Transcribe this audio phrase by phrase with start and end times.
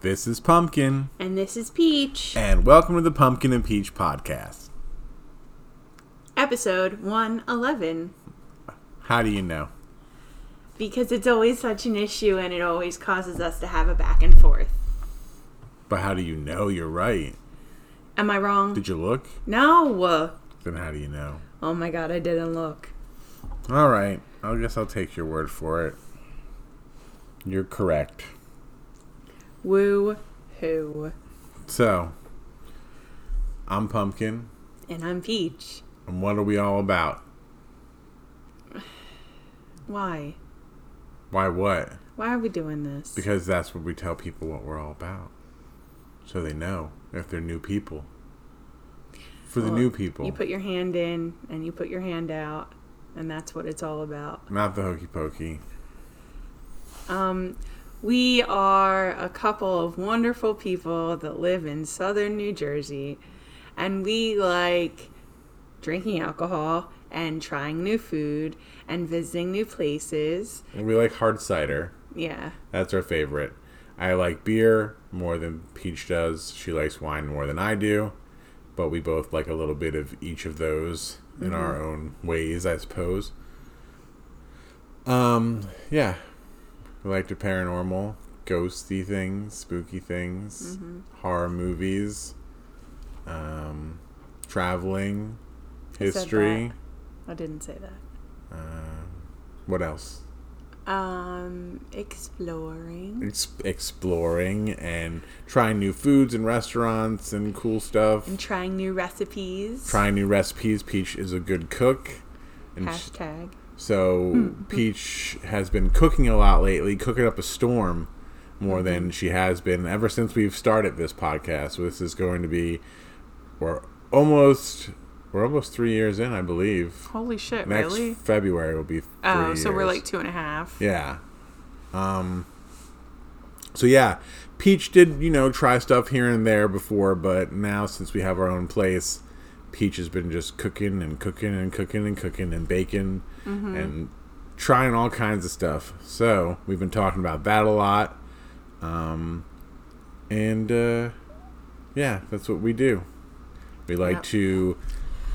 [0.00, 4.68] This is Pumpkin, And this is Peach, and welcome to the Pumpkin and Peach podcast.
[6.36, 8.14] episode 111.
[9.02, 9.68] How do you know?
[10.76, 14.22] Because it's always such an issue and it always causes us to have a back
[14.22, 14.68] and forth.
[15.88, 17.34] But how do you know you're right?
[18.16, 18.74] Am I wrong?
[18.74, 19.26] Did you look?
[19.46, 20.32] no.
[20.64, 21.40] Then how do you know?
[21.62, 22.90] Oh my god, I didn't look.
[23.70, 25.94] All right, I guess I'll take your word for it.
[27.44, 28.24] You're correct.
[29.64, 30.16] Woo
[30.60, 31.12] hoo.
[31.66, 32.12] So,
[33.66, 34.48] I'm Pumpkin,
[34.88, 35.82] And I'm Peach.
[36.06, 37.22] and what are we all about?
[39.86, 40.34] Why?
[41.30, 41.94] Why what?
[42.16, 43.14] Why are we doing this?
[43.14, 45.30] Because that's what we tell people what we're all about.
[46.26, 48.04] So they know if they're new people.
[49.46, 50.26] For the Well, new people.
[50.26, 52.74] You put your hand in and you put your hand out,
[53.16, 54.50] and that's what it's all about.
[54.50, 55.60] Not the hokey pokey.
[57.08, 57.56] Um,
[58.02, 63.18] we are a couple of wonderful people that live in southern New Jersey,
[63.76, 65.10] and we like
[65.80, 68.56] drinking alcohol and trying new food
[68.86, 70.62] and visiting new places.
[70.74, 71.92] And we like hard cider.
[72.14, 72.50] Yeah.
[72.72, 73.52] That's our favorite.
[73.98, 76.52] I like beer more than Peach does.
[76.54, 78.12] She likes wine more than I do.
[78.76, 82.64] But we both like a little bit of each of those in our own ways,
[82.64, 83.32] I suppose.
[85.06, 86.14] Um, yeah.
[87.08, 90.76] Like the paranormal, ghosty things, spooky things,
[91.22, 92.34] horror movies,
[93.26, 93.98] um,
[94.46, 95.38] traveling,
[95.98, 96.72] I history.
[97.26, 98.54] I didn't say that.
[98.54, 99.08] Um,
[99.66, 100.20] what else?
[100.86, 103.22] Um, exploring.
[103.26, 108.26] ex- exploring and trying new foods and restaurants and cool stuff.
[108.28, 109.86] And trying new recipes.
[109.88, 110.82] Trying new recipes.
[110.82, 112.20] Peach is a good cook.
[112.76, 113.50] And sh- Hashtag.
[113.78, 118.08] So Peach has been cooking a lot lately, cooking up a storm
[118.58, 121.76] more than she has been ever since we've started this podcast.
[121.76, 122.80] So this is going to be
[123.60, 123.80] we're
[124.12, 124.90] almost
[125.30, 127.06] we're almost three years in, I believe.
[127.12, 128.14] Holy shit, Next really?
[128.14, 130.76] February will be three Oh, so we're like two and a half.
[130.80, 131.18] Yeah.
[131.94, 132.46] Um
[133.74, 134.18] so yeah,
[134.58, 138.40] Peach did, you know, try stuff here and there before, but now since we have
[138.40, 139.20] our own place,
[139.70, 144.08] Peach has been just cooking and cooking and cooking and cooking and baking and
[144.56, 145.92] trying all kinds of stuff.
[146.02, 148.16] So, we've been talking about that a lot.
[148.82, 149.44] Um
[150.30, 151.10] and uh
[151.94, 153.02] yeah, that's what we do.
[153.86, 154.22] We like Yep.
[154.24, 154.76] to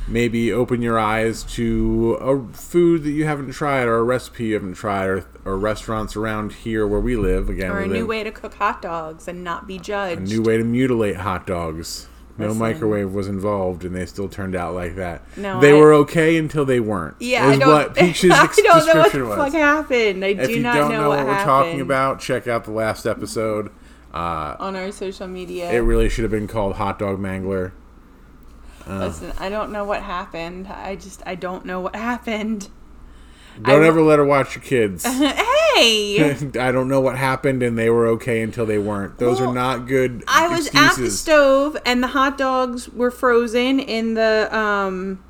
[0.07, 4.53] maybe open your eyes to a food that you haven't tried or a recipe you
[4.53, 8.07] haven't tried or, or restaurants around here where we live again Or a new live-
[8.07, 11.47] way to cook hot dogs and not be judged a new way to mutilate hot
[11.47, 12.07] dogs
[12.37, 12.59] no Listen.
[12.59, 16.35] microwave was involved and they still turned out like that No, they I- were okay
[16.37, 19.37] until they weren't Yeah, is I don't, what peach's I don't know what the was
[19.37, 20.25] fuck happened.
[20.25, 22.63] I if do you not don't know, know what, what, we're talking about check out
[22.63, 23.71] the last episode
[24.13, 25.71] uh, on our social media.
[25.71, 27.71] it really should have been called hot dog mangler
[28.85, 30.67] Listen, I don't know what happened.
[30.67, 32.67] I just I don't know what happened.
[33.61, 35.05] Don't I- ever let her watch your kids
[35.75, 39.17] hey, I don't know what happened, and they were okay until they weren't.
[39.17, 40.23] Those Well, are not good.
[40.27, 45.23] I was at the stove and the hot dogs were frozen in the um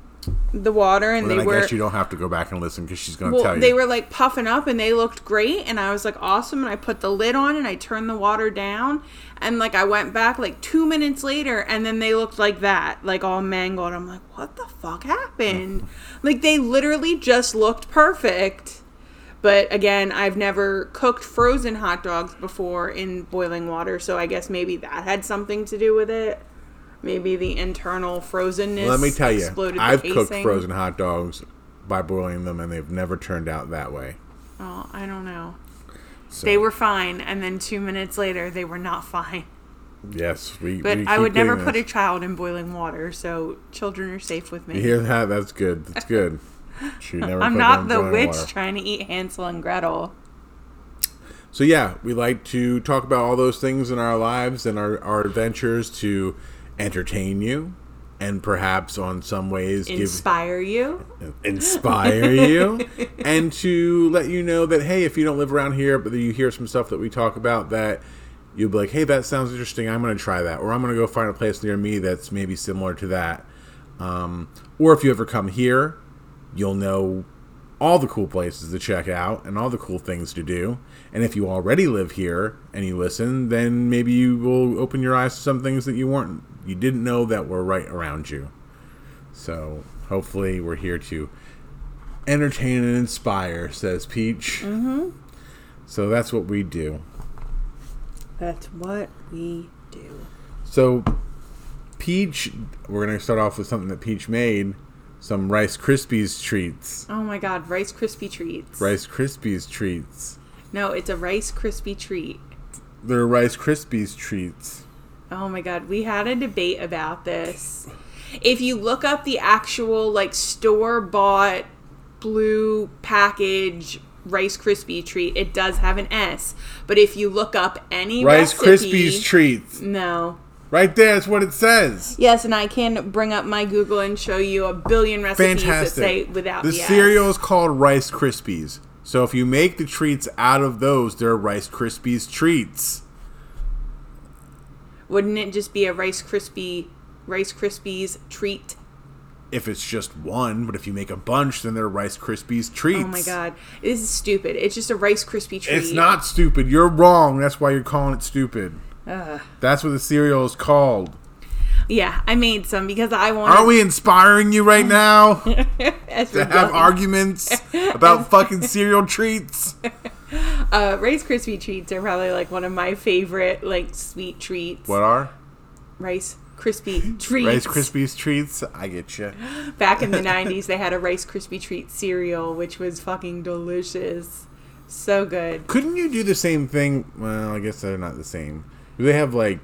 [0.54, 2.58] the water and Well, they I were guess you don't have to go back and
[2.60, 3.60] listen because she's going to well, tell you.
[3.60, 6.68] they were like puffing up and they looked great and I was like awesome and
[6.72, 9.02] I put the lid on and I turned the water down
[9.44, 13.04] and like I went back like 2 minutes later and then they looked like that,
[13.04, 13.92] like all mangled.
[13.92, 15.86] I'm like, "What the fuck happened?"
[16.22, 18.80] like they literally just looked perfect.
[19.42, 24.48] But again, I've never cooked frozen hot dogs before in boiling water, so I guess
[24.48, 26.40] maybe that had something to do with it.
[27.02, 28.88] Maybe the internal frozenness.
[28.88, 31.42] Let me tell you, exploded I've cooked frozen hot dogs
[31.86, 34.16] by boiling them, and they've never turned out that way.
[34.58, 35.56] Oh, I don't know.
[36.34, 39.44] So, They were fine, and then two minutes later, they were not fine.
[40.10, 40.82] yes, we.
[40.82, 44.18] But we I would never getting put a child in boiling water, so children are
[44.18, 44.74] safe with me.
[44.74, 45.28] You hear that?
[45.28, 45.86] That's good.
[45.86, 46.40] That's good.
[46.98, 48.46] She never I'm not the witch water.
[48.48, 50.12] trying to eat Hansel and Gretel.
[51.52, 55.00] So yeah, we like to talk about all those things in our lives and our,
[55.04, 56.34] our adventures to
[56.76, 57.76] entertain you,
[58.24, 61.04] and perhaps on some ways give Inspire you.
[61.44, 62.88] inspire you?
[63.22, 66.32] And to let you know that hey if you don't live around here but you
[66.32, 68.00] hear some stuff that we talk about that
[68.56, 69.88] you'll be like hey that sounds interesting.
[69.90, 70.60] I'm going to try that.
[70.60, 73.44] Or i'm going to go find a place near me that's maybe similar to that.
[74.00, 74.48] Um,
[74.78, 75.98] or if you ever come here
[76.56, 77.24] you'll know
[77.80, 80.78] all the cool places to check out and all the cool things to do.
[81.12, 85.14] And if you already live here and you listen then maybe you will open your
[85.14, 88.50] eyes to some things that you weren't you didn't know that were right around you
[89.32, 91.28] so hopefully we're here to
[92.26, 94.60] entertain and inspire, says Peach.
[94.62, 95.10] Mm-hmm.
[95.86, 97.02] So that's what we do.
[98.38, 100.26] That's what we do.
[100.64, 101.04] So,
[101.98, 102.52] Peach,
[102.88, 104.74] we're gonna start off with something that Peach made.
[105.20, 107.06] Some Rice Krispies treats.
[107.08, 108.80] Oh my god, Rice Krispie treats.
[108.80, 110.38] Rice Krispies treats.
[110.72, 112.40] No, it's a Rice Krispie treat.
[113.02, 114.83] They're Rice Krispies treats.
[115.30, 117.88] Oh my god, we had a debate about this.
[118.40, 121.64] If you look up the actual like store bought
[122.20, 126.54] blue package Rice Krispie treat, it does have an S.
[126.86, 129.80] But if you look up any Rice recipe, Krispies treats.
[129.80, 130.38] no.
[130.70, 132.16] Right there, that's what it says.
[132.18, 135.88] Yes, and I can bring up my Google and show you a billion recipes that
[135.90, 136.88] say without the the, S.
[136.88, 138.80] cereal is called Rice Krispies.
[139.04, 143.02] So if you make the treats out of those, they're Rice Krispies treats.
[145.08, 146.88] Wouldn't it just be a Rice Krispie
[147.26, 148.76] Rice Krispies treat?
[149.52, 153.04] If it's just one, but if you make a bunch, then they're Rice Krispies treats.
[153.04, 154.56] Oh my god, this is stupid.
[154.56, 155.76] It's just a Rice Krispie treat.
[155.76, 156.68] It's not stupid.
[156.68, 157.38] You're wrong.
[157.38, 158.74] That's why you're calling it stupid.
[159.06, 159.40] Ugh.
[159.60, 161.14] That's what the cereal is called.
[161.88, 163.54] Yeah, I made some because I want.
[163.54, 167.60] Aren't we inspiring you right now to have arguments
[167.92, 169.76] about fucking cereal treats?
[170.72, 174.88] Uh, Rice Krispie treats are probably like one of my favorite like sweet treats.
[174.88, 175.30] What are
[175.98, 177.46] Rice Krispie treats.
[177.46, 178.62] Rice Krispies treats?
[178.74, 179.32] I get you.
[179.78, 184.46] Back in the '90s, they had a Rice Krispie treat cereal, which was fucking delicious.
[184.86, 185.66] So good.
[185.66, 187.10] Couldn't you do the same thing?
[187.16, 188.64] Well, I guess they're not the same.
[188.98, 189.60] Do they have like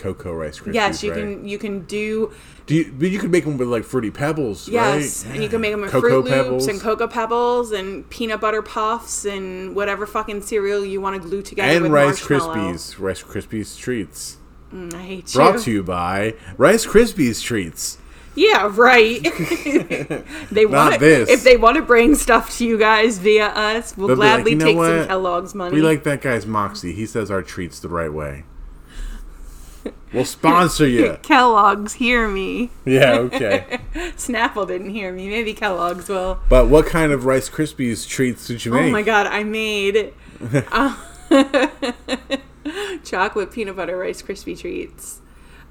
[0.00, 0.74] cocoa Rice Krispies?
[0.74, 1.20] yes, you right?
[1.20, 1.46] can.
[1.46, 2.32] You can do
[2.66, 5.34] Do you, but you can make them with like fruity pebbles, yes, right?
[5.34, 6.66] and you can make them with Cocoa Fruit Loops Pebbles.
[6.68, 11.42] and Cocoa Pebbles and peanut butter puffs and whatever fucking cereal you want to glue
[11.42, 12.20] together and with Rice.
[12.20, 12.98] Krispies.
[12.98, 14.38] Rice Krispies treats.
[14.72, 15.60] Mm, I hate Brought you.
[15.60, 17.98] to you by Rice Krispies treats.
[18.36, 19.20] Yeah, right.
[20.52, 21.28] they want this.
[21.28, 24.52] if they want to bring stuff to you guys via us, we'll They'll like, gladly
[24.52, 24.98] "You know take what?
[25.00, 25.74] some Kellogg's money.
[25.74, 26.92] We like that guy's moxie.
[26.92, 28.44] He says our treats the right way.
[30.12, 31.18] We'll sponsor you.
[31.22, 32.70] Kellogg's, hear me.
[32.84, 33.78] Yeah, okay.
[34.16, 35.28] Snapple didn't hear me.
[35.28, 36.40] Maybe Kellogg's will.
[36.48, 38.82] But what kind of Rice Krispies treats did you make?
[38.82, 40.12] Oh my god, I made
[40.72, 40.96] uh,
[43.04, 45.20] chocolate peanut butter Rice Krispie treats.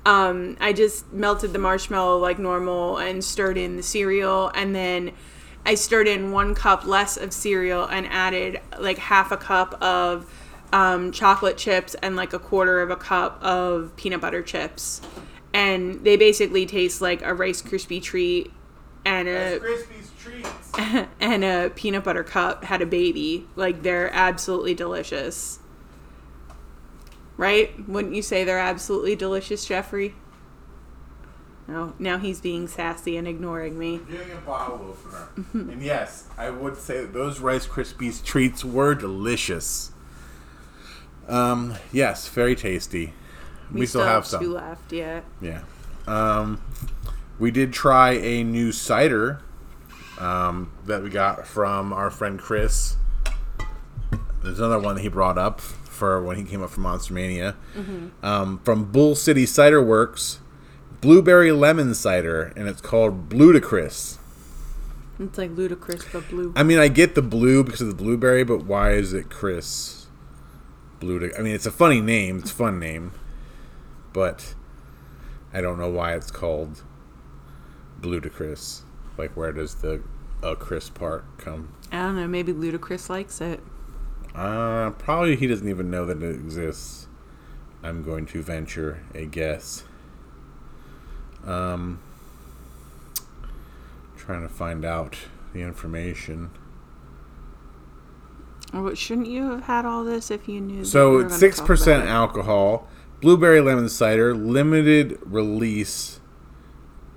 [0.06, 5.12] Um, I just melted the marshmallow like normal and stirred in the cereal, and then
[5.66, 10.26] I stirred in one cup less of cereal and added like half a cup of
[10.72, 15.02] um, chocolate chips and like a quarter of a cup of peanut butter chips.
[15.54, 18.52] And they basically taste like a Rice Krispie treat
[19.06, 19.60] and a
[21.20, 23.48] and a peanut butter cup had a baby.
[23.56, 25.60] Like they're absolutely delicious.
[27.38, 27.88] Right?
[27.88, 30.14] Wouldn't you say they're absolutely delicious, Jeffrey?
[31.70, 34.00] No, now he's being sassy and ignoring me.
[34.00, 35.30] Doing a bottle opener.
[35.72, 39.92] and yes, I would say those Rice Krispies treats were delicious.
[41.30, 43.14] Um, yes, very tasty.
[43.72, 44.42] We, still, have some.
[44.42, 45.22] two left, yeah.
[45.42, 45.62] Yeah.
[46.08, 46.62] Um,
[47.38, 49.42] we did try a new cider
[50.20, 52.98] um, that we got from our friend Chris.
[54.44, 57.56] There's another one that he brought up for when he came up from Monster Mania.
[58.24, 60.40] Um, from Bull City Cider Works,
[61.02, 64.18] blueberry lemon cider, and it's called Bludicris.
[65.20, 66.54] It's like ludicrous but blue.
[66.56, 69.99] I mean, I get the blue because of the blueberry, but why is it Chris?
[71.00, 71.32] Blue.
[71.38, 72.40] I mean, it's a funny name.
[72.40, 73.12] It's a fun name,
[74.14, 74.54] but
[75.54, 76.84] I don't know why it's called
[78.02, 78.82] Bludicris.
[79.18, 80.02] Like, where does the
[80.44, 81.74] uh, Chris part come?
[81.92, 83.62] I don't know, maybe Ludacris likes it.
[84.36, 87.08] Uh, probably he doesn't even know that it exists.
[87.82, 89.84] I'm going to venture a guess.
[91.46, 92.00] Um,
[94.18, 95.18] trying to find out
[95.54, 96.52] the information.
[98.74, 100.86] Or shouldn't you have had all this if you knew?
[100.86, 102.88] So it's six percent alcohol.
[103.22, 106.20] Blueberry lemon cider, limited release.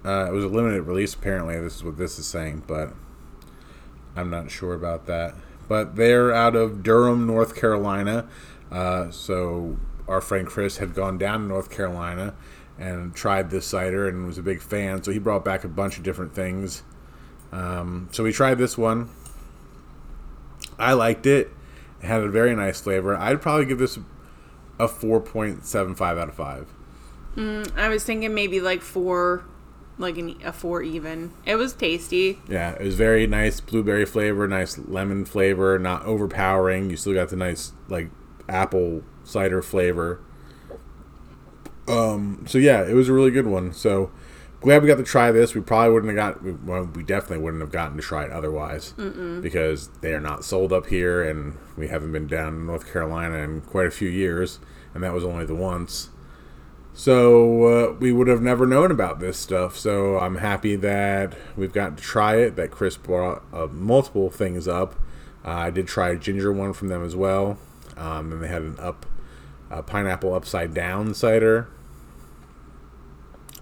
[0.04, 1.14] Uh, it was a limited release.
[1.14, 2.94] Apparently, this is what this is saying, but
[4.16, 5.34] I'm not sure about that.
[5.68, 8.28] But they're out of Durham, North Carolina.
[8.70, 9.78] Uh, so
[10.08, 12.34] our friend Chris had gone down to North Carolina
[12.78, 15.02] and tried this cider and was a big fan.
[15.02, 16.82] So he brought back a bunch of different things.
[17.52, 19.10] Um, so we tried this one.
[20.78, 21.50] I liked it.
[22.02, 23.16] It had a very nice flavor.
[23.16, 23.98] I'd probably give this
[24.78, 26.66] a 4.75 out of 5.
[27.76, 29.44] I was thinking maybe like four,
[29.96, 31.32] like an, a four even.
[31.46, 32.38] It was tasty.
[32.48, 36.90] Yeah, it was very nice blueberry flavor, nice lemon flavor, not overpowering.
[36.90, 38.10] You still got the nice like
[38.48, 40.20] apple cider flavor.
[41.88, 43.72] Um, so yeah, it was a really good one.
[43.72, 44.10] So
[44.62, 45.54] glad we got to try this.
[45.54, 46.42] We probably wouldn't have got.
[46.44, 48.94] we- Well, we definitely wouldn't have gotten to try it otherwise
[49.42, 53.36] because they are not sold up here, and we haven't been down in North Carolina
[53.38, 54.58] in quite a few years.
[54.94, 56.10] and that was only the once.
[56.94, 59.78] So uh, we would have never known about this stuff.
[59.78, 62.56] So I'm happy that we've gotten to try it.
[62.56, 64.94] That Chris brought uh, multiple things up.
[65.44, 67.58] Uh, I did try a ginger one from them as well,
[67.96, 69.06] um, and they had an up
[69.86, 71.68] pineapple upside down cider.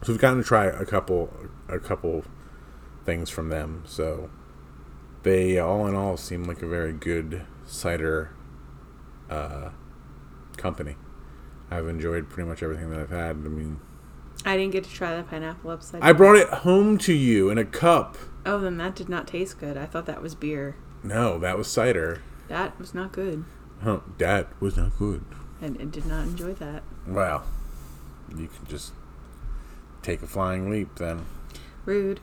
[0.02, 1.32] So we've gotten to try a couple
[1.68, 2.24] a couple
[3.04, 3.82] things from them.
[3.86, 4.30] So
[5.22, 8.30] they all in all seem like a very good cider
[9.28, 9.70] uh,
[10.56, 10.96] company.
[11.70, 13.30] I've enjoyed pretty much everything that I've had.
[13.30, 13.80] I mean,
[14.44, 16.02] I didn't get to try the pineapple upside.
[16.02, 18.16] I brought it home to you in a cup.
[18.46, 19.76] Oh, then that did not taste good.
[19.76, 20.76] I thought that was beer.
[21.02, 22.22] No, that was cider.
[22.48, 23.44] That was not good.
[23.82, 25.24] Huh, that was not good.
[25.60, 26.82] And I did not enjoy that.
[27.06, 27.44] Well,
[28.34, 28.92] you can just
[30.02, 31.26] take a flying leap then.
[31.84, 32.20] Rude.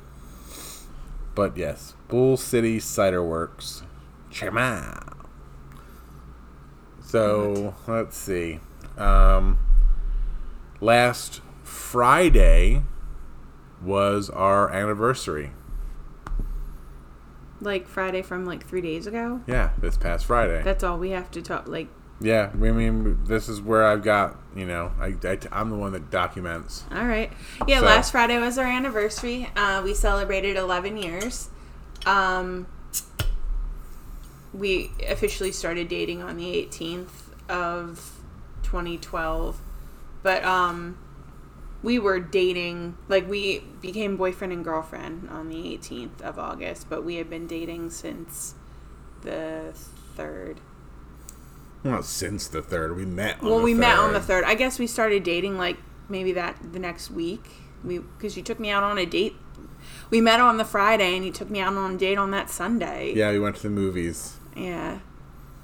[1.36, 3.84] But yes, Bull City Cider Works.
[4.32, 5.18] Check out.
[7.04, 8.60] So let's see.
[8.98, 9.60] Um,
[10.82, 12.84] last Friday
[13.82, 15.52] was our anniversary.
[17.62, 19.42] Like Friday from like three days ago.
[19.48, 20.62] Yeah, this past Friday.
[20.64, 21.68] That's all we have to talk.
[21.68, 21.88] Like,
[22.20, 25.92] yeah, I mean, this is where I've got, you know, I, I, am the one
[25.92, 26.84] that documents.
[26.92, 27.32] All right.
[27.68, 27.86] Yeah, so.
[27.86, 29.50] last Friday was our anniversary.
[29.56, 31.50] Uh, we celebrated 11 years.
[32.08, 32.66] Um,
[34.52, 37.10] we officially started dating on the 18th
[37.50, 38.18] of
[38.64, 39.62] 2012.
[40.24, 40.98] But um,
[41.84, 47.04] we were dating, like, we became boyfriend and girlfriend on the 18th of August, but
[47.04, 48.56] we had been dating since
[49.22, 49.76] the
[50.18, 50.58] 3rd.
[51.84, 53.42] Well, since the third, we met.
[53.42, 54.44] well, we met on the third.
[54.44, 55.78] I guess we started dating like
[56.10, 57.46] maybe that the next week.
[57.84, 59.36] We because you took me out on a date.
[60.10, 62.50] We met on the Friday, and you took me out on a date on that
[62.50, 63.14] Sunday.
[63.16, 64.38] Yeah, we went to the movies.
[64.56, 65.00] Yeah.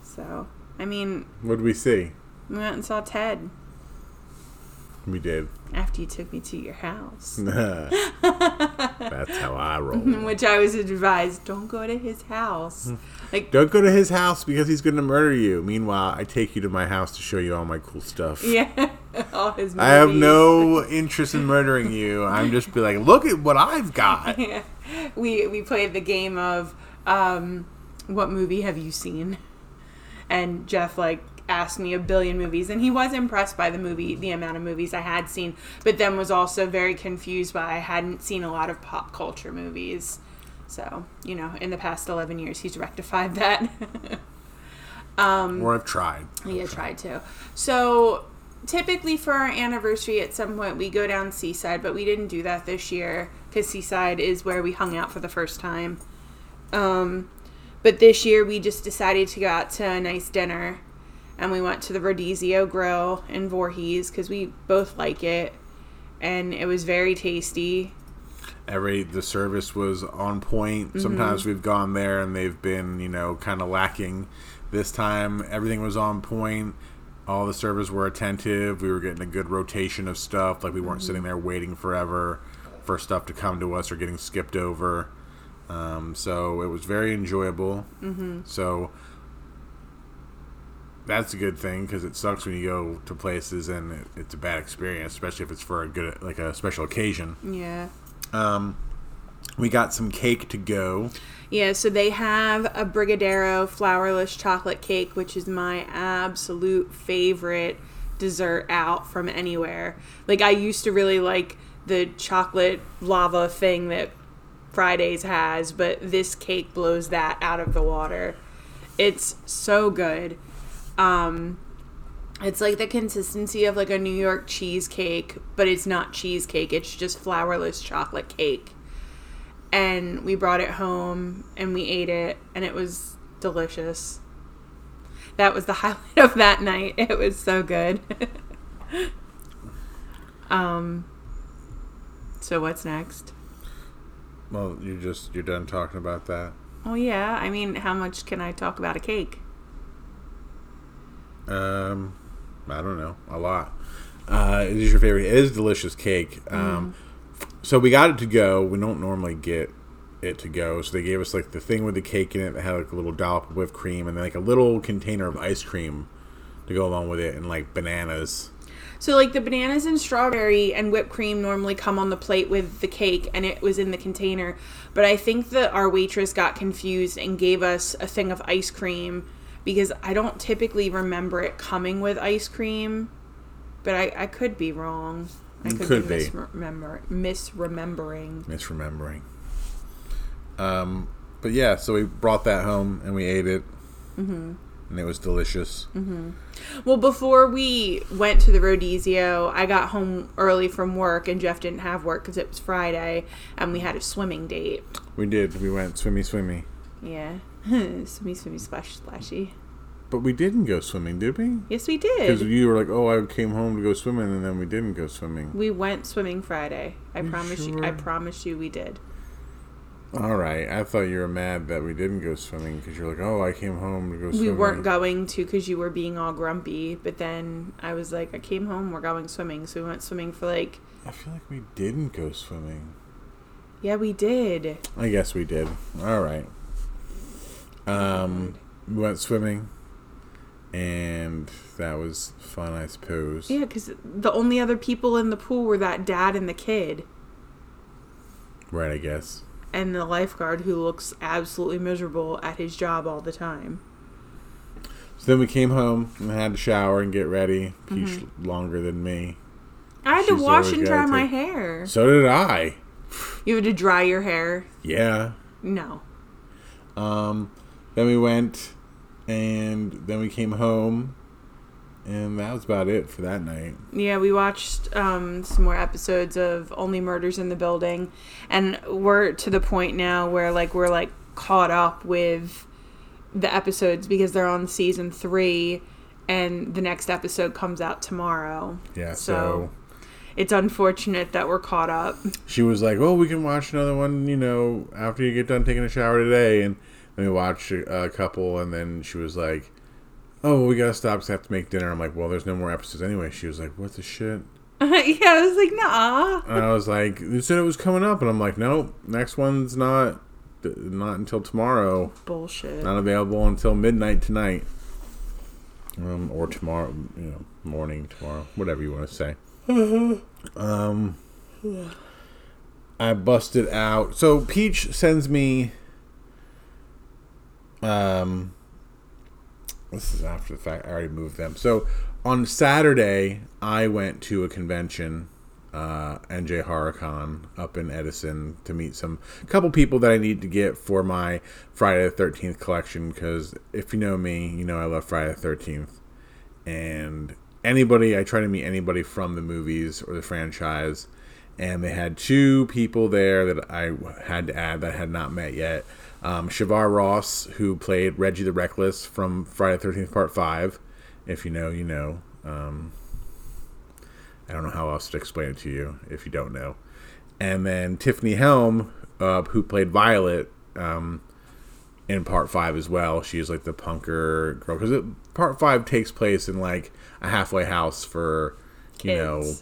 [0.01, 0.48] So
[0.79, 2.12] I mean, what did we see?
[2.50, 3.50] We went and saw Ted.
[5.05, 5.50] We did.
[5.74, 10.00] after you took me to your house, That's how I roll.
[10.24, 12.88] which I was advised don't go to his house.
[12.88, 12.95] Hmm.
[13.33, 15.62] like Don't go to his house because he's going to murder you.
[15.62, 18.43] Meanwhile, I take you to my house to show you all my cool stuff.
[18.45, 18.91] yeah,
[19.33, 19.77] all his.
[19.77, 22.24] I have no interest in murdering you.
[22.24, 24.38] I'm just be like, look at what I've got.
[25.17, 26.74] we we played the game of
[27.05, 27.65] um,
[28.07, 29.38] what movie have you seen?
[30.29, 31.22] And Jeff like
[31.53, 34.63] asked me a billion movies, and he was impressed by the movie, the amount of
[34.63, 38.51] movies I had seen, but then was also very confused by I hadn't seen a
[38.51, 40.19] lot of pop culture movies.
[40.67, 43.69] So you know, in the past eleven years, he's rectified that.
[45.17, 46.27] um, Or I've tried.
[46.45, 47.22] Yeah, tried to.
[47.55, 48.25] So
[48.65, 52.41] typically for our anniversary at some point we go down Seaside, but we didn't do
[52.43, 56.00] that this year because Seaside is where we hung out for the first time.
[56.72, 57.29] Um,
[57.83, 60.79] but this year we just decided to go out to a nice dinner,
[61.37, 65.53] and we went to the Rodizio Grill in Voorhees because we both like it,
[66.21, 67.93] and it was very tasty.
[68.67, 71.01] Every the service was on point.
[71.01, 74.27] Sometimes we've gone there and they've been, you know, kind of lacking.
[74.71, 76.75] This time everything was on point.
[77.27, 78.81] All the servers were attentive.
[78.81, 80.63] We were getting a good rotation of stuff.
[80.63, 82.39] Like we weren't sitting there waiting forever
[82.83, 85.09] for stuff to come to us or getting skipped over.
[85.69, 87.85] Um, so it was very enjoyable.
[88.01, 88.41] Mm-hmm.
[88.45, 88.91] So
[91.05, 94.33] that's a good thing because it sucks when you go to places and it, it's
[94.33, 97.36] a bad experience, especially if it's for a good like a special occasion.
[97.43, 97.89] Yeah.
[98.31, 98.77] Um,
[99.57, 101.10] we got some cake to go.
[101.50, 107.77] Yeah, so they have a Brigadeiro flourless chocolate cake, which is my absolute favorite
[108.17, 109.95] dessert out from anywhere.
[110.27, 114.12] Like, I used to really like the chocolate lava thing that
[114.72, 118.36] Fridays has, but this cake blows that out of the water.
[118.98, 120.38] It's so good.
[120.97, 121.59] Um,
[122.41, 126.73] it's like the consistency of like a New York cheesecake, but it's not cheesecake.
[126.73, 128.73] It's just flourless chocolate cake
[129.73, 134.19] and we brought it home and we ate it and it was delicious.
[135.35, 136.93] That was the highlight of that night.
[136.97, 138.00] It was so good.
[140.50, 141.05] um
[142.39, 143.33] so what's next?
[144.51, 146.53] Well, you just you're done talking about that.
[146.85, 149.39] Oh yeah, I mean, how much can I talk about a cake?
[151.47, 152.15] Um,
[152.67, 153.73] I don't know, a lot.
[154.27, 155.25] Uh, it is your favorite?
[155.25, 156.39] It is delicious cake.
[156.50, 156.95] Um,
[157.62, 158.63] so we got it to go.
[158.63, 159.69] We don't normally get
[160.21, 162.53] it to go, so they gave us like the thing with the cake in it
[162.53, 165.27] that had like a little dollop of whipped cream and then like a little container
[165.27, 166.07] of ice cream
[166.67, 168.50] to go along with it, and like bananas.
[169.00, 172.79] So like the bananas and strawberry and whipped cream normally come on the plate with
[172.79, 174.55] the cake and it was in the container.
[174.93, 178.71] But I think that our waitress got confused and gave us a thing of ice
[178.71, 179.27] cream
[179.63, 183.10] because I don't typically remember it coming with ice cream.
[183.84, 185.29] but I, I could be wrong.
[185.63, 186.24] I could, could be, be.
[186.25, 188.43] Misremember, misremembering.
[188.46, 189.22] misremembering.
[190.58, 191.08] Um,
[191.41, 193.63] but yeah, so we brought that home and we ate it,
[194.17, 194.53] mm-hmm.
[194.89, 195.88] and it was delicious.
[196.86, 201.60] Well, before we went to the Rodizio, I got home early from work, and Jeff
[201.60, 203.25] didn't have work because it was Friday,
[203.58, 204.84] and we had a swimming date.
[205.15, 205.60] We did.
[205.62, 206.65] We went swimmy, swimmy.
[207.01, 207.39] Yeah,
[208.05, 209.53] swimmy, swimmy, splash, splashy.
[210.10, 211.60] But we didn't go swimming, did we?
[211.70, 212.20] Yes, we did.
[212.20, 214.93] Because you were like, "Oh, I came home to go swimming," and then we didn't
[214.93, 215.51] go swimming.
[215.55, 216.98] We went swimming Friday.
[217.15, 217.84] I You promise you.
[217.84, 219.00] I promise you, we did.
[220.15, 223.20] All right, I thought you were mad that we didn't go swimming because you're like,
[223.20, 226.32] "Oh, I came home to go We weren't going to because you were being all
[226.32, 226.93] grumpy.
[226.93, 228.91] But then I was like, I came home.
[228.91, 229.65] We're going swimming.
[229.65, 230.79] So we went swimming for like.
[231.08, 232.93] I feel like we didn't go swimming.
[233.82, 234.77] Yeah, we did.
[234.96, 235.67] I guess we did.
[236.00, 236.46] All right.
[237.87, 238.55] Um,
[238.87, 239.69] we went swimming,
[240.73, 243.49] and that was fun, I suppose.
[243.49, 247.03] Yeah, because the only other people in the pool were that dad and the kid.
[248.71, 249.43] Right, I guess.
[249.71, 253.79] and the lifeguard who looks absolutely miserable at his job all the time.
[255.17, 257.73] So then we came home and had to shower and get ready.
[257.87, 258.45] Peach Mm-hmm.
[258.45, 259.37] longer than me.
[260.05, 261.85] I had to wash and dry my take- hair.
[261.87, 262.75] So did I.
[263.45, 264.65] You had to dry your hair?
[264.83, 265.31] Yeah.
[265.61, 266.01] No.
[266.97, 267.51] Um,
[267.95, 268.73] then we went,
[269.27, 271.15] and then we came home,
[272.05, 273.75] and that was about it for that night.
[273.91, 278.12] Yeah, we watched um, some more episodes of Only Murders in the Building,
[278.50, 282.67] and we're to the point now where like we're like caught up with
[283.33, 285.81] the episodes because they're on season three,
[286.27, 288.77] and the next episode comes out tomorrow.
[288.95, 289.13] Yeah.
[289.13, 289.69] So- So,
[290.35, 292.15] It's unfortunate that we're caught up.
[292.47, 295.63] she was like, "Oh, we can watch another one, you know, after you get done
[295.63, 296.75] taking a shower today." And
[297.15, 299.72] then we watched a, a couple, and then she was like,
[300.43, 302.55] "Oh, we gotta stop because I have to make dinner." I'm like, "Well, there's no
[302.55, 304.41] more episodes anyway." She was like, "What the shit?"
[304.82, 306.41] yeah, I was like, nah.
[306.48, 309.37] And I was like, "You said it was coming up," and I'm like, "Nope, next
[309.37, 310.22] one's not,
[310.64, 312.83] not until tomorrow." Bullshit.
[312.83, 314.64] not available until midnight tonight.
[315.98, 319.35] Um, or tomorrow, you know, morning tomorrow, whatever you want to say.
[320.57, 321.16] um,
[323.00, 324.18] I busted out.
[324.18, 325.72] So Peach sends me.
[327.83, 328.53] Um,
[329.91, 330.85] this is after the fact.
[330.85, 331.55] I already moved them.
[331.55, 331.87] So
[332.25, 335.29] on Saturday, I went to a convention,
[335.74, 340.48] uh, NJ HorrorCon up in Edison to meet some couple people that I need to
[340.48, 341.41] get for my
[341.74, 343.11] Friday the Thirteenth collection.
[343.11, 346.00] Because if you know me, you know I love Friday the Thirteenth,
[346.65, 351.07] and anybody I try to meet anybody from the movies or the franchise.
[351.59, 353.91] And they had two people there that I
[354.24, 355.85] had to add that I had not met yet.
[356.24, 360.79] Um, Shavar Ross, who played Reggie the Reckless from Friday the 13th Part 5.
[361.27, 362.22] If you know, you know.
[362.46, 362.94] Um,
[364.48, 366.75] I don't know how else to explain it to you if you don't know.
[367.40, 371.22] And then Tiffany Helm, uh, who played Violet um,
[372.07, 373.22] in Part 5 as well.
[373.22, 374.77] She's like the punker girl.
[374.77, 378.57] Because Part 5 takes place in like a halfway house for,
[379.01, 379.55] you know,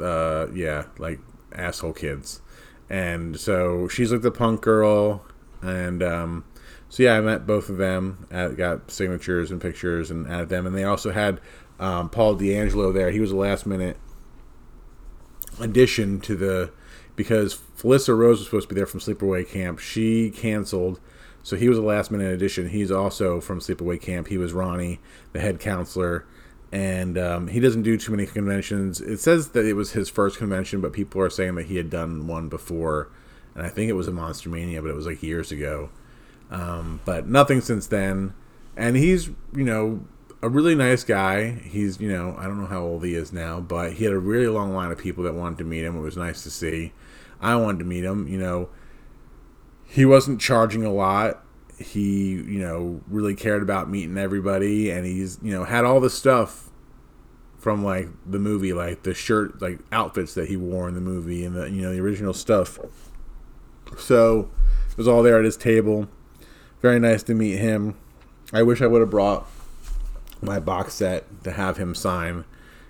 [0.00, 1.20] uh, yeah, like
[1.52, 2.40] asshole kids.
[2.88, 5.24] And so she's like the punk girl.
[5.62, 6.44] And um,
[6.88, 8.26] so yeah, I met both of them.
[8.30, 10.66] I got signatures and pictures and added them.
[10.66, 11.40] And they also had
[11.78, 13.10] um, Paul D'Angelo there.
[13.10, 13.96] He was a last minute
[15.60, 16.72] addition to the
[17.16, 19.78] because Felissa Rose was supposed to be there from Sleepaway Camp.
[19.78, 21.00] She canceled,
[21.42, 22.70] so he was a last minute addition.
[22.70, 24.28] He's also from Sleepaway Camp.
[24.28, 25.00] He was Ronnie,
[25.32, 26.26] the head counselor,
[26.72, 29.00] and um, he doesn't do too many conventions.
[29.00, 31.90] It says that it was his first convention, but people are saying that he had
[31.90, 33.10] done one before,
[33.54, 35.90] and I think it was a Monster Mania, but it was like years ago.
[36.50, 38.34] Um, but nothing since then.
[38.76, 40.06] And he's, you know,
[40.42, 41.50] a really nice guy.
[41.50, 44.18] He's, you know, I don't know how old he is now, but he had a
[44.18, 45.96] really long line of people that wanted to meet him.
[45.96, 46.92] It was nice to see.
[47.40, 48.26] I wanted to meet him.
[48.26, 48.68] You know,
[49.86, 51.42] he wasn't charging a lot.
[51.78, 56.10] He, you know, really cared about meeting everybody, and he's, you know, had all the
[56.10, 56.68] stuff
[57.58, 61.44] from like the movie, like the shirt, like outfits that he wore in the movie,
[61.44, 62.78] and the, you know, the original stuff.
[63.98, 64.50] So
[64.90, 66.08] it was all there at his table.
[66.82, 67.96] Very nice to meet him.
[68.52, 69.46] I wish I would have brought
[70.42, 72.44] my box set to have him sign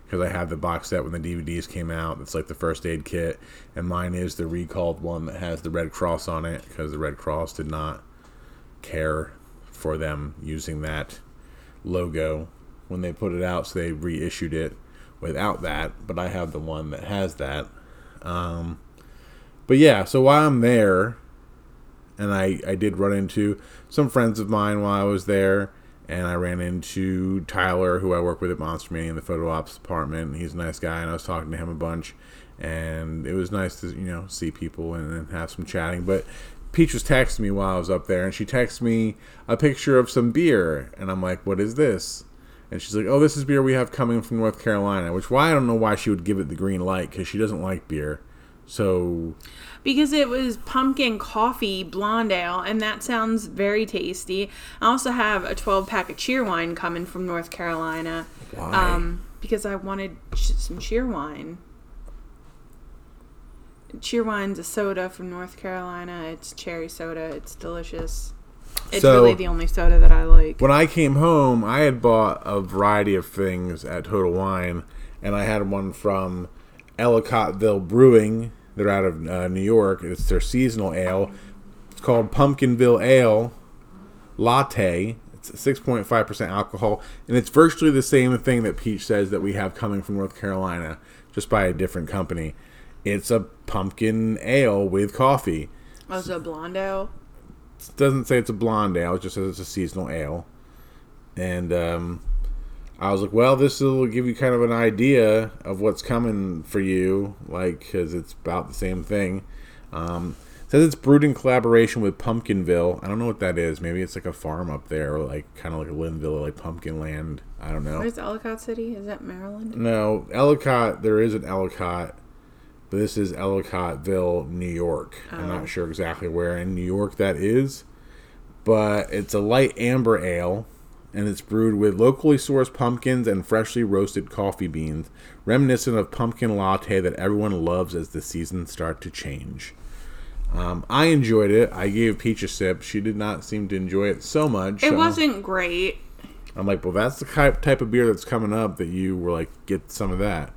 [0.04, 2.20] because I have the box set when the DVDs came out.
[2.20, 3.38] It's like the first aid kit,
[3.76, 6.98] and mine is the recalled one that has the Red Cross on it because the
[6.98, 8.02] Red Cross did not
[8.82, 9.32] care
[9.70, 11.20] for them using that
[11.84, 12.48] logo
[12.88, 14.76] when they put it out, so they reissued it
[15.20, 15.92] without that.
[16.06, 17.66] But I have the one that has that.
[18.22, 18.80] Um,
[19.70, 21.16] but yeah, so while I'm there,
[22.18, 23.56] and I, I did run into
[23.88, 25.70] some friends of mine while I was there,
[26.08, 29.48] and I ran into Tyler, who I work with at Monster Mania in the photo
[29.48, 30.34] ops department.
[30.34, 32.16] He's a nice guy, and I was talking to him a bunch,
[32.58, 36.02] and it was nice to you know see people and, and have some chatting.
[36.02, 36.24] But
[36.72, 39.14] Peach was texting me while I was up there, and she texted me
[39.46, 42.24] a picture of some beer, and I'm like, "What is this?"
[42.72, 45.52] And she's like, "Oh, this is beer we have coming from North Carolina." Which why
[45.52, 47.86] I don't know why she would give it the green light because she doesn't like
[47.86, 48.20] beer.
[48.70, 49.34] So
[49.82, 54.48] because it was pumpkin coffee blonde ale, and that sounds very tasty.
[54.80, 58.26] I also have a 12 pack of Cheerwine coming from North Carolina.
[58.52, 58.72] Why?
[58.72, 61.56] Um, because I wanted some Cheerwine.
[63.96, 66.26] Cheerwine's a soda from North Carolina.
[66.32, 67.22] It's cherry soda.
[67.34, 68.34] It's delicious.
[68.92, 70.60] It's So- really the only soda that I like.
[70.60, 74.84] when I came home, I had bought a variety of things at Total Wine,
[75.20, 76.46] and I had one from
[77.00, 78.52] Ellicottville Brewing.
[78.76, 80.02] They're out of uh, New York.
[80.02, 81.30] It's their seasonal ale.
[81.90, 83.52] It's called Pumpkinville Ale
[84.36, 85.16] Latte.
[85.34, 89.74] It's 6.5% alcohol, and it's virtually the same thing that Peach says that we have
[89.74, 90.98] coming from North Carolina,
[91.32, 92.54] just by a different company.
[93.04, 95.70] It's a pumpkin ale with coffee
[96.10, 97.10] Also, blonde ale.
[97.78, 99.14] it doesn't say it's a blonde ale.
[99.14, 100.46] It just says it's a seasonal ale.
[101.36, 102.20] And um,
[103.00, 106.62] I was like, well, this will give you kind of an idea of what's coming
[106.64, 109.42] for you, like because it's about the same thing.
[109.92, 110.36] Um,
[110.66, 113.02] it says it's brewed in collaboration with Pumpkinville.
[113.02, 113.80] I don't know what that is.
[113.80, 116.40] Maybe it's like a farm up there, or like kind of like a Linvilla, or
[116.42, 117.40] like Pumpkin Land.
[117.60, 117.98] I don't know.
[118.00, 118.94] Where's Ellicott City?
[118.94, 119.74] Is that Maryland?
[119.76, 121.02] No, Ellicott.
[121.02, 122.16] There is an Ellicott,
[122.90, 125.16] but this is Ellicottville, New York.
[125.32, 125.58] I'm Oh.
[125.58, 127.84] not sure exactly where in New York that is,
[128.64, 130.66] but it's a light amber ale,
[131.12, 135.10] and it's brewed with locally sourced pumpkins and freshly roasted coffee beans,
[135.44, 139.74] reminiscent of pumpkin latte that everyone loves as the seasons start to change.
[140.52, 141.70] Um, I enjoyed it.
[141.72, 142.82] I gave Peach a sip.
[142.82, 144.82] She did not seem to enjoy it so much.
[144.82, 145.98] It so- wasn't great.
[146.56, 149.30] I'm like, well, that's the type type of beer that's coming up that you were
[149.30, 150.52] like, get some of that.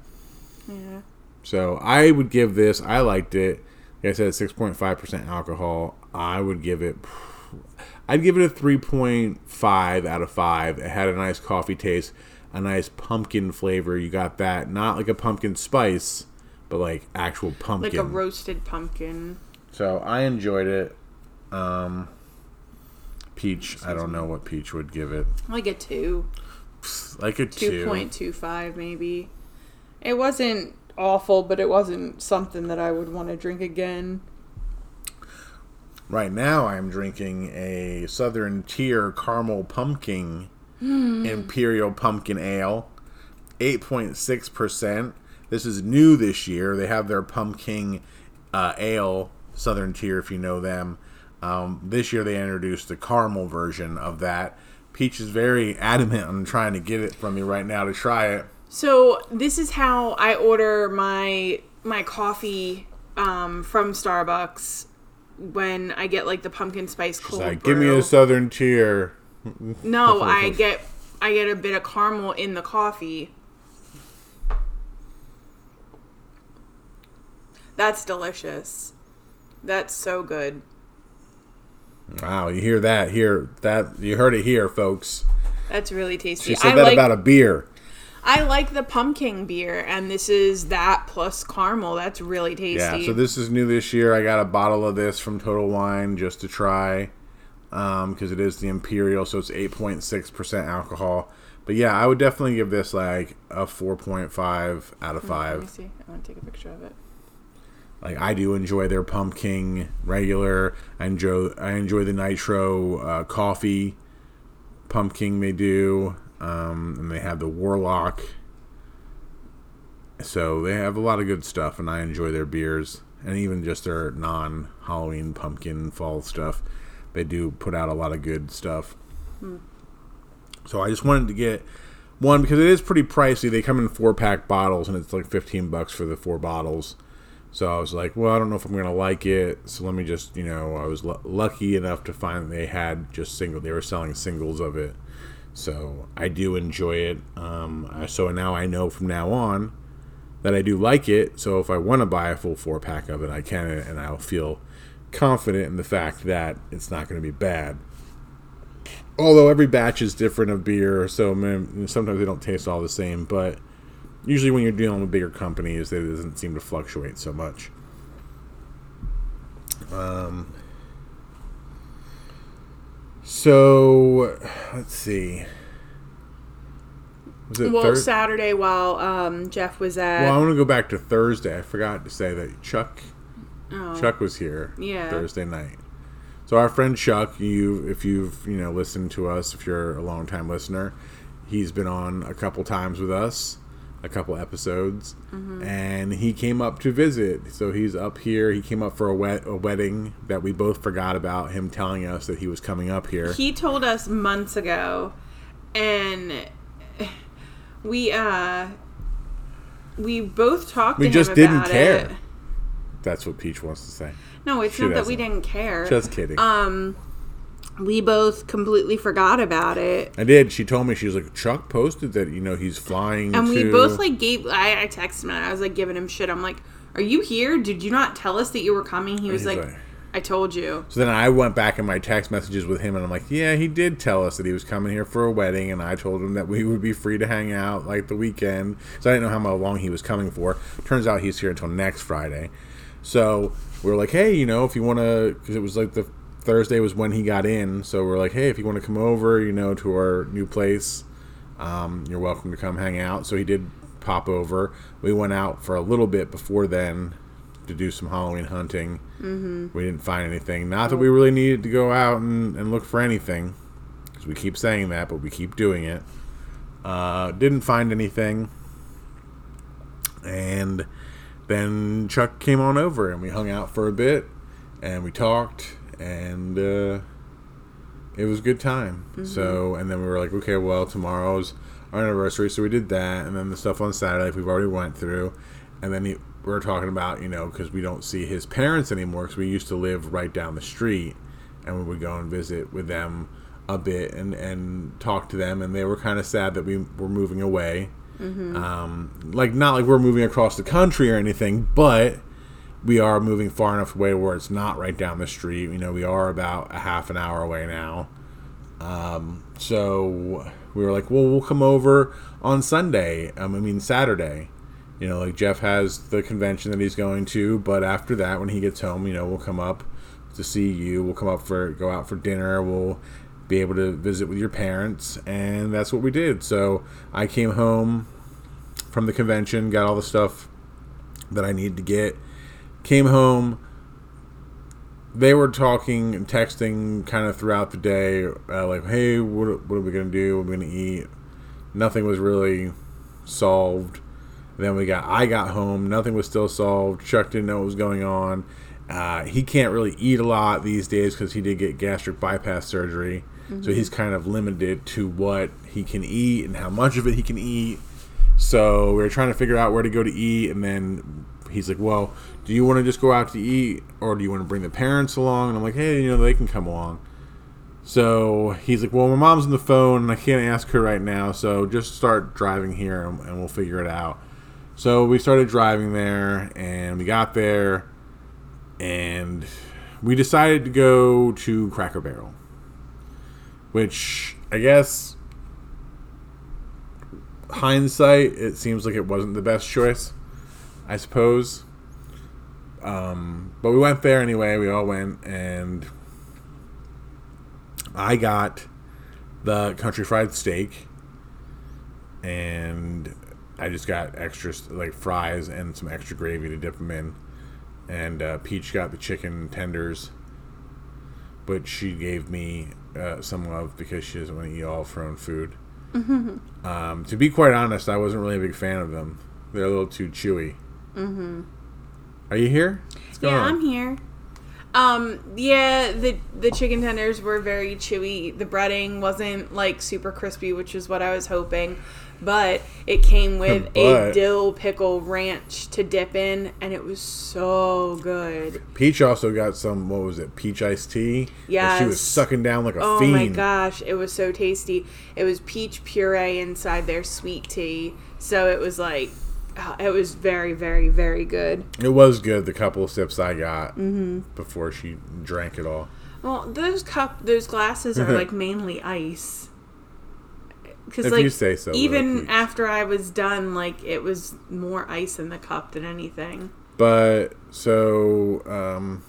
[0.68, 1.02] Yeah.
[1.44, 2.82] So I would give this.
[2.82, 3.64] I liked it.
[4.04, 5.96] Like I said, six point five percent alcohol.
[6.14, 6.96] I would give it.
[8.14, 10.78] I'd give it a three point five out of five.
[10.78, 12.14] It had a nice coffee taste,
[12.54, 13.98] a nice pumpkin flavor.
[13.98, 16.28] You got that, not like a pumpkin spice,
[16.70, 17.90] but like actual pumpkin.
[17.90, 19.40] Like a roasted pumpkin.
[19.72, 20.96] so I enjoyed it.
[21.52, 22.08] Um,
[23.34, 25.26] Peach, I don't know what Peach would give it.
[25.50, 26.30] Like a two.
[27.18, 27.84] Like a two.
[27.84, 29.30] 2.25 maybe.
[30.02, 34.22] It wasn't awful, but it wasn't something that I would want to drink again.
[36.14, 40.48] Right now, I'm drinking a Southern Tier Caramel Pumpkin
[40.80, 42.88] Imperial Pumpkin Ale,
[43.60, 45.14] 8.6%.
[45.50, 46.76] This is new this year.
[46.76, 48.00] They have their pumpkin
[48.54, 51.00] uh, ale, Southern Tier, if you know them.
[51.42, 54.56] Um, this year, they introduced the caramel version of that.
[54.94, 58.28] Peach is very adamant on trying to get it from me right now to try
[58.28, 58.46] it.
[58.70, 62.86] So this is how I order my my coffee
[63.18, 64.86] um, from Starbucks
[65.38, 69.14] when I get like the pumpkin spice It's cold like, give me a Southern Tier.
[69.84, 70.82] no, I get
[71.22, 73.32] I get a bit of caramel in the coffee.
[77.76, 78.94] That's delicious.
[79.64, 80.62] That's so good.
[82.22, 83.12] Wow, you hear that?
[83.12, 85.26] Here, that you heard it here, folks.
[85.70, 86.52] That's really tasty.
[86.52, 87.68] She said I that like about a beer.
[88.26, 91.96] I like the pumpkin beer, and this is that plus caramel.
[91.96, 93.00] That's really tasty.
[93.00, 94.14] Yeah, so this is new this year.
[94.14, 97.10] I got a bottle of this from Total Wine just to try
[97.70, 101.32] because it is the Imperial, so it's 8.6% alcohol.
[101.66, 105.54] But yeah, I would definitely give this like a 4.5 out of five.
[105.54, 105.70] Let me 5.
[105.70, 105.92] see.
[106.08, 106.94] I want to take a picture of it.
[108.02, 110.76] Like I do enjoy their pumpkin regular.
[111.00, 113.96] I enjoy I enjoy the nitro uh, coffee
[114.90, 118.22] pumpkin they do, um, and they have the warlock.
[120.22, 123.64] So they have a lot of good stuff, and I enjoy their beers, and even
[123.64, 126.62] just their non Halloween pumpkin fall stuff.
[127.14, 128.96] They do put out a lot of good stuff.
[130.66, 131.64] So I just wanted to get
[132.20, 133.50] one because it is pretty pricey.
[133.50, 136.96] They come in four pack bottles, and it's like fifteen bucks for the four bottles.
[137.52, 139.70] So I was like, well, I don't know if I'm gonna like it.
[139.70, 143.14] So let me just, you know, I was l- lucky enough to find they had
[143.14, 143.62] just single.
[143.62, 144.96] They were selling singles of it,
[145.54, 147.18] so I do enjoy it.
[147.36, 149.72] Um, so now I know from now on
[150.42, 151.40] that I do like it.
[151.40, 154.00] So if I want to buy a full four pack of it, I can, and
[154.00, 154.60] I'll feel
[155.12, 157.78] confident in the fact that it's not going to be bad.
[159.18, 161.34] Although every batch is different of beer, so
[161.86, 163.60] sometimes they don't taste all the same, but
[164.26, 167.70] usually when you're dealing with bigger companies, it doesn't seem to fluctuate so much.
[169.92, 170.52] Um,
[173.24, 174.38] So
[174.74, 175.46] let's see.
[177.50, 180.24] Was it Well, Thurs- Saturday while um, Jeff was at.
[180.24, 181.58] Well, I want to go back to Thursday.
[181.58, 183.02] I forgot to say that Chuck
[183.72, 185.10] oh, Chuck was here Yeah.
[185.10, 185.78] Thursday night.
[186.46, 190.02] So our friend Chuck, you if you've you know listened to us, if you're a
[190.02, 190.94] long time listener,
[191.48, 193.58] he's been on a couple times with us,
[194.04, 195.64] a couple episodes, Mm-hmm.
[195.64, 197.54] and he came up to visit.
[197.54, 198.52] So he's up here.
[198.52, 201.52] He came up for a, wed- a wedding that we both forgot about.
[201.52, 203.32] Him telling us that he was coming up here.
[203.34, 205.14] he told us months ago,
[205.74, 206.34] and
[207.84, 208.68] we uh
[209.98, 211.00] we both talked.
[211.00, 212.08] We just didn't care.
[212.08, 212.12] It.
[213.04, 214.12] That's what Peach wants to say.
[214.46, 215.88] No, it's She not that we didn't care.
[215.88, 216.38] Just kidding.
[216.40, 216.96] um,
[217.80, 220.14] we both completely forgot about it.
[220.18, 220.52] I did.
[220.52, 223.36] She told me she was like Chuck posted that you know he's flying.
[223.36, 224.46] And we both like gave.
[224.48, 226.30] I, I texted him and I was like giving him shit.
[226.30, 226.58] I'm like,
[226.96, 227.58] "Are you here?
[227.58, 229.76] Did you not tell us that you were coming?" He was like, like-
[230.14, 233.04] "I told you." So then I went back in my text messages with him, and
[233.04, 235.72] I'm like, yeah, he did tell us that he was coming here for a wedding,
[235.72, 238.78] and I told him that we would be free to hang out like the weekend.
[239.00, 240.58] So I didn't know how long he was coming for.
[240.86, 242.52] Turns out he's here until next Friday.
[243.02, 243.52] So
[243.84, 246.06] we were like, hey, you know, if you want to, because it was like the
[246.44, 247.84] Thursday was when he got in.
[247.84, 250.46] So we're like, hey, if you want to come over, you know, to our new
[250.46, 251.04] place,
[251.60, 253.26] um, you're welcome to come hang out.
[253.26, 254.74] So he did pop over.
[255.02, 257.16] We went out for a little bit before then
[257.68, 259.00] to do some Halloween hunting.
[259.20, 259.68] Mm-hmm.
[259.74, 260.70] We didn't find anything.
[260.70, 263.56] Not that we really needed to go out and, and look for anything,
[264.06, 266.04] because we keep saying that, but we keep doing it.
[266.84, 268.50] Uh, didn't find anything.
[270.26, 270.86] And
[271.48, 274.26] then Chuck came on over and we hung out for a bit
[274.82, 277.00] and we talked and uh,
[278.18, 279.06] it was a good time.
[279.26, 281.54] So, and then we were like, okay, well, tomorrow's
[281.92, 284.98] our anniversary, so we did that, and then the stuff on Saturday we've already went
[284.98, 285.34] through,
[285.82, 286.14] and then he,
[286.44, 289.48] we were talking about you know because we don't see his parents anymore because we
[289.48, 291.16] used to live right down the street,
[291.66, 293.30] and we would go and visit with them
[293.70, 296.78] a bit and and talk to them, and they were kind of sad that we
[296.78, 297.90] were moving away.
[298.56, 302.18] Um, like not like we're moving across the country or anything, but
[302.84, 305.70] we are moving far enough away where it's not right down the street.
[305.70, 308.10] You know, we are about a half an hour away now.
[308.80, 313.32] Um, so we were like, well, we'll come over on Sunday.
[313.38, 314.50] Um, I mean, Saturday.
[315.00, 318.50] You know, like Jeff has the convention that he's going to, but after that, when
[318.50, 319.84] he gets home, you know, we'll come up
[320.36, 321.04] to see you.
[321.04, 322.62] We'll come up for go out for dinner.
[322.62, 323.00] We'll
[323.48, 326.44] be able to visit with your parents, and that's what we did.
[326.44, 328.08] So I came home
[328.92, 330.48] from the convention, got all the stuff
[331.32, 332.16] that I needed to get,
[332.84, 333.60] came home.
[335.16, 339.76] They were talking and texting kind of throughout the day, uh, like, "Hey, what, what
[339.78, 340.38] are we gonna do?
[340.38, 341.08] What are we gonna eat?"
[341.74, 342.72] Nothing was really
[343.26, 344.00] solved.
[344.58, 347.06] Then we got, I got home, nothing was still solved.
[347.06, 348.44] Chuck didn't know what was going on.
[348.90, 352.68] Uh, he can't really eat a lot these days because he did get gastric bypass
[352.68, 353.24] surgery,
[353.64, 357.16] so he's kind of limited to what he can eat and how much of it
[357.16, 357.80] he can eat.
[358.38, 361.70] So we were trying to figure out where to go to eat, and then he's
[361.70, 362.14] like, "Well,
[362.46, 364.62] do you want to just go out to eat, or do you want to bring
[364.62, 367.00] the parents along?" And I'm like, "Hey, you know, they can come along."
[367.84, 371.02] So he's like, "Well, my mom's on the phone, and I can't ask her right
[371.02, 371.32] now.
[371.32, 374.20] So just start driving here, and, and we'll figure it out."
[374.76, 377.90] So we started driving there, and we got there,
[378.80, 379.46] and
[380.02, 382.34] we decided to go to Cracker Barrel,
[383.72, 385.16] which I guess
[387.50, 390.14] hindsight, it seems like it wasn't the best choice.
[390.88, 391.64] I suppose.
[392.84, 394.58] Um, but we went there anyway.
[394.58, 395.86] We all went, and
[397.96, 398.68] I got
[399.44, 400.88] the country fried steak,
[402.24, 403.16] and
[403.58, 407.16] I just got extra like fries and some extra gravy to dip them in.
[407.88, 410.12] And uh, Peach got the chicken tenders,
[411.46, 414.92] but she gave me uh, some love because she doesn't want to eat all of
[414.92, 415.56] her own food.
[416.66, 419.20] Um, to be quite honest, I wasn't really a big fan of them.
[419.54, 420.56] They're a little too chewy.
[420.96, 421.42] Mm-hmm.
[422.34, 422.82] Are you here?
[423.22, 423.48] Yeah, on?
[423.48, 423.96] I'm here.
[424.74, 428.36] Um, yeah, the the chicken tenders were very chewy.
[428.36, 431.78] The breading wasn't like super crispy, which is what I was hoping.
[432.24, 437.00] But it came with a But- dill pickle ranch to dip in, and it was
[437.00, 438.64] so good.
[438.74, 439.88] Peach also got some.
[439.90, 440.36] What was it?
[440.36, 441.28] Peach iced tea.
[441.48, 442.02] Yeah, she was Yes.
[442.02, 442.94] sucking down like a fiend.
[442.96, 443.14] Oh fiend.
[443.14, 444.88] my gosh, it was so tasty.
[445.16, 449.12] It was peach puree inside their sweet tea, so it was like,
[449.58, 451.64] uh, it was very, very, very good.
[451.80, 452.46] It was good.
[452.46, 454.20] The couple of sips I got Mm-hmm.
[454.36, 455.90] before she drank it all.
[456.22, 459.50] Well, those cup, those glasses are like mainly ice.
[460.86, 465.18] Because like you say so, even after I was done, like it was more ice
[465.20, 466.52] in the cup than anything.
[466.78, 469.04] But so um,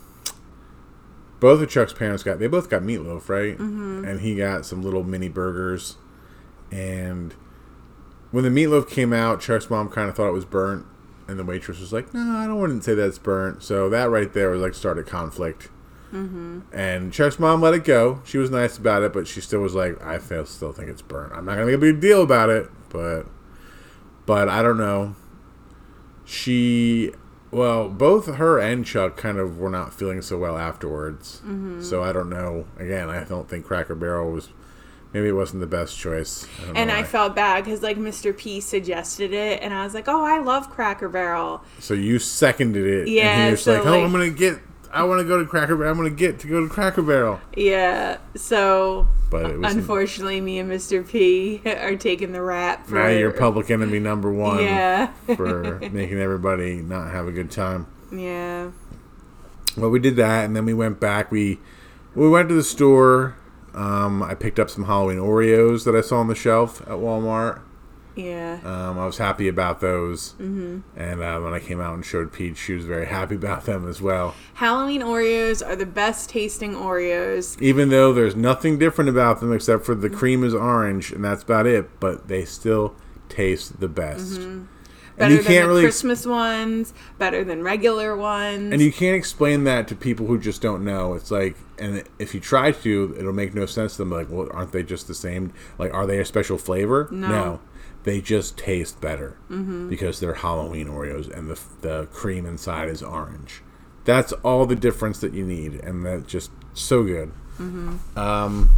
[1.41, 3.55] both of Chuck's parents got they both got meatloaf, right?
[3.55, 4.05] Mm-hmm.
[4.05, 5.97] And he got some little mini burgers.
[6.73, 7.35] And
[8.35, 10.85] when the meatloaf came out, Chuck's mom kind of thought it was burnt,
[11.29, 14.11] and the waitress was like, "No, I don't want to say that's burnt." So that
[14.11, 15.69] right there was like started conflict.
[16.13, 16.61] Mm-hmm.
[16.73, 18.23] And Chuck's mom let it go.
[18.25, 21.01] She was nice about it, but she still was like, "I feel, still think it's
[21.01, 21.33] burnt.
[21.33, 23.27] I'm not gonna make a big deal about it." But,
[24.27, 25.15] but I don't know.
[26.25, 27.13] She
[27.53, 31.41] well, both her and Chuck kind of were not feeling so well afterwards.
[31.45, 31.83] Mm-hmm.
[31.83, 32.67] So I don't know.
[32.77, 34.49] Again, I don't think Cracker Barrel was.
[35.15, 36.47] Maybe it wasn't the best choice.
[36.61, 38.37] I and I felt bad because like Mr.
[38.37, 42.85] P suggested it, and I was like, "Oh, I love Cracker Barrel." So you seconded
[42.85, 43.09] it.
[43.09, 43.35] Yeah.
[43.35, 44.59] And he was so like, "Oh, like, I'm gonna get
[44.95, 45.91] I want to go to Cracker Barrel.
[45.91, 47.41] I'm going to get to go to Cracker Barrel.
[47.57, 48.19] Yeah.
[48.37, 51.07] So, but unfortunately, me and Mr.
[51.07, 52.95] P are taking the rap for.
[52.95, 54.63] Now you're public enemy number one.
[54.63, 55.13] Yeah.
[55.37, 57.89] for making everybody not have a good time.
[58.13, 58.71] Yeah.
[59.77, 61.33] Well, we did that, and then we went back.
[61.33, 61.59] We
[62.15, 63.35] we went to the store.
[63.75, 67.63] Um, I picked up some Halloween Oreos that I saw on the shelf at Walmart.
[68.17, 68.61] Yeah.
[68.65, 70.35] Um, I was happy about those.
[70.35, 70.81] Mm-hmm.
[70.97, 73.89] And uh, when I came out and showed Peach, she was very happy about them
[73.89, 74.35] as well.
[74.55, 77.61] Halloween Oreos are the best tasting Oreos.
[77.61, 81.43] Even though there's nothing different about them except for the cream is orange, and that's
[81.43, 82.95] about it, but they still
[83.29, 84.39] taste the best.
[84.39, 84.67] Mm-hmm.
[85.17, 88.73] Better than the really Christmas ones, better than regular ones.
[88.73, 91.15] And you can't explain that to people who just don't know.
[91.15, 94.11] It's like, and if you try to, it'll make no sense to them.
[94.11, 95.53] Like, well, aren't they just the same?
[95.79, 97.09] Like, are they a special flavor?
[97.13, 97.29] No.
[97.29, 97.61] no
[98.05, 99.89] they just taste better mm-hmm.
[99.89, 103.63] because they're Halloween Oreos and the the cream inside is orange.
[104.05, 107.33] That's all the difference that you need, and that's just so good.
[107.59, 108.19] Mm-hmm.
[108.19, 108.71] Um,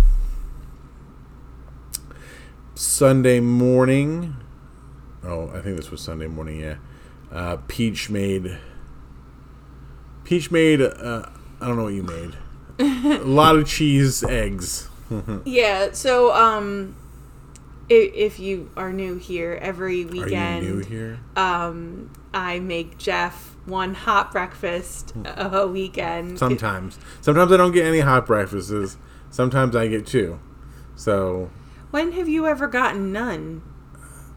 [2.75, 4.37] Sunday morning.
[5.27, 6.61] Oh, I think this was Sunday morning.
[6.61, 6.77] Yeah,
[7.33, 8.59] uh, Peach made.
[10.25, 10.81] Peach made.
[10.81, 11.29] Uh,
[11.61, 12.37] I don't know what you made.
[12.79, 14.89] a lot of cheese eggs.
[15.45, 15.93] yeah.
[15.93, 16.97] So um
[17.89, 21.21] if you are new here, every weekend, Are you new here?
[21.37, 26.39] Um, I make Jeff one hot breakfast a weekend.
[26.39, 28.97] Sometimes, sometimes I don't get any hot breakfasts.
[29.31, 30.41] Sometimes I get two.
[30.97, 31.51] So,
[31.91, 33.63] when have you ever gotten none?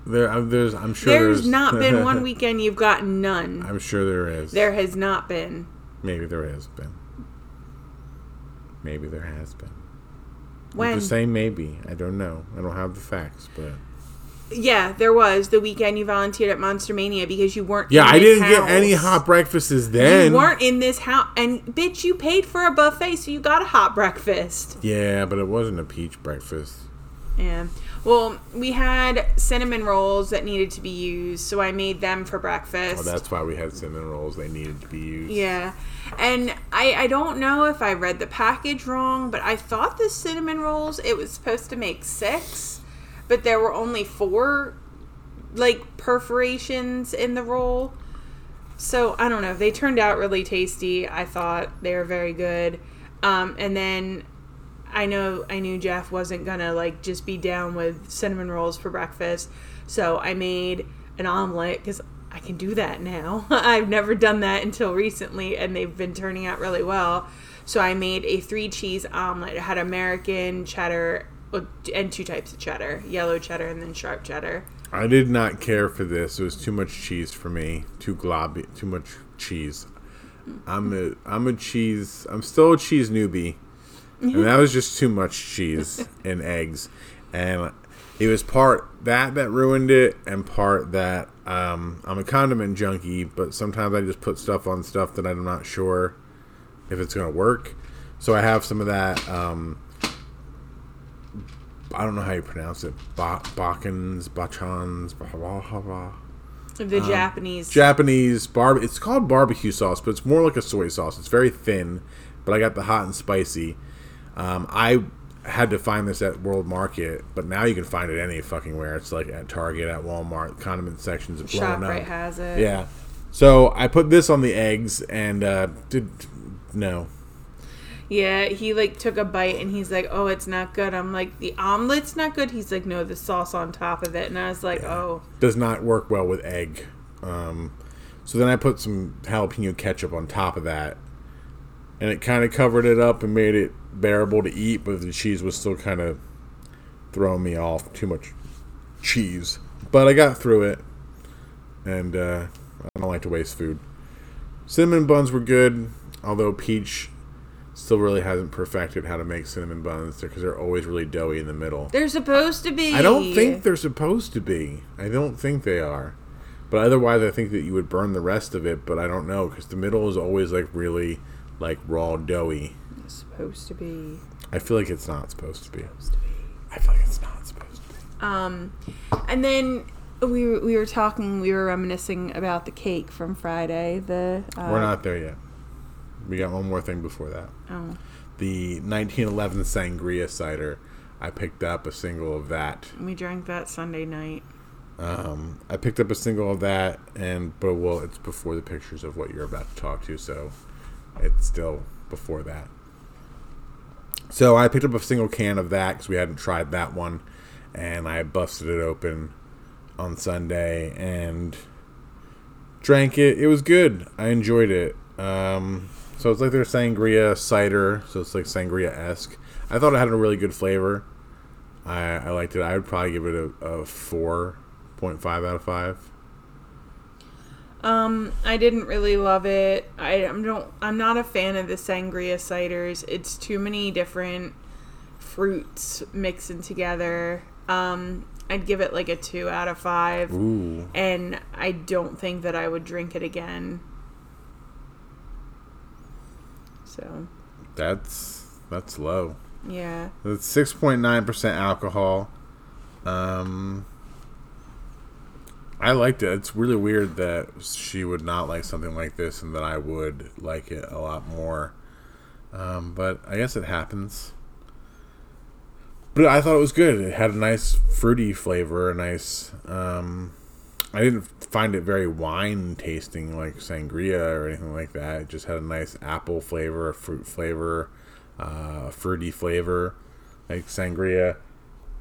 [0.06, 0.74] There, uh, there's.
[0.74, 3.64] I'm sure there's, there's not been one weekend you've gotten none.
[3.68, 4.52] I'm sure there is.
[4.52, 5.68] There has not been.
[6.02, 6.94] Maybe there has been.
[8.84, 9.74] Maybe there has been.
[10.74, 11.00] When?
[11.00, 11.80] The same, maybe.
[11.88, 12.46] I don't know.
[12.58, 13.74] I don't have the facts, but.
[14.52, 17.92] Yeah, there was the weekend you volunteered at Monster Mania because you weren't.
[17.92, 18.52] Yeah, I didn't house.
[18.52, 20.32] get any hot breakfasts then.
[20.32, 23.62] You weren't in this house, and bitch, you paid for a buffet, so you got
[23.62, 24.80] a hot breakfast.
[24.82, 26.80] Yeah, but it wasn't a peach breakfast.
[27.38, 27.68] Yeah.
[28.04, 32.40] Well, we had cinnamon rolls that needed to be used, so I made them for
[32.40, 33.00] breakfast.
[33.00, 34.36] Oh, that's why we had cinnamon rolls.
[34.36, 35.34] They needed to be used.
[35.34, 35.74] Yeah.
[36.18, 40.10] And I, I don't know if I read the package wrong, but I thought the
[40.10, 42.82] cinnamon rolls, it was supposed to make six,
[43.28, 44.78] but there were only four,
[45.54, 47.94] like, perforations in the roll.
[48.78, 49.54] So I don't know.
[49.54, 51.08] They turned out really tasty.
[51.08, 52.80] I thought they were very good.
[53.22, 54.24] Um, and then
[54.92, 58.90] I know I knew Jeff wasn't gonna like just be down with cinnamon rolls for
[58.90, 59.50] breakfast,
[59.88, 60.86] so I made
[61.18, 63.46] an omelet because I can do that now.
[63.50, 67.28] I've never done that until recently, and they've been turning out really well.
[67.66, 69.54] So I made a three cheese omelet.
[69.54, 71.28] It had American cheddar
[71.94, 74.66] and two types of cheddar, yellow cheddar and then sharp cheddar.
[74.92, 76.40] I did not care for this.
[76.40, 77.86] It was too much cheese for me.
[78.00, 78.74] Too globby.
[78.76, 79.86] Too much cheese.
[80.66, 82.26] I'm a I'm a cheese.
[82.30, 83.56] I'm still a cheese newbie
[84.22, 86.90] and that was just too much cheese and eggs,
[87.34, 87.72] and
[88.20, 93.24] it was part that that ruined it, and part that um, I'm a condiment junkie,
[93.24, 96.16] but sometimes I just put stuff on stuff that I'm not sure
[96.90, 97.76] if it's gonna work.
[98.20, 99.28] So I have some of that.
[99.30, 99.80] Um,
[101.94, 102.94] I don't know how you pronounce it.
[103.16, 106.12] Ba- Bakans, bachans, blah, blah, blah, blah.
[106.78, 108.84] The um, Japanese Japanese barb.
[108.84, 111.18] It's called barbecue sauce, but it's more like a soy sauce.
[111.18, 112.02] It's very thin,
[112.46, 113.76] but I got the hot and spicy
[114.36, 115.04] um, I
[115.44, 118.78] had to find this at World Market, but now you can find it any fucking
[118.78, 118.96] where.
[118.96, 122.08] It's like at Target, at Walmart, condiment sections have blown ShopRite up.
[122.08, 122.60] has it.
[122.60, 122.88] Yeah.
[123.32, 126.10] So I put this on the eggs and uh, did
[126.74, 127.08] no.
[128.10, 131.38] Yeah, he like took a bite and he's like, "Oh, it's not good." I'm like,
[131.40, 134.50] "The omelet's not good." He's like, "No, the sauce on top of it." And I
[134.50, 134.94] was like, yeah.
[134.94, 136.86] "Oh." Does not work well with egg.
[137.22, 137.72] Um,
[138.26, 140.98] so then I put some jalapeno ketchup on top of that,
[142.02, 145.12] and it kind of covered it up and made it bearable to eat, but the
[145.12, 146.20] cheese was still kind of
[147.12, 147.92] throwing me off.
[147.94, 148.34] Too much
[149.02, 149.60] cheese,
[149.92, 150.80] but I got through it,
[151.86, 152.48] and uh,
[152.84, 153.80] I don't like to waste food.
[154.66, 155.90] Cinnamon buns were good,
[156.24, 157.10] although peach
[157.74, 161.48] still really hasn't perfected how to make cinnamon buns because they're always really doughy in
[161.48, 161.88] the middle.
[161.88, 162.94] They're supposed to be.
[162.94, 164.84] I don't think they're supposed to be.
[164.98, 166.16] I don't think they are.
[166.70, 168.86] But otherwise, I think that you would burn the rest of it.
[168.86, 171.20] But I don't know because the middle is always like really
[171.60, 172.76] like raw doughy.
[173.10, 174.18] Supposed to be.
[174.52, 175.84] I feel like it's not supposed to be.
[176.72, 177.96] I feel like it's not supposed to be.
[178.22, 178.74] Um,
[179.28, 179.86] and then
[180.22, 181.42] we were, we were talking.
[181.42, 184.00] We were reminiscing about the cake from Friday.
[184.00, 185.36] The uh, We're not there yet.
[186.28, 187.50] We got one more thing before that.
[187.70, 187.98] Oh,
[188.38, 190.78] The 1911 Sangria cider.
[191.22, 192.88] I picked up a single of that.
[193.00, 194.44] we drank that Sunday night.
[195.00, 199.04] Um, I picked up a single of that, and but well, it's before the pictures
[199.04, 200.52] of what you're about to talk to, so
[201.20, 202.68] it's still before that.
[204.30, 207.22] So I picked up a single can of that because we hadn't tried that one,
[207.74, 209.34] and I busted it open
[209.98, 211.58] on Sunday and
[212.82, 213.38] drank it.
[213.40, 214.08] It was good.
[214.18, 214.96] I enjoyed it.
[215.18, 219.38] Um, so it's like their sangria cider, so it's like sangria esque.
[219.70, 221.04] I thought it had a really good flavor.
[221.86, 222.62] I, I liked it.
[222.62, 224.58] I would probably give it a, a four
[224.98, 226.09] point five out of five.
[227.82, 229.90] Um, I didn't really love it.
[229.98, 230.68] I am don't.
[230.82, 233.06] I'm not a fan of the sangria ciders.
[233.08, 234.54] It's too many different
[235.18, 237.44] fruits mixing together.
[237.70, 242.42] Um, I'd give it like a two out of five, Ooh, and I don't think
[242.42, 243.80] that I would drink it again.
[246.84, 247.28] So,
[247.76, 249.36] that's that's low.
[249.68, 250.10] yeah.
[250.26, 252.30] It's six point nine percent alcohol.
[253.06, 253.86] Um,
[255.80, 256.34] I liked it.
[256.34, 260.32] It's really weird that she would not like something like this, and that I would
[260.38, 261.74] like it a lot more.
[262.52, 264.34] Um, but I guess it happens.
[266.14, 267.00] But I thought it was good.
[267.00, 269.52] It had a nice fruity flavor, a nice.
[269.66, 270.34] Um,
[270.92, 275.22] I didn't find it very wine tasting like sangria or anything like that.
[275.22, 277.90] It just had a nice apple flavor, a fruit flavor,
[278.40, 279.96] uh, fruity flavor,
[280.50, 281.38] like sangria.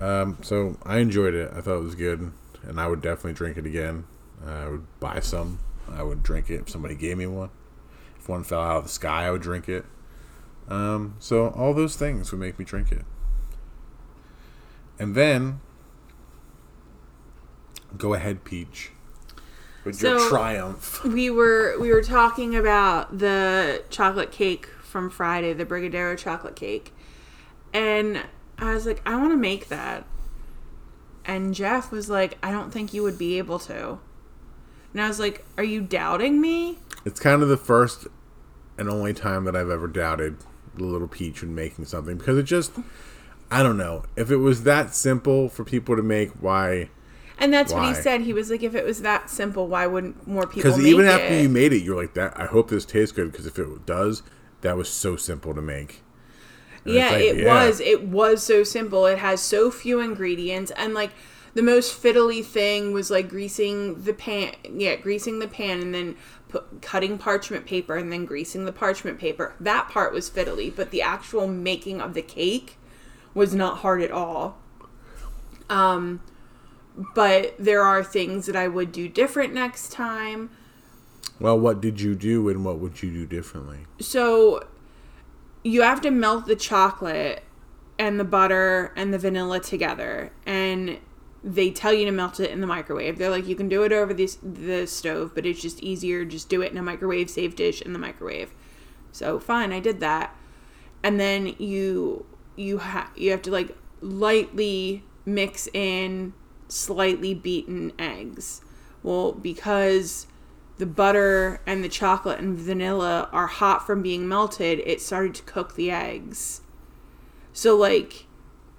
[0.01, 1.53] Um, so I enjoyed it.
[1.55, 2.33] I thought it was good,
[2.63, 4.05] and I would definitely drink it again.
[4.45, 5.59] Uh, I would buy some.
[5.91, 7.51] I would drink it if somebody gave me one.
[8.19, 9.85] If one fell out of the sky, I would drink it.
[10.69, 13.05] Um, so all those things would make me drink it.
[14.99, 15.61] And then,
[17.97, 18.91] go ahead, Peach,
[19.85, 21.03] with your triumph.
[21.05, 26.93] we were we were talking about the chocolate cake from Friday, the Brigadeiro chocolate cake,
[27.73, 28.25] and
[28.59, 30.05] I was like, I want to make that,
[31.29, 34.01] and Jeff was like, I don't think you would be able to,
[34.93, 36.79] and I was like, Are you doubting me?
[37.05, 38.09] It's kind of the first
[38.77, 40.39] and only time that I've ever doubted
[40.75, 42.73] the little Peach in making something because it just,
[43.51, 44.05] I don't know.
[44.17, 46.91] If it was that simple for people to make, why?
[47.39, 48.23] And that's what he said.
[48.23, 50.71] He was like, If it was that simple, why wouldn't more people?
[50.71, 51.11] Because even it?
[51.11, 52.39] after you made it, you're like that.
[52.39, 54.23] I hope this tastes good because if it does,
[54.63, 56.03] that was so simple to make.
[56.89, 57.55] And yeah, like, it yeah.
[57.55, 57.81] was.
[57.81, 59.05] It was so simple.
[59.07, 61.11] It has so few ingredients, and like
[61.55, 64.55] the most fiddly thing was like greasing the pan.
[64.65, 66.17] Yeah, greasing the pan, and then
[66.49, 69.55] put, cutting parchment paper, and then greasing the parchment paper.
[69.61, 72.79] That part was fiddly, but the actual making of the cake
[73.35, 74.59] was not hard at all.
[75.69, 76.23] Um,
[77.15, 80.51] but there are things that I would do different next time.
[81.39, 83.81] Well, what did you do, and what would you do differently?
[84.01, 84.67] So
[85.69, 87.43] you have to melt the chocolate
[87.99, 90.99] and the butter and the vanilla together and
[91.45, 93.19] they tell you to melt it in the microwave.
[93.19, 96.49] They're like you can do it over this the stove, but it's just easier just
[96.49, 98.53] do it in a microwave safe dish in the microwave.
[99.13, 100.35] So fine, I did that.
[101.03, 106.33] And then you you ha- you have to like lightly mix in
[106.69, 108.61] slightly beaten eggs.
[109.03, 110.27] Well, because
[110.79, 115.43] the butter and the chocolate and vanilla are hot from being melted, it started to
[115.43, 116.63] cook the eggs.
[117.53, 118.27] So like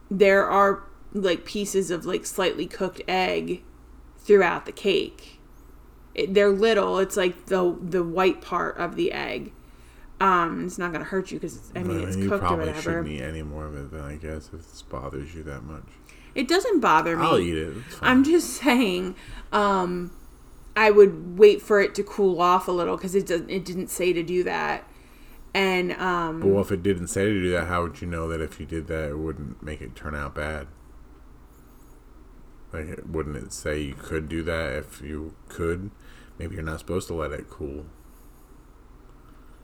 [0.09, 0.83] there are
[1.13, 3.63] like pieces of like slightly cooked egg
[4.17, 5.39] throughout the cake.
[6.15, 6.99] It, they're little.
[6.99, 9.51] It's like the the white part of the egg.
[10.21, 12.81] Um, it's not gonna hurt you because I mean it's you cooked or probably whatever.
[12.81, 15.85] shouldn't eat any more of it then, I guess, if this bothers you that much.
[16.35, 17.25] It doesn't bother me.
[17.25, 17.73] I'll eat it.
[18.01, 19.15] I'm just saying,
[19.51, 20.11] um,
[20.75, 23.49] I would wait for it to cool off a little because it doesn't.
[23.49, 24.85] It didn't say to do that,
[25.53, 28.41] and um, Well, if it didn't say to do that, how would you know that
[28.41, 30.67] if you did that, it wouldn't make it turn out bad?
[32.71, 35.89] Like, wouldn't it say you could do that if you could?
[36.37, 37.85] Maybe you're not supposed to let it cool.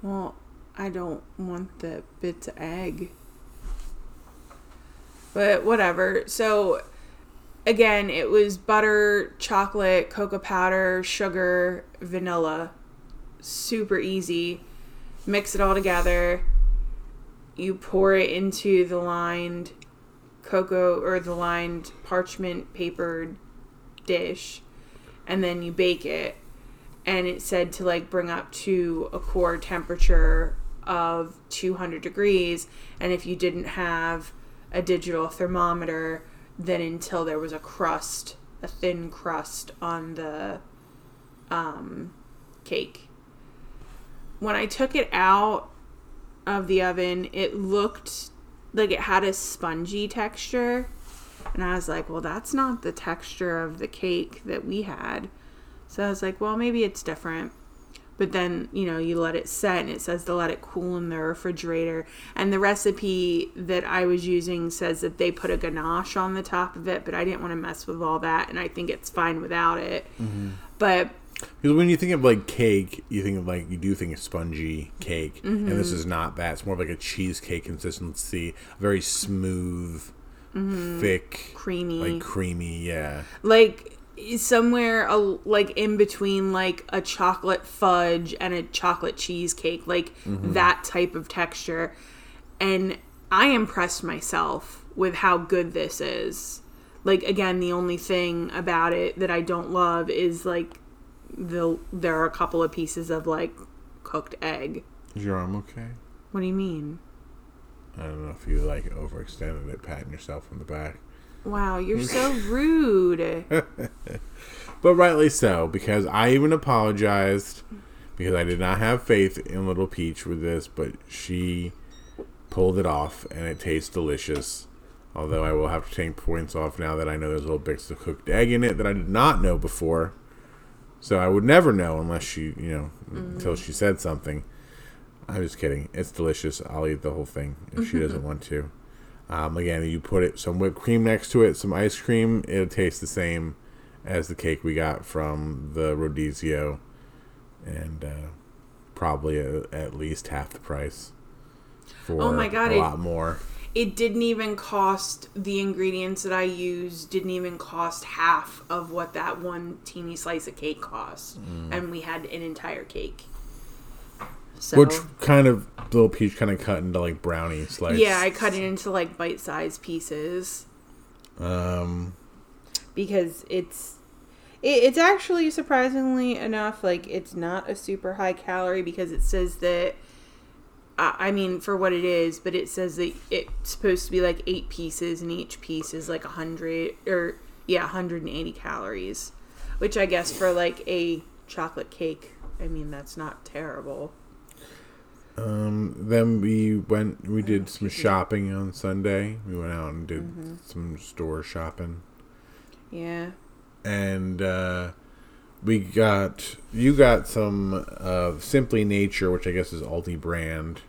[0.02, 0.36] well,
[0.78, 3.12] I don't want the bit to egg,
[5.34, 6.24] but whatever.
[6.28, 6.82] So
[7.66, 12.72] again, it was butter, chocolate, cocoa powder, sugar, vanilla.
[13.40, 14.62] Super easy.
[15.26, 16.44] Mix it all together.
[17.56, 19.72] you pour it into the lined
[20.44, 23.36] cocoa or the lined parchment papered
[24.06, 24.62] dish
[25.26, 26.36] and then you bake it
[27.06, 32.68] and it said to like bring up to a core temperature of 200 degrees
[33.00, 34.32] and if you didn't have
[34.72, 36.22] a digital thermometer
[36.58, 40.60] then until there was a crust a thin crust on the
[41.52, 42.14] um,
[42.64, 43.08] cake.
[44.40, 45.70] When i took it out
[46.48, 48.30] of the oven it looked
[48.74, 50.90] like it had a spongy texture.
[51.54, 55.30] And i was like well that's not the texture of the cake that we had.
[55.88, 57.52] So I was like, well, maybe it's different.
[58.18, 60.96] But then, you know, you let it set and it says to let it cool
[60.96, 62.06] in the refrigerator.
[62.36, 66.44] And the recipe that I was using says that they put a ganache on the
[66.44, 68.50] top of it, but I didn't want to mess with all that.
[68.50, 70.06] And I think it's fine without it.
[70.80, 71.10] But
[71.62, 74.20] Because when you think of like cake, you think of like you do think of
[74.20, 75.96] spongy cake, and this Mm-hmm.
[75.96, 76.54] is not that.
[76.54, 80.02] It's more of like a cheesecake consistency, very smooth,
[80.54, 81.58] thick, Mm-hmm.
[81.58, 82.00] creamy.
[82.14, 82.78] like creamy.
[82.88, 83.98] Yeah, like
[84.38, 90.54] somewhere a, like in between like a chocolate fudge and a chocolate cheesecake like mm-hmm.
[90.54, 91.96] that type of texture.
[92.60, 92.98] And
[93.32, 96.62] i impressed myself with how good this is.
[97.04, 100.80] Like again the only thing about it that i don't love is like
[101.38, 103.56] the there are a couple of pieces of like
[104.04, 104.84] cooked egg.
[105.16, 105.90] Is your arm okay?
[106.36, 107.00] what do you mean?
[107.98, 111.00] I don't know if you like overextended it, patting yourself on the back.
[111.46, 113.46] Wow you're so rude
[114.86, 117.64] But rightly so, because I even apologized
[118.16, 121.72] because I did not have faith in Little Peach with this, but she
[122.52, 124.68] pulled it off and it tastes delicious.
[125.16, 127.90] Although I will have to take points off now that I know there's little bits
[127.90, 130.14] of cooked egg in it that I did not know before.
[131.00, 134.44] So I would never know unless she, you know, until she said something.
[135.28, 135.90] I'm just kidding.
[135.94, 136.62] It's delicious.
[136.70, 138.70] I'll eat the whole thing if she doesn't want to.
[139.30, 142.44] Um, again, you put it some whipped cream next to it, some ice cream.
[142.48, 143.56] It'll taste the same
[144.06, 146.80] as the cake we got from the Rodizio,
[147.66, 148.28] and uh,
[148.94, 151.12] probably a, at least half the price.
[152.06, 153.40] For Oh my God, a it- lot more.
[153.74, 159.14] it didn't even cost the ingredients that I used didn't even cost half of what
[159.14, 161.40] that one teeny slice of cake cost,
[161.72, 163.26] and we had an entire cake.
[164.60, 168.00] So Which kind of little peach kind of cut into like brownie slices.
[168.00, 170.66] yeah, I cut it into like bite-sized pieces
[171.40, 172.16] Um,
[172.94, 173.96] because it's
[174.62, 179.58] it, it's actually surprisingly enough like it's not a super high calorie because it says
[179.58, 179.96] that
[180.98, 184.22] I I mean, for what it is, but it says that it's supposed to be
[184.22, 187.36] like eight pieces, and each piece is like a hundred or
[187.68, 189.32] yeah, 180 calories,
[189.80, 194.14] which I guess for like a chocolate cake, I mean that's not terrible.
[195.38, 197.28] Um, then we went.
[197.28, 199.38] We did some shopping on Sunday.
[199.48, 200.54] We went out and did Mm-hmm.
[200.66, 202.02] some store shopping.
[202.92, 203.32] Yeah,
[203.84, 204.92] and uh,
[205.64, 210.82] we got you got some uh, Simply Nature, which I guess is Aldi brand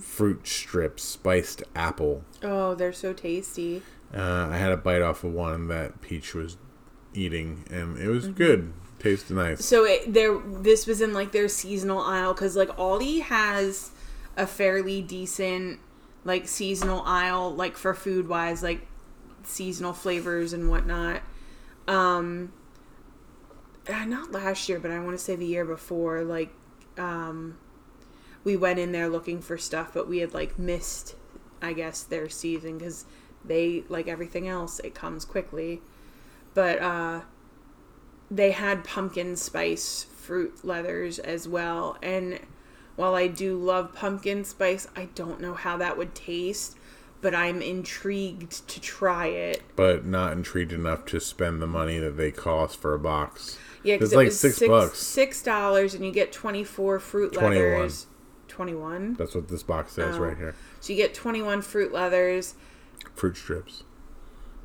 [0.00, 2.24] fruit strips, spiced apple.
[2.42, 3.82] oh, they're so tasty.
[4.12, 6.56] Uh, I had a bite off of one that Peach was
[7.14, 8.72] eating, and it was good.
[9.00, 9.64] Tasted nice.
[9.64, 13.90] So it, there, this was in like their seasonal aisle because like Aldi has
[14.36, 15.80] a fairly decent
[16.24, 18.86] like seasonal aisle, like for food wise, like
[19.42, 21.22] seasonal flavors and whatnot.
[21.88, 22.52] Um,
[23.88, 26.22] uh, not last year, but I want to say the year before.
[26.22, 26.52] Like,
[26.98, 27.56] um,
[28.44, 31.14] we went in there looking for stuff, but we had like missed,
[31.62, 33.06] I guess, their season because
[33.44, 35.80] they like everything else, it comes quickly.
[36.52, 37.20] But uh,
[38.30, 41.96] they had pumpkin spice fruit leathers as well.
[42.02, 42.38] And
[42.96, 46.76] while I do love pumpkin spice, I don't know how that would taste,
[47.20, 49.62] but I'm intrigued to try it.
[49.74, 53.58] But not intrigued enough to spend the money that they cost for a box.
[53.82, 54.98] Yeah, because It's it like six six bucks.
[54.98, 57.54] Six dollars, and you get twenty four fruit 21.
[57.72, 58.06] leathers.
[58.46, 59.14] Twenty one.
[59.14, 60.20] That's what this box says Oh.
[60.20, 60.54] right here.
[60.80, 62.54] So you get twenty one fruit leathers.
[63.14, 63.84] Fruit strips.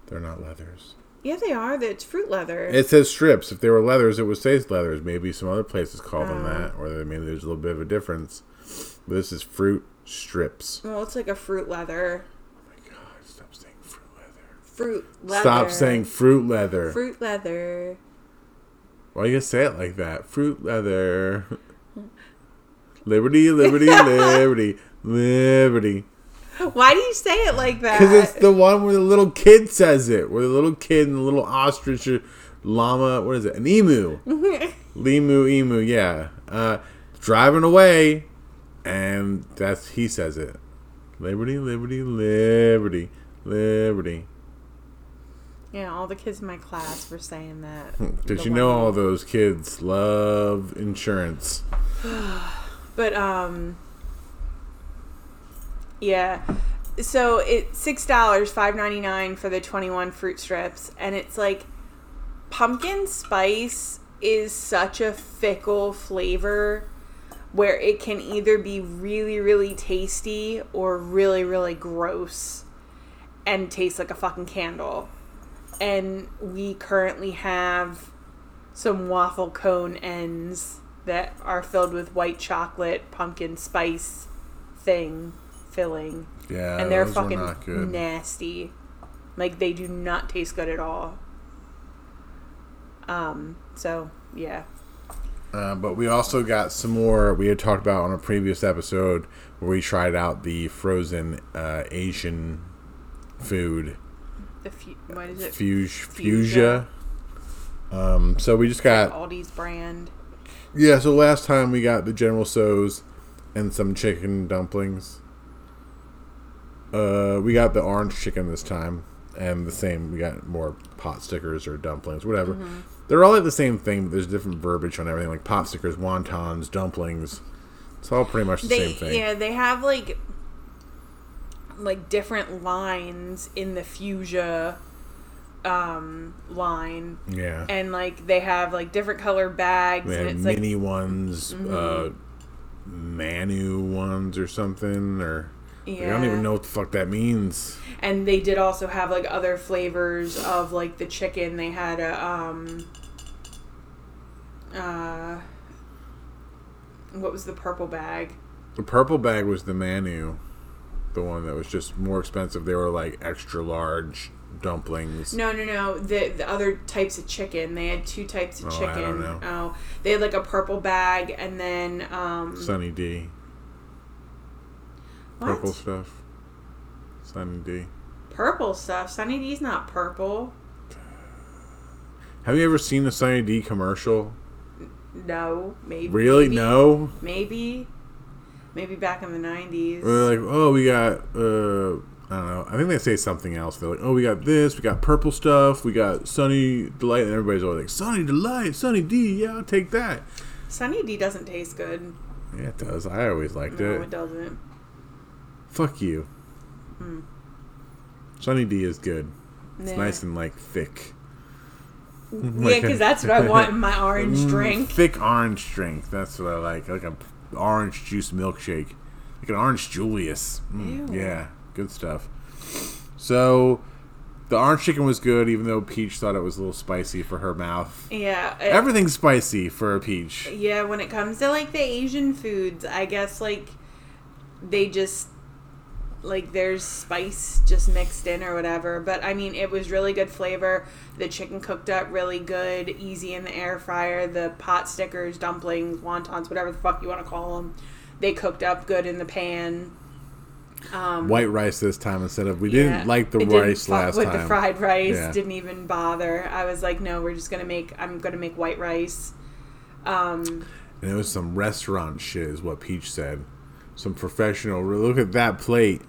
[0.08, 0.96] They're not leathers.
[1.26, 1.74] Yeah, they are.
[1.82, 2.68] It's fruit leather.
[2.68, 3.52] It says strips.
[3.52, 5.02] If they were leathers, it would say leathers.
[5.02, 6.48] Maybe some other places call them Oh.
[6.48, 8.44] that, or maybe there's a little bit of a difference.
[9.08, 10.82] But this is fruit strips.
[10.84, 12.26] well, it's like a fruit leather.
[12.56, 13.26] Oh my god!
[13.26, 14.46] Stop saying fruit leather.
[14.62, 15.42] Fruit leather.
[15.42, 16.92] Stop saying fruit leather.
[16.92, 17.98] fruit leather.
[19.14, 20.28] Why you say it like that?
[20.28, 21.46] Fruit leather.
[23.06, 26.04] Liberty, liberty, liberty, liberty.
[26.58, 28.00] Why do you say it like that?
[28.00, 31.18] Because it's the one where the little kid says it, where the little kid and
[31.18, 32.22] the little ostrich or
[32.64, 33.56] llama, what is it?
[33.56, 34.20] An emu.
[34.96, 36.30] Limu, emu, yeah.
[36.48, 36.78] Uh,
[37.20, 38.26] driving away,
[38.86, 40.56] and that's he says it.
[41.20, 43.10] Liberty, liberty, liberty,
[43.44, 44.26] liberty.
[45.72, 48.26] Yeah, all the kids in my class were saying that.
[48.26, 51.64] Did you know all those kids love insurance?
[52.96, 53.76] But um
[56.00, 56.42] Yeah.
[57.02, 61.38] So it's six dollars, five ninety nine for the twenty one fruit strips, and it's
[61.38, 61.66] like
[62.50, 66.88] pumpkin spice is such a fickle flavor
[67.52, 72.66] where it can either be really, really tasty or really, really gross
[73.46, 75.10] and taste like a fucking candle.
[75.80, 78.10] And we currently have
[78.74, 84.28] some waffle cone ends that are filled with white chocolate pumpkin spice
[84.78, 85.34] thing
[85.76, 88.72] filling Yeah, and they're fucking nasty
[89.36, 91.20] like they do not taste good at all
[93.08, 94.64] um so yeah
[95.54, 97.34] Uh, but we also got some more.
[97.34, 99.26] We had talked about on a previous episode
[99.60, 102.62] where we tried out the frozen uh, Asian
[103.40, 103.96] food,
[104.64, 106.08] the fu- what is it Fuge.
[106.10, 106.88] Fusia.
[107.92, 110.10] Um, so we just got aldi's brand
[110.76, 111.00] yeah.
[111.00, 113.04] So last time we got the General Tso's
[113.54, 115.22] and some chicken dumplings.
[116.96, 119.04] Uh, we got the orange chicken this time,
[119.38, 120.12] and the same.
[120.12, 122.54] We got more pot stickers or dumplings, whatever.
[122.54, 122.80] Mm-hmm.
[123.08, 125.96] They're all like the same thing, but there's different verbiage on everything, like pot stickers,
[125.96, 127.42] wontons, dumplings.
[128.00, 129.20] It's all pretty much the they same thing.
[129.20, 130.18] yeah they have like
[131.78, 134.78] like different lines in the Fusia
[135.66, 137.66] um line Yeah.
[137.68, 141.54] and like they have like different color bags They and have it's like mini ones,
[141.54, 141.74] Mm-hmm.
[141.74, 142.14] uh,
[142.86, 145.50] Manu ones or something, or
[145.88, 147.78] I don't even know what the fuck that means.
[148.00, 152.26] and they did also have like other flavors of like the chicken they had a
[152.26, 152.86] um
[154.76, 155.38] uh
[157.14, 158.34] what was the purple bag
[158.76, 160.38] The purple bag was the Manu,
[161.14, 162.66] the one that was just more expensive.
[162.66, 164.32] They were like extra large
[164.62, 165.34] dumplings.
[165.34, 168.76] no no no the the other types of chicken they had two types of Oh,
[168.76, 169.40] I chicken don't know.
[169.44, 173.30] oh they had like a purple bag and then um Sunny D,
[175.40, 175.48] what?
[175.48, 176.22] purple stuff.
[177.24, 177.86] Sunny D.
[178.30, 180.54] purple stuff sunny d's not purple
[182.44, 184.34] Have you ever seen a Sunny D commercial?
[185.26, 186.44] no maybe Really?
[186.50, 187.10] maybe, No.
[187.22, 187.88] maybe
[188.76, 191.96] maybe back in the 90s They're like, oh, we got, uh,
[192.30, 192.66] I don't know.
[192.70, 193.78] I think they say something else.
[193.78, 197.32] They're like, oh, we got this, we got purple stuff, we got Sunny Delight, and
[197.32, 200.24] everybody's always like, Sunny Delight, Sunny D, yeah, I'll take that.
[200.68, 202.14] sunny d doesn't taste good
[202.56, 203.08] Yeah, it does.
[203.08, 204.02] I always liked no it.
[204.02, 204.58] it doesn't
[205.76, 206.28] Fuck you.
[208.40, 209.32] Sunny D is good.
[209.80, 209.98] It's Nah.
[209.98, 211.14] nice and like thick.
[212.32, 214.90] Yeah, because that's what I want in my orange Mm, drink.
[214.90, 216.10] Thick orange drink.
[216.10, 216.88] That's what I like.
[216.88, 217.14] Like a
[217.56, 218.90] orange juice milkshake.
[219.42, 220.62] Like an orange Julius.
[220.74, 222.28] Mm, yeah, good stuff.
[223.18, 223.82] So
[224.50, 227.40] the orange chicken was good, even though Peach thought it was a little spicy for
[227.40, 228.08] her mouth.
[228.12, 228.58] Yeah.
[228.60, 230.50] it- Everything's spicy for a Peach.
[230.52, 233.70] yeah, when it comes to like the Asian foods, I guess like
[234.68, 235.28] they just
[236.26, 239.00] like there's spice just mixed in or whatever.
[239.00, 240.86] But I mean, it was really good flavor.
[241.18, 244.28] The chicken cooked up really good, easy in the air fryer.
[244.28, 247.76] The pot stickers, dumplings, wontons, whatever the fuck you want to call them,
[248.20, 249.92] they cooked up good in the pan.
[250.94, 252.84] Um, White rice this time instead of we Yeah.
[252.84, 254.42] didn't like the rice last with time.
[254.42, 255.16] the fried rice.
[255.16, 255.32] Yeah.
[255.32, 256.48] Didn't even bother.
[256.50, 257.94] I was like, no, we're just gonna make.
[257.98, 259.34] I'm gonna make white rice.
[260.06, 260.66] Um,
[261.02, 263.44] And it was some restaurant shit, is what Peach said.
[263.96, 264.84] Some professional.
[264.84, 266.02] Look at that plate.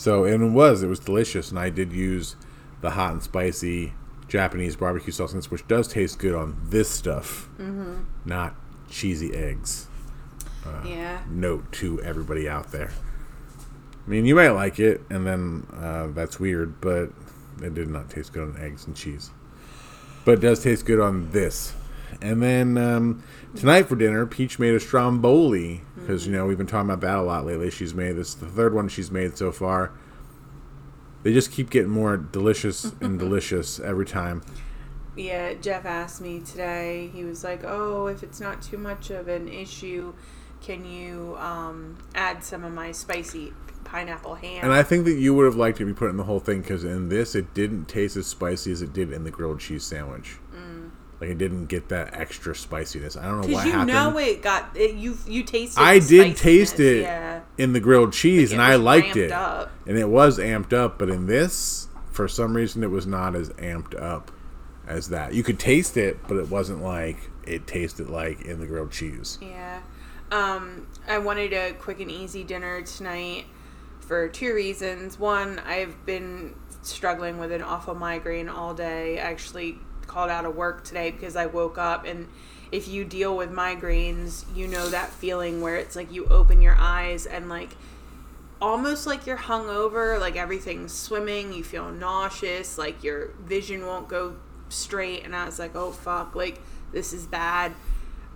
[0.00, 0.82] So, and it was.
[0.82, 1.50] It was delicious.
[1.50, 2.34] And I did use
[2.80, 3.92] the hot and spicy
[4.28, 8.04] Japanese barbecue sauce, which does taste good on this stuff, mm-hmm.
[8.24, 8.54] not
[8.88, 9.88] cheesy eggs.
[10.64, 11.20] Uh, yeah.
[11.28, 12.92] Note to everybody out there.
[14.06, 17.10] I mean, you might like it, and then uh, that's weird, but
[17.62, 19.30] it did not taste good on eggs and cheese.
[20.24, 21.74] But it does taste good on this.
[22.22, 23.22] And then um,
[23.54, 27.18] tonight for dinner, Peach made a stromboli because you know we've been talking about that
[27.18, 27.70] a lot lately.
[27.70, 29.92] She's made this the third one she's made so far.
[31.22, 34.42] They just keep getting more delicious and delicious every time.
[35.16, 37.10] Yeah, Jeff asked me today.
[37.12, 40.12] He was like, "Oh, if it's not too much of an issue,
[40.60, 43.52] can you um, add some of my spicy
[43.84, 46.16] pineapple ham?" And I think that you would have liked it if you put in
[46.16, 49.24] the whole thing because in this it didn't taste as spicy as it did in
[49.24, 50.36] the grilled cheese sandwich.
[51.20, 53.14] Like it didn't get that extra spiciness.
[53.16, 53.88] I don't know what you happened.
[53.92, 55.80] know it got it, you you tasted.
[55.80, 57.40] I did taste it Yeah.
[57.58, 59.70] in the grilled cheese, and I liked it, up.
[59.86, 60.98] and it was amped up.
[60.98, 64.30] But in this, for some reason, it was not as amped up
[64.88, 65.34] as that.
[65.34, 69.38] You could taste it, but it wasn't like it tasted like in the grilled cheese.
[69.42, 69.80] Yeah.
[70.32, 73.44] Um, I wanted a quick and easy dinner tonight
[74.00, 75.18] for two reasons.
[75.18, 79.18] One, I've been struggling with an awful migraine all day.
[79.18, 79.78] I actually
[80.10, 82.26] called out of work today because I woke up and
[82.72, 86.76] if you deal with migraines, you know that feeling where it's like you open your
[86.78, 87.76] eyes and like
[88.60, 94.34] almost like you're hungover, like everything's swimming, you feel nauseous, like your vision won't go
[94.68, 96.60] straight and I was like, "Oh fuck, like
[96.92, 97.72] this is bad."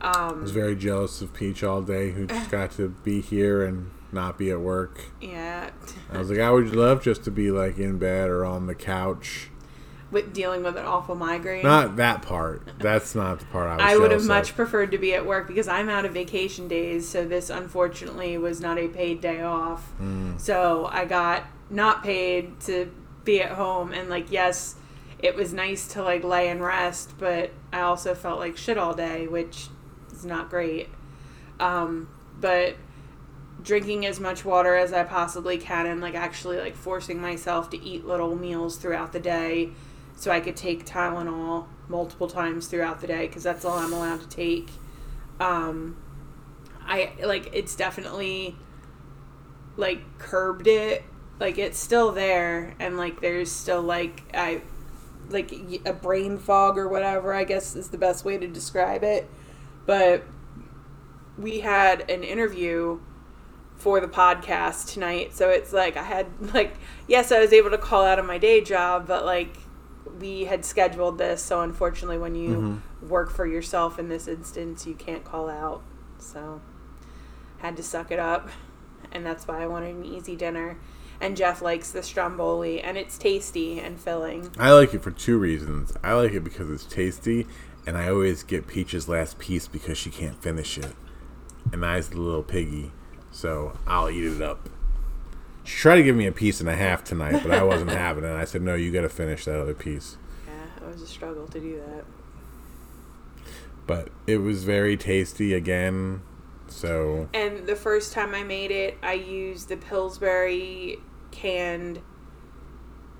[0.00, 3.64] Um, I was very jealous of Peach all day, who just got to be here
[3.64, 5.06] and not be at work.
[5.20, 5.70] Yeah.
[6.10, 8.74] I was like, I would love just to be like in bed or on the
[8.74, 9.50] couch.
[10.14, 11.64] With dealing with an awful migraine.
[11.64, 12.62] Not that part.
[12.78, 13.84] That's not the part I was.
[13.84, 14.56] I would have much of.
[14.56, 18.60] preferred to be at work because I'm out of vacation days, so this unfortunately was
[18.60, 19.92] not a paid day off.
[20.00, 20.40] Mm.
[20.40, 22.90] So I got not paid to
[23.24, 24.76] be at home and like yes,
[25.18, 28.94] it was nice to like lay and rest, but I also felt like shit all
[28.94, 29.68] day, which
[30.12, 30.88] is not great.
[31.60, 32.08] Um,
[32.40, 32.76] but
[33.62, 37.82] drinking as much water as I possibly can and like actually like forcing myself to
[37.82, 39.70] eat little meals throughout the day
[40.16, 44.20] so I could take Tylenol multiple times throughout the day because that's all I'm allowed
[44.20, 44.70] to take.
[45.40, 45.96] Um,
[46.86, 48.56] I like it's definitely
[49.76, 51.04] like curbed it.
[51.40, 54.62] Like it's still there and like there's still like I
[55.28, 55.52] like
[55.84, 59.28] a brain fog or whatever, I guess is the best way to describe it.
[59.86, 60.24] But
[61.36, 63.00] we had an interview
[63.76, 65.34] for the podcast tonight.
[65.34, 66.74] So it's like I had like
[67.08, 69.56] yes, I was able to call out of my day job, but like
[70.18, 73.08] we had scheduled this, so unfortunately when you mm-hmm.
[73.08, 75.82] work for yourself in this instance, you can't call out.
[76.18, 76.60] So
[77.58, 78.48] had to suck it up.
[79.12, 80.78] And that's why I wanted an easy dinner.
[81.20, 84.50] And Jeff likes the stromboli and it's tasty and filling.
[84.58, 85.92] I like it for two reasons.
[86.02, 87.46] I like it because it's tasty,
[87.86, 90.94] and I always get Peach's last piece because she can't finish it.
[91.72, 92.92] And I's the little piggy,
[93.30, 94.68] so I'll eat it up.
[95.64, 98.24] She tried to give me a piece and a half tonight, but I wasn't having
[98.24, 98.34] it.
[98.34, 101.46] I said, "No, you got to finish that other piece." Yeah, it was a struggle
[101.48, 102.04] to do that.
[103.86, 106.22] But it was very tasty again.
[106.68, 110.98] So And the first time I made it, I used the Pillsbury
[111.30, 112.00] canned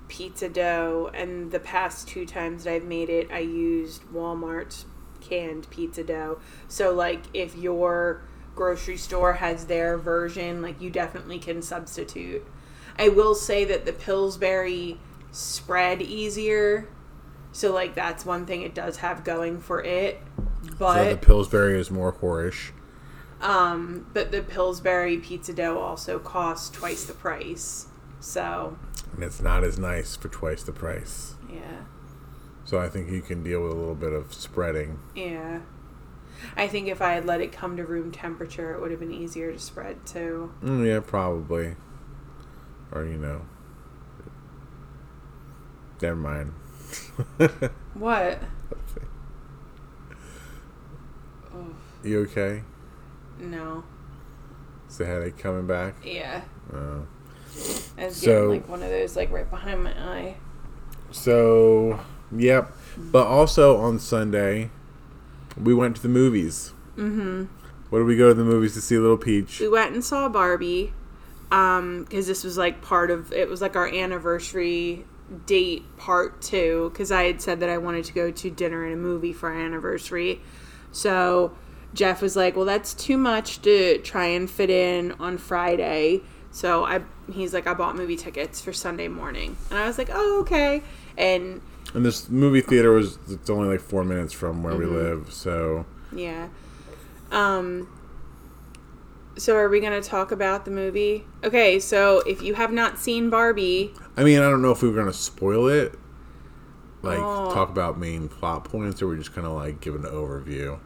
[0.07, 1.11] pizza dough.
[1.13, 4.85] And the past two times that I've made it, I used Walmart's
[5.21, 6.39] canned pizza dough.
[6.67, 8.23] So, like, if your
[8.55, 12.45] grocery store has their version, like, you definitely can substitute.
[12.97, 14.99] I will say that the Pillsbury
[15.31, 16.87] spread easier.
[17.51, 20.21] So, like, that's one thing it does have going for it.
[20.79, 22.71] But so the Pillsbury is more whorish.
[23.41, 27.87] um, but the Pillsbury pizza dough also costs twice the price.
[28.19, 28.77] So,
[29.13, 31.35] and it's not as nice for twice the price.
[31.49, 31.81] yeah.
[32.63, 34.99] So I think you can deal with a little bit of spreading.
[35.13, 35.59] Yeah.
[36.57, 39.11] I think if I had let it come to room temperature, it would have been
[39.13, 40.51] easier to spread too.
[40.63, 41.75] Mm, yeah, probably.
[42.91, 43.41] Or you know,
[46.01, 46.53] never mind.
[47.95, 48.39] What?
[52.03, 52.61] you okay?
[53.39, 53.83] No.
[54.89, 55.95] Is the headache coming back?
[56.03, 56.41] Yeah.
[56.71, 56.99] Uh,
[57.97, 60.35] I was So- getting like one of those like right behind my eye.
[61.11, 61.99] so,
[62.35, 62.71] yep.
[62.97, 64.69] But also on Sunday,
[65.61, 66.73] we went to the movies.
[66.97, 67.45] Mm-hmm.
[67.89, 68.97] What did we go to the movies to see?
[68.97, 69.59] Little Peach.
[69.59, 70.93] We went and saw Barbie.
[71.51, 75.05] Um, because this was like part of it was like our anniversary
[75.45, 76.89] date part two.
[76.91, 79.49] Because I had said that I wanted to go to dinner and a movie for
[79.49, 80.41] our anniversary.
[80.91, 81.55] So
[81.93, 86.85] Jeff was like, "Well, that's too much to try and fit in on Friday." So
[86.85, 87.01] I,
[87.31, 90.81] he's like, "I bought movie tickets for Sunday morning," and I was like, "Oh, okay."
[91.17, 91.61] And
[91.95, 95.85] And this movie theater was it's only like four minutes from where we live, so
[96.11, 96.49] Yeah.
[97.31, 97.87] Um
[99.37, 101.25] so are we going to talk about the movie?
[101.43, 104.89] Okay, so if you have not seen Barbie, I mean, I don't know if we
[104.89, 105.93] were gonna spoil it,
[107.01, 107.51] like Oh.
[107.53, 110.79] talk about main plot points, or we're just gonna like give an overview,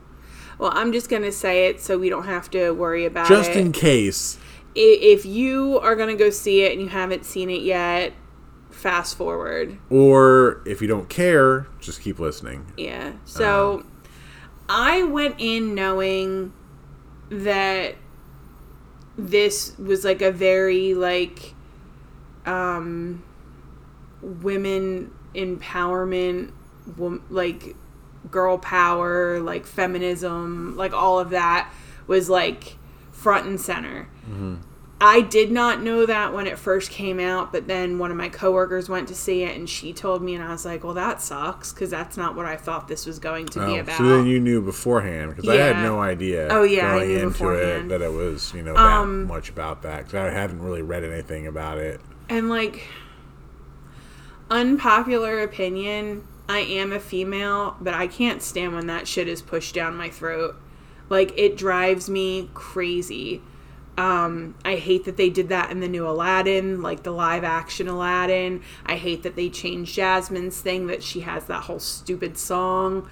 [0.60, 3.52] well, I'm just going to say it so we don't have to worry about just
[3.52, 3.58] it.
[3.58, 4.38] in case.
[4.76, 8.12] If you are going to go see it and you haven't seen it yet,
[8.80, 9.78] fast forward.
[9.90, 12.72] Or if you don't care, just keep listening.
[12.78, 13.14] Yeah.
[13.26, 13.84] So
[14.70, 16.54] I went in knowing
[17.30, 17.96] that
[19.18, 21.54] this was like a very like
[22.46, 23.22] um
[24.22, 26.52] women empowerment
[26.98, 27.76] wom- like
[28.32, 31.72] girl power like feminism like all of that
[32.08, 32.78] was like
[33.12, 34.08] front and center
[35.02, 38.28] I did not know that when it first came out, but then one of my
[38.28, 41.22] coworkers went to see it and she told me, and I was like, well, that
[41.22, 43.98] sucks because that's not what I thought this was going to be Oh, about.
[43.98, 46.50] so then you knew beforehand because I had no idea.
[46.52, 47.86] Oh, yeah, I going into beforehand.
[47.92, 50.82] it that it was you know that Um, much about that because I haven't really
[50.82, 52.02] read anything about it.
[52.28, 52.86] And like
[54.50, 59.76] unpopular opinion, I am a female, but I can't stand when that shit is pushed
[59.76, 60.56] down my throat.
[61.10, 63.42] Like it drives me crazy.
[64.00, 67.90] Um, I hate that they did that in the new Aladdin, like the live action
[67.90, 68.64] Aladdin.
[68.86, 73.10] I hate that they changed Jasmine's thing that she has that whole stupid song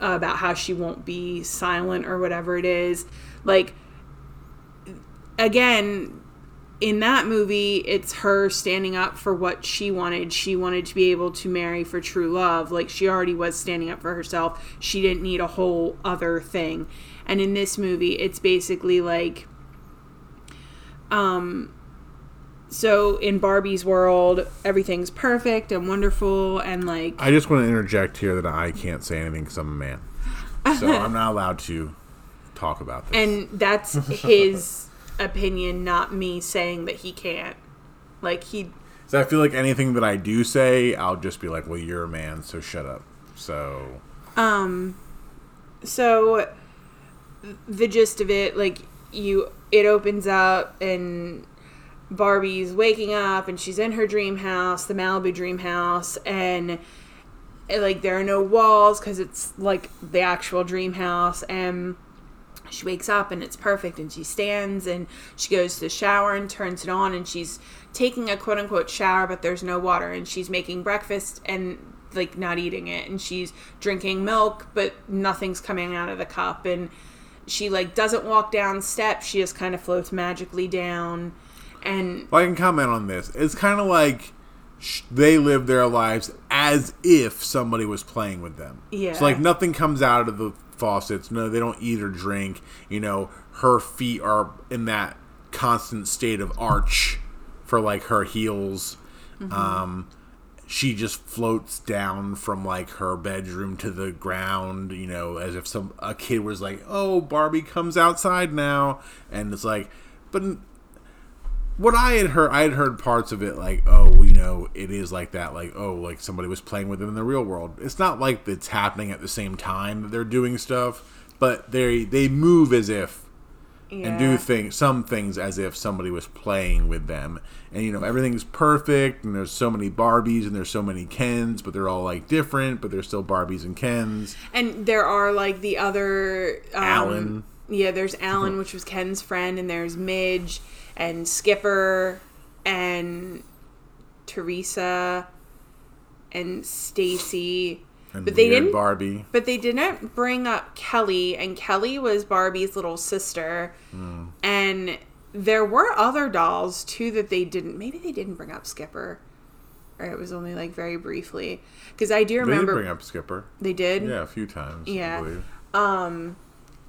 [0.00, 3.06] about how she won't be silent or whatever it is.
[3.44, 3.74] Like
[5.38, 6.20] again,
[6.80, 10.32] in that movie, it's her standing up for what she wanted.
[10.32, 12.72] She wanted to be able to marry for true love.
[12.72, 14.76] Like she already was standing up for herself.
[14.80, 16.88] She didn't need a whole other thing.
[17.26, 19.46] And in this movie, it's basically like
[21.10, 21.72] um
[22.68, 28.16] so in Barbie's world, everything's perfect and wonderful and like I just want to interject
[28.18, 30.00] here that I can't say anything because I'm a man,
[30.78, 31.94] so I'm not allowed to
[32.54, 33.16] talk about this.
[33.16, 33.92] and that's
[34.22, 34.88] his
[35.18, 37.56] opinion, not me saying that he can't.
[38.20, 38.70] Like he
[39.06, 42.02] so I feel like anything that I do say, I'll just be like, "Well, you're
[42.02, 43.02] a man, so shut up."
[43.36, 44.00] So
[44.36, 44.96] Um.
[45.84, 46.48] so
[47.68, 48.78] the gist of it like
[49.12, 51.46] you it opens up and
[52.10, 56.78] barbie's waking up and she's in her dream house the malibu dream house and
[57.68, 61.96] like there are no walls because it's like the actual dream house and
[62.70, 65.06] she wakes up and it's perfect and she stands and
[65.36, 67.58] she goes to the shower and turns it on and she's
[67.92, 71.78] taking a quote unquote shower but there's no water and she's making breakfast and
[72.14, 76.64] like not eating it and she's drinking milk but nothing's coming out of the cup
[76.64, 76.88] and
[77.46, 81.32] she like doesn't walk down steps she just kind of floats magically down
[81.82, 83.30] and Well, I can comment on this.
[83.34, 84.32] It's kind of like
[84.78, 88.82] sh- they live their lives as if somebody was playing with them.
[88.90, 89.12] Yeah.
[89.12, 91.30] So like nothing comes out of the faucets.
[91.30, 92.60] No, they don't eat or drink.
[92.88, 95.16] You know, her feet are in that
[95.52, 97.20] constant state of arch
[97.64, 98.96] for like her heels.
[99.50, 100.08] Um,
[100.66, 104.92] she just floats down from like her bedroom to the ground.
[104.92, 109.00] You know, as if some a kid was like, "Oh, Barbie comes outside now,"
[109.30, 109.90] and it's like,
[110.30, 110.42] but
[111.76, 114.90] what I had heard, I had heard parts of it like, oh, you know, it
[114.90, 117.78] is like that, like, oh, like somebody was playing with them in the real world.
[117.80, 122.04] It's not like it's happening at the same time that they're doing stuff, but they
[122.04, 123.22] they move as if
[123.90, 127.38] and do things, some things as if somebody was playing with them.
[127.76, 131.60] And you know, everything's perfect, and there's so many Barbies and there's so many Kens,
[131.60, 134.34] but they're all like different, but they're still Barbies and Kens.
[134.54, 137.44] And there are like the other um, Allan.
[137.68, 140.60] Yeah, there's Allan, which was Ken's friend, and there's Midge
[140.96, 142.18] and Skipper
[142.64, 143.42] and
[144.24, 145.26] Teresa
[146.32, 147.82] and Stacy.
[148.14, 149.26] And But they didn't- Barbie.
[149.32, 153.74] But they didn't bring up Kelly, and Kelly was Barbie's little sister.
[153.90, 154.28] Hmm.
[154.42, 154.96] And
[155.36, 157.76] there were other dolls too that they didn't.
[157.78, 159.18] Maybe they didn't bring up Skipper,
[159.98, 161.60] or it was only like very briefly.
[161.92, 163.44] Because I do They did remember bring up Skipper.
[163.60, 164.04] they did.
[164.04, 164.88] Yeah, a few times.
[164.88, 165.18] Yeah.
[165.18, 165.44] I believe.
[165.74, 166.36] Um,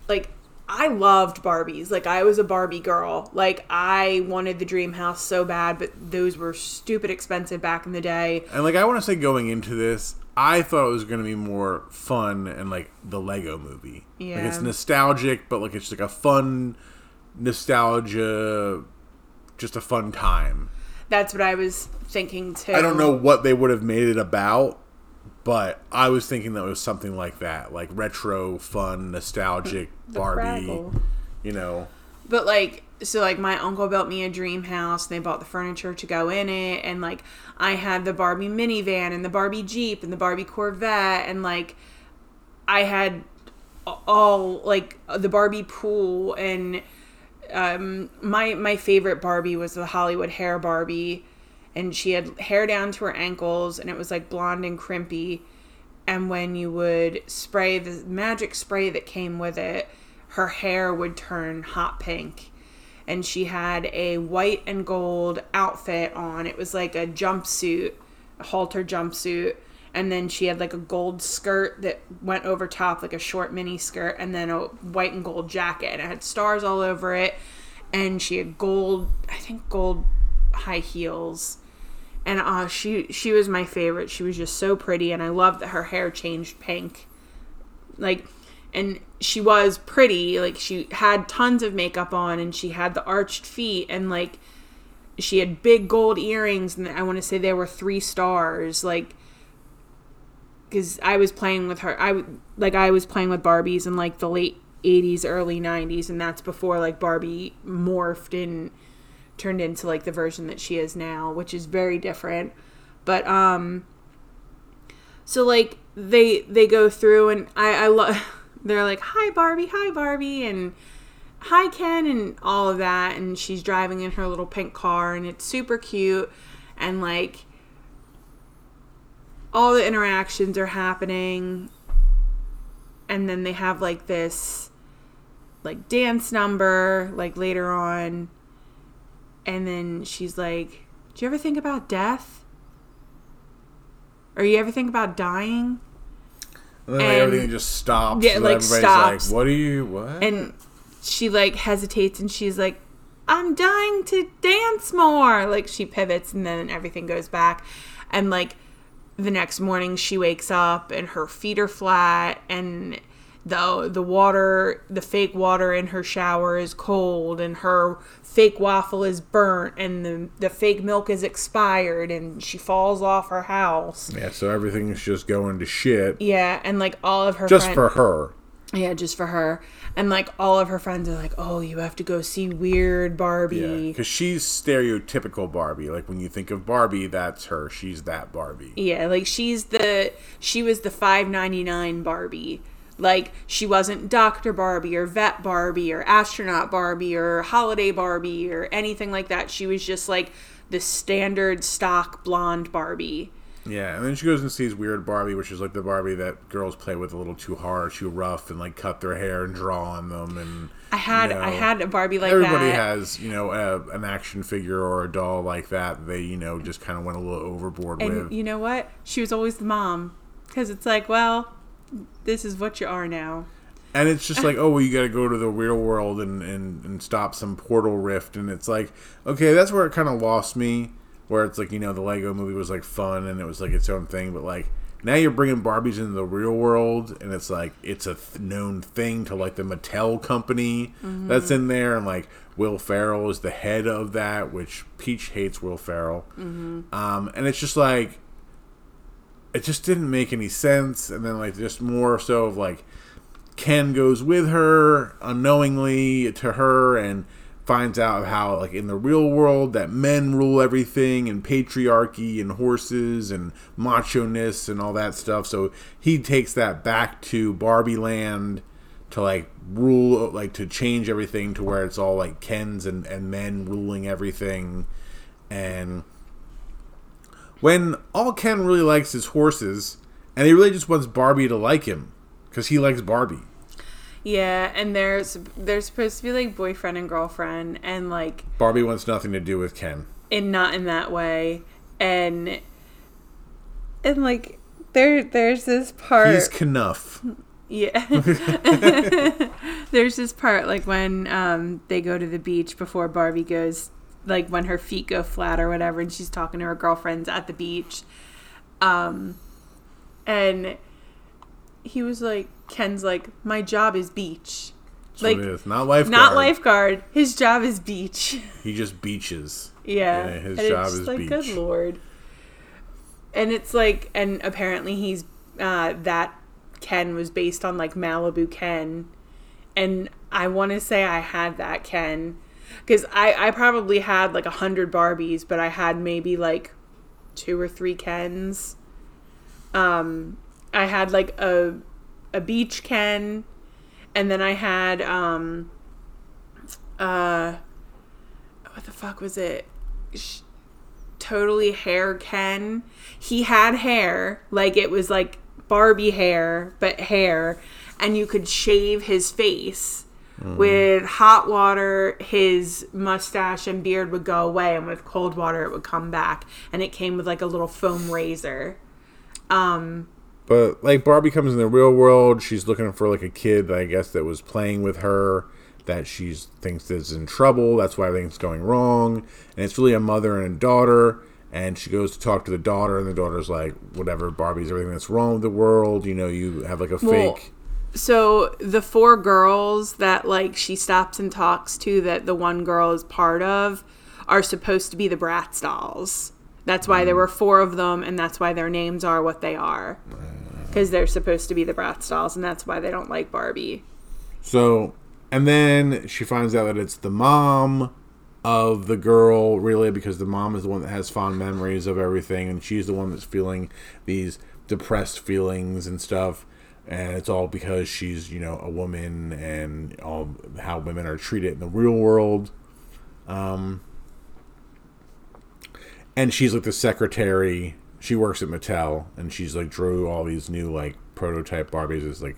[0.08, 0.30] like
[0.70, 1.90] I loved Barbies.
[1.92, 3.30] Like I was a Barbie girl.
[3.34, 7.92] Like I wanted the dream house so bad, but those were stupid expensive back in
[7.92, 8.44] the day.
[8.52, 11.26] And like I want to say, going into this, I thought it was going to
[11.26, 14.06] be more fun and like the Lego Movie.
[14.18, 14.36] Yeah.
[14.38, 16.76] like it's nostalgic, but like it's like a fun
[17.40, 18.84] nostalgia,
[19.58, 20.70] just a fun time.
[21.10, 22.74] That's what I was thinking too.
[22.74, 24.80] I don't know what they would have made it about,
[25.44, 30.42] but I was thinking that it was something like that, like retro, fun, nostalgic Barbie.
[30.68, 31.02] Fraggle.
[31.44, 31.88] You know,
[32.28, 35.46] But like so like my uncle built me a dream house and they bought the
[35.46, 37.24] furniture to go in it and like
[37.58, 41.76] I had the Barbie minivan and the Barbie Jeep and the Barbie Corvette and like
[42.68, 43.24] I had
[43.86, 46.82] all like the Barbie pool and
[47.54, 51.26] um my my favorite Barbie was the Hollywood hair Barbie
[51.76, 55.42] and she had hair down to her ankles and it was like blonde and crimpy.
[56.06, 59.88] And when you would spray the magic spray that came with it
[60.30, 62.52] her hair would turn hot pink.
[63.08, 66.46] And she had a white and gold outfit on.
[66.46, 67.94] It was like a jumpsuit
[68.40, 69.56] a halter jumpsuit
[69.94, 73.54] and then she had like a gold skirt that went over top like a short
[73.54, 77.16] mini skirt and then a white and gold jacket and it had stars all over
[77.16, 77.36] it
[77.94, 80.06] and she had gold i think gold
[80.54, 81.58] high heels
[82.28, 84.10] and uh, she she was my favorite.
[84.10, 87.08] She was just so pretty, and I loved that her hair changed pink.
[87.98, 88.26] Like
[88.74, 93.04] and she was pretty like she had tons of makeup on and she had the
[93.06, 94.38] arched feet and like
[95.18, 99.16] she had big gold earrings and i want to say there were three stars like
[100.70, 103.96] because i was playing with her i w- like i was playing with barbies in
[103.96, 108.72] like the late 80s early 90s and that's before like barbie morphed and
[109.38, 112.54] turned into like the version that she is now which is very different.
[113.06, 113.86] But um
[115.26, 118.18] so like they they go through and i i love
[118.64, 120.74] they're like hi barbie hi barbie and
[121.40, 125.26] hi ken and all of that and she's driving in her little pink car and
[125.26, 126.32] it's super cute
[126.78, 127.46] and like
[129.58, 131.68] all the interactions are happening
[133.10, 134.70] and then they have like this
[135.64, 138.30] like dance number like later on
[139.48, 140.84] and then she's like
[141.16, 142.46] do you ever think about death
[144.36, 145.80] or you ever think about dying
[146.86, 148.24] And then like, And- everything just stops.
[148.24, 149.30] Yeah, and like, everybody's stops.
[149.32, 149.86] like, "What are you?
[149.88, 150.54] What?" and
[151.02, 152.80] she like hesitates and she's like
[153.28, 157.64] i'm dying to dance more like she pivots and then everything goes back
[158.12, 158.56] and like
[159.18, 163.00] the next morning she wakes up and her feet are flat and
[163.46, 169.04] the the water the fake water in her shower is cold and her fake waffle
[169.04, 174.14] is burnt and the, the fake milk is expired and she falls off her house
[174.14, 177.76] yeah, so everything's just going to shit yeah and like all of her just friend-
[177.76, 178.34] for her.
[178.74, 179.62] Yeah, just for her.
[179.96, 183.14] And like all of her friends are like, "Oh, you have to go see Weird
[183.14, 185.90] Yeah, Barbie." because she's stereotypical Barbie.
[185.90, 187.70] Like when you think of Barbie, that's her.
[187.70, 188.74] She's that Barbie.
[188.76, 192.62] Yeah, like she's the she was the 5.99 Barbie.
[193.00, 194.52] Like she wasn't Dr.
[194.54, 199.50] Barbie or Vet Barbie or Astronaut Barbie or Holiday Barbie or anything like that.
[199.52, 200.32] She was just like
[200.70, 203.32] the standard stock blonde Barbie.
[203.70, 206.50] Yeah, and then she goes and sees Weird Barbie, which is like the Barbie that
[206.50, 209.54] girls play with a little too hard, too rough, and like cut their hair and
[209.54, 210.38] draw on them.
[210.38, 212.76] And I had you know, I had a Barbie like everybody that.
[212.76, 216.08] has you know a, an action figure or a doll like that.
[216.08, 218.32] They you know just kind of went a little overboard and with.
[218.32, 218.90] you know what?
[219.04, 220.16] She was always the mom
[220.50, 221.54] cuz it's like, well,
[222.24, 223.46] this is what you are now.
[223.94, 226.42] And it's just like, oh, well, you got to go to the real world and,
[226.42, 228.36] and, and stop some portal rift.
[228.36, 228.92] And it's like,
[229.26, 230.92] okay, that's where it kind of lost me.
[231.28, 233.72] Where it's like, you know, the Lego movie was like fun and it was like
[233.72, 234.34] its own thing.
[234.34, 234.70] But like,
[235.04, 237.18] now you're bringing Barbies into the real world.
[237.22, 241.68] And it's like, it's a th- known thing to like the Mattel company that's in
[241.68, 241.98] there.
[241.98, 246.26] And like, Will Ferrell is the head of that, which Peach hates Will Ferrell.
[246.94, 248.20] Um, and it's just like,
[249.54, 251.10] it just didn't make any sense.
[251.10, 252.84] And then like, just more so of like,
[253.58, 257.26] Ken goes with her unknowingly to her and
[257.68, 262.54] finds out how like in the real world that men rule everything and patriarchy and
[262.54, 265.46] horses and macho-ness and all that stuff.
[265.46, 268.62] So he takes that back to barbie land
[269.10, 273.30] to like rule like to change everything to where it's all like kens and, and
[273.30, 274.86] men ruling everything.
[275.50, 276.06] And
[277.60, 279.98] when all ken really likes is horses
[280.38, 282.14] and he really just wants barbie to like him
[282.50, 283.47] because he likes barbie
[284.24, 289.08] Yeah, and there's they're supposed to be like boyfriend and girlfriend and like Barbie wants
[289.08, 290.06] nothing to do with Ken.
[290.32, 291.62] and not in that way
[292.00, 292.60] and
[294.04, 294.60] and like
[294.94, 297.24] there there's this part He's Kenough.
[297.70, 298.06] yeah
[299.92, 303.90] there's this part like when um they go to the beach before barbie goes
[304.26, 307.48] like when her feet go flat or whatever and she's talking to her girlfriends at
[307.48, 308.02] the beach
[308.82, 309.38] um
[310.26, 310.78] and
[311.88, 314.72] he was like ken's like my job is beach
[315.12, 315.66] That's like it is.
[315.66, 316.12] Not lifeguard.
[316.12, 319.72] not lifeguard his job is beach He just beaches.
[319.86, 321.30] Yeah, Yeah, his and job it's is like, beach.
[321.30, 322.00] Good lord.
[323.34, 325.24] And it's like, and apparently he's
[325.60, 326.34] uh, that
[326.82, 329.08] Ken was based on like Malibu Ken,
[329.76, 332.38] and I want to say I had that Ken
[332.86, 336.74] because I I probably had like a hundred Barbies, but I had maybe like
[337.36, 338.76] two or three Kens.
[339.74, 340.38] Um,
[340.78, 341.74] I had like a
[342.34, 343.44] a beach Ken,
[344.14, 345.72] and then I had um
[347.00, 347.56] uh
[348.74, 349.66] what the fuck was it?
[350.14, 350.42] Sh-
[351.18, 352.84] totally hair Ken.
[353.20, 357.60] He had hair, like it was like Barbie hair, but hair,
[358.00, 360.06] and you could shave his face.
[360.40, 365.72] With hot water, his mustache and beard would go away, and with cold water, it
[365.72, 366.46] would come back.
[366.72, 368.78] And it came with like a little foam razor.
[369.50, 370.08] Um,
[370.48, 373.86] But like Barbie comes in the real world, she's looking for like a kid I
[373.86, 375.46] guess that was playing with her
[375.86, 377.78] that she thinks is in trouble.
[377.78, 379.18] That's why everything's going wrong,
[379.56, 381.22] and it's really a mother and a daughter.
[381.52, 384.92] And she goes to talk to the daughter, and the daughter's like, "Whatever, Barbie's everything
[384.92, 386.06] that's wrong with the world.
[386.06, 387.54] You know, you have like a Well, fake
[387.94, 392.92] so the four girls that like she stops and talks to that the one girl
[392.92, 393.84] is part of
[394.28, 396.34] are supposed to be the Bratz dolls.
[396.66, 397.18] That's why there mm.
[397.18, 400.00] were four of them, and that's why their names are what they are.
[400.78, 403.84] Because they're supposed to be the Bratz dolls, and that's why they don't like Barbie.
[404.42, 404.94] So,
[405.32, 407.96] and then she finds out that it's the mom
[408.44, 411.98] of the girl, really, because the mom is the one that has fond memories of
[411.98, 413.72] everything, and she's the one that's feeling
[414.06, 416.46] these depressed feelings and stuff.
[416.88, 421.54] And it's all because she's, you know, a woman and all how women are treated
[421.54, 422.52] in the real world.
[423.28, 423.82] Um,
[426.16, 427.76] and she's like the secretary.
[428.00, 432.22] She works at Mattel, and she's like drew all these new like prototype Barbies as
[432.22, 432.38] like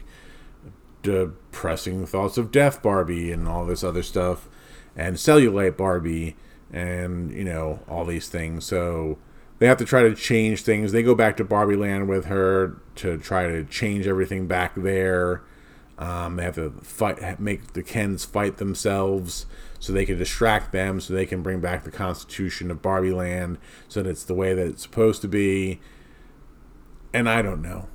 [1.01, 4.47] depressing thoughts of death Barbie and all this other stuff,
[4.95, 6.35] and cellulite Barbie,
[6.71, 8.65] and you know all these things.
[8.65, 9.17] So
[9.59, 10.91] they have to try to change things.
[10.91, 15.41] They go back to Barbie Land with her to try to change everything back there.
[15.97, 19.45] Um, they have to fight, make the Kens fight themselves
[19.79, 23.57] so they can distract them, so they can bring back the Constitution of Barbie Land,
[23.87, 25.79] so that it's the way that it's supposed to be.
[27.13, 27.87] And I don't know.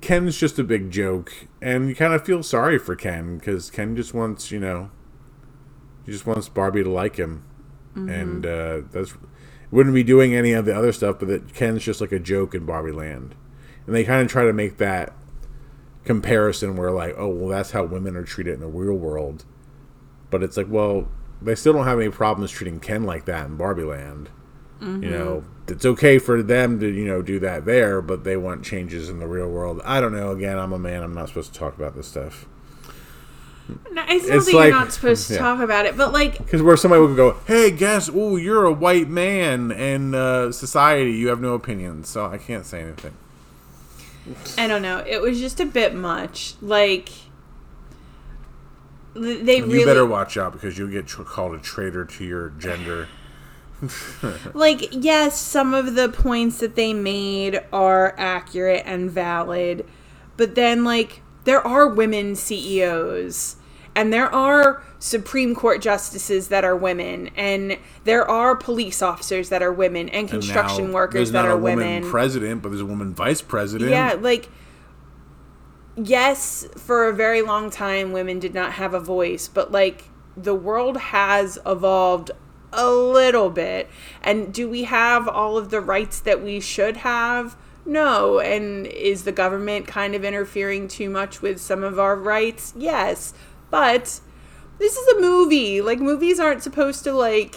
[0.00, 3.94] Ken's just a big joke, and you kind of feel sorry for Ken because Ken
[3.94, 4.90] just wants, you know,
[6.04, 7.44] he just wants Barbie to like him,
[7.94, 9.14] and uh, that's
[9.70, 12.54] wouldn't be doing any of the other stuff, but that Ken's just like a joke
[12.54, 13.34] in Barbie Land,
[13.86, 15.12] and they kind of try to make that
[16.04, 19.44] comparison where like, oh well, that's how women are treated in the real world,
[20.34, 21.06] but it's like, well,
[21.40, 24.30] they still don't have any problems treating Ken like that in Barbie Land.
[24.80, 28.64] You know, it's okay for them to you know do that there, but they want
[28.64, 29.80] changes in the real world.
[29.84, 30.32] I don't know.
[30.32, 31.04] Again, I'm a man.
[31.04, 32.46] I'm not supposed to talk about this stuff
[33.92, 35.38] No, it's not It's that like- you're not supposed to yeah.
[35.40, 38.72] talk about it, but like, because where somebody would go, "Hey, guess, oh, you're a
[38.72, 41.12] white man in uh, society.
[41.12, 43.14] You have no opinions, so I can't say anything."
[44.58, 44.98] I don't know.
[45.06, 46.56] It was just a bit much.
[46.60, 47.08] Like,
[49.14, 53.08] they You really better watch out because you'll get called a traitor to your gender.
[54.54, 59.84] like yes some of the points that they made are accurate and valid
[60.36, 63.56] but then like there are women ceos
[63.94, 69.60] and there are supreme court justices that are women and there are police officers that
[69.62, 72.62] are women and And construction now, workers there's that not are a woman women president,
[72.62, 73.90] but there's a woman vice president.
[73.90, 74.48] yeah like
[75.96, 80.04] yes for a very long time women did not have a voice but like
[80.36, 82.30] the world has evolved
[82.74, 83.88] a little bit.
[84.22, 87.56] And do we have all of the rights that we should have?
[87.86, 88.40] No.
[88.40, 92.74] And is the government kind of interfering too much with some of our rights?
[92.76, 93.32] Yes.
[93.70, 94.20] But
[94.78, 95.80] this is a movie.
[95.80, 97.56] Like movies aren't supposed to like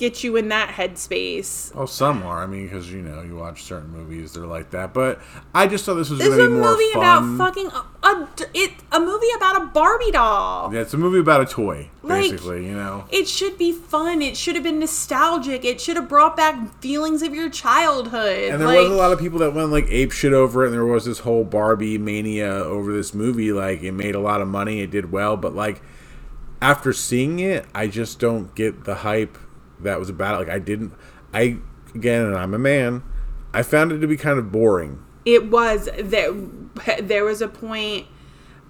[0.00, 2.42] get you in that headspace Oh, some are.
[2.42, 4.92] I mean, because you know, you watch certain movies, they're like that.
[4.92, 5.20] But
[5.54, 7.02] I just thought this was This going to a be more movie fun.
[7.36, 10.72] about fucking uh, a, a it a movie about a Barbie doll.
[10.74, 12.66] yeah, it's a movie about a toy, Like- basically.
[12.66, 14.22] you know, It should be fun.
[14.22, 15.64] It should have been nostalgic.
[15.64, 18.50] It should have brought back feelings of your childhood.
[18.50, 20.68] And there like, was a lot of people that went like ape shit over it,
[20.68, 23.52] and there was this whole Barbie mania over this movie.
[23.52, 25.82] Like it made a lot of money, it did well, but like
[26.62, 29.38] after seeing it, I just don't get the hype
[29.82, 30.46] that was about it.
[30.46, 30.92] Like I didn't.
[31.32, 31.58] I
[31.94, 33.02] again, and I'm a man.
[33.52, 35.04] I found it to be kind of boring.
[35.24, 36.32] it was there.
[37.00, 38.06] There was a point,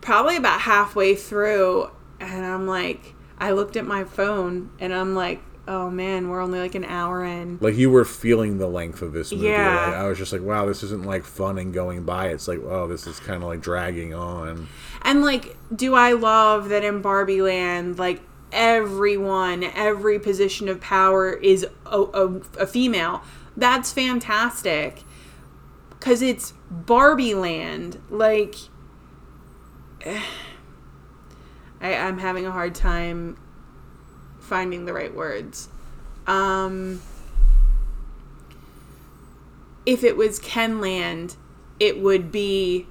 [0.01, 5.43] probably about halfway through, and I'm like, I looked at my phone, and I'm like,
[5.69, 7.59] oh man, we're only like an hour in.
[7.61, 9.47] Like you were feeling the length of this movie.
[9.49, 9.87] Yeah.
[9.87, 12.29] Like, I was just like, wow, this isn't like fun and going by.
[12.29, 14.67] It's like, oh, this is kind of like dragging on.
[15.03, 18.21] And like, do I love that in Barbie Land, like
[18.53, 22.27] everyone, every position of power is a, a,
[22.59, 23.23] a female?
[23.57, 25.03] That's fantastic.
[25.99, 28.01] Cause it's Barbie Land.
[28.09, 28.55] Like,
[30.07, 30.23] I,
[31.81, 33.37] I'm having a hard time
[34.39, 35.69] finding the right words.
[36.27, 37.01] Um,
[39.87, 41.37] if it was Ken Land,
[41.79, 42.87] it would be,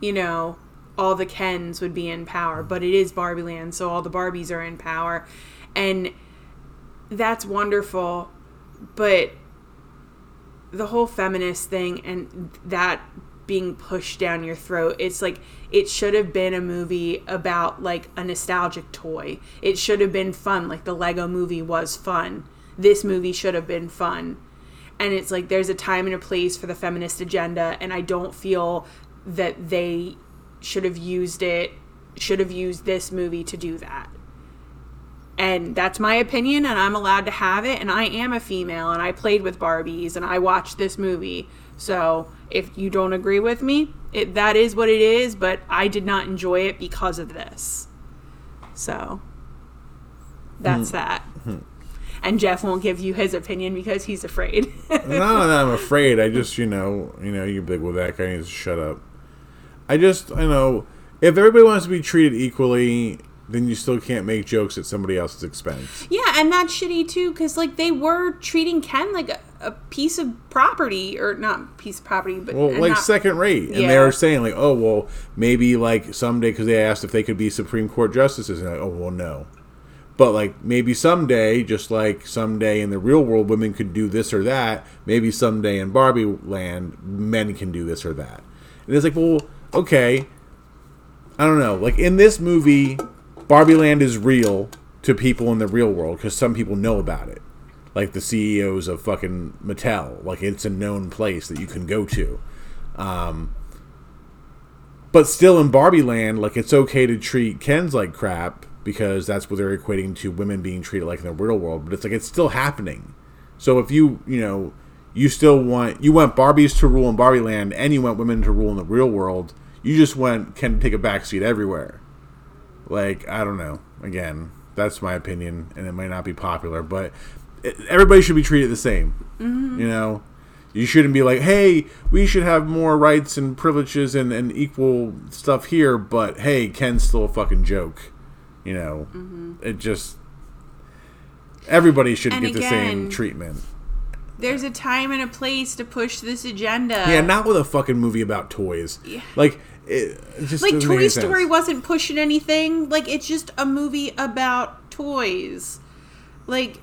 [0.00, 0.56] you know,
[0.98, 4.10] all the Kens would be in power, but it is Barbie Land, so all the
[4.10, 5.26] Barbies are in power.
[5.74, 6.12] And
[7.10, 8.30] that's wonderful,
[8.94, 9.32] but
[10.70, 13.00] the whole feminist thing and that
[13.46, 15.38] being pushed down your throat, it's like
[15.70, 19.38] it should have been a movie about like a nostalgic toy.
[19.60, 22.44] It should have been fun, like the Lego movie was fun.
[22.78, 24.38] This movie should have been fun.
[24.98, 28.00] And it's like there's a time and a place for the feminist agenda, and I
[28.00, 28.86] don't feel
[29.26, 30.16] that they
[30.62, 31.72] should have used it,
[32.16, 34.08] should have used this movie to do that.
[35.38, 37.80] And that's my opinion, and I'm allowed to have it.
[37.80, 41.48] And I am a female, and I played with Barbies, and I watched this movie.
[41.76, 45.88] So if you don't agree with me, it, that is what it is, but I
[45.88, 47.88] did not enjoy it because of this.
[48.74, 49.20] So
[50.60, 50.92] that's Mm.
[50.92, 51.22] that.
[52.22, 54.72] And Jeff won't give you his opinion because he's afraid.
[54.90, 56.20] no, that I'm afraid.
[56.20, 59.00] I just, you know, you know, you're big with that guy needs to shut up.
[59.92, 60.86] I just, I know,
[61.20, 65.18] if everybody wants to be treated equally, then you still can't make jokes at somebody
[65.18, 66.06] else's expense.
[66.08, 70.16] yeah, and that's shitty too, because like they were treating Ken like a, a piece
[70.16, 73.98] of property, or not piece of property, but Well, like not- second rate, and they
[73.98, 77.50] were saying like, oh, well, maybe like someday because they asked if they could be
[77.50, 79.46] Supreme Court justices, and like, oh, well, no.
[80.16, 84.32] But like maybe someday, just like someday in the real world, women could do this
[84.32, 84.86] or that.
[85.04, 88.42] Maybe someday in Barbie Land, men can do this or that.
[88.86, 89.40] And it's like, well,
[89.74, 90.26] okay.
[91.38, 91.74] I don't know.
[91.74, 92.98] Like in this movie,
[93.48, 94.68] Barbie Land is real
[95.02, 97.42] to people in the real world because some people know about it.
[97.94, 100.24] Like the CEOs of fucking Mattel.
[100.24, 102.40] Like it's a known place that you can go to.
[102.96, 103.54] Um,
[105.10, 109.50] but still in Barbie Land, like it's okay to treat Kens like crap because that's
[109.50, 111.84] what they're equating to women being treated like in the real world.
[111.84, 113.14] But it's like it's still happening.
[113.58, 114.72] So if you, you know,
[115.14, 118.42] you still want you want Barbies to rule in Barbie Land and you want women
[118.42, 122.00] to rule in the real world, you just went Ken take a backseat everywhere.
[122.88, 123.80] Like I don't know.
[124.02, 127.12] Again, that's my opinion, and it might not be popular, but
[127.62, 129.26] it, everybody should be treated the same.
[129.38, 129.80] Mm-hmm.
[129.80, 130.22] You know,
[130.72, 135.14] you shouldn't be like, hey, we should have more rights and privileges and, and equal
[135.30, 138.12] stuff here, but hey, Ken's still a fucking joke.
[138.64, 139.54] You know, mm-hmm.
[139.62, 140.16] it just
[141.68, 143.60] everybody should And get the same treatment.
[144.38, 147.04] There's a time and a place to push this agenda.
[147.06, 148.98] Yeah, not with a fucking movie about toys.
[149.36, 152.88] Like, it, just like Toy Story wasn't pushing anything.
[152.88, 155.80] Like it's just a movie about toys.
[156.46, 156.78] Like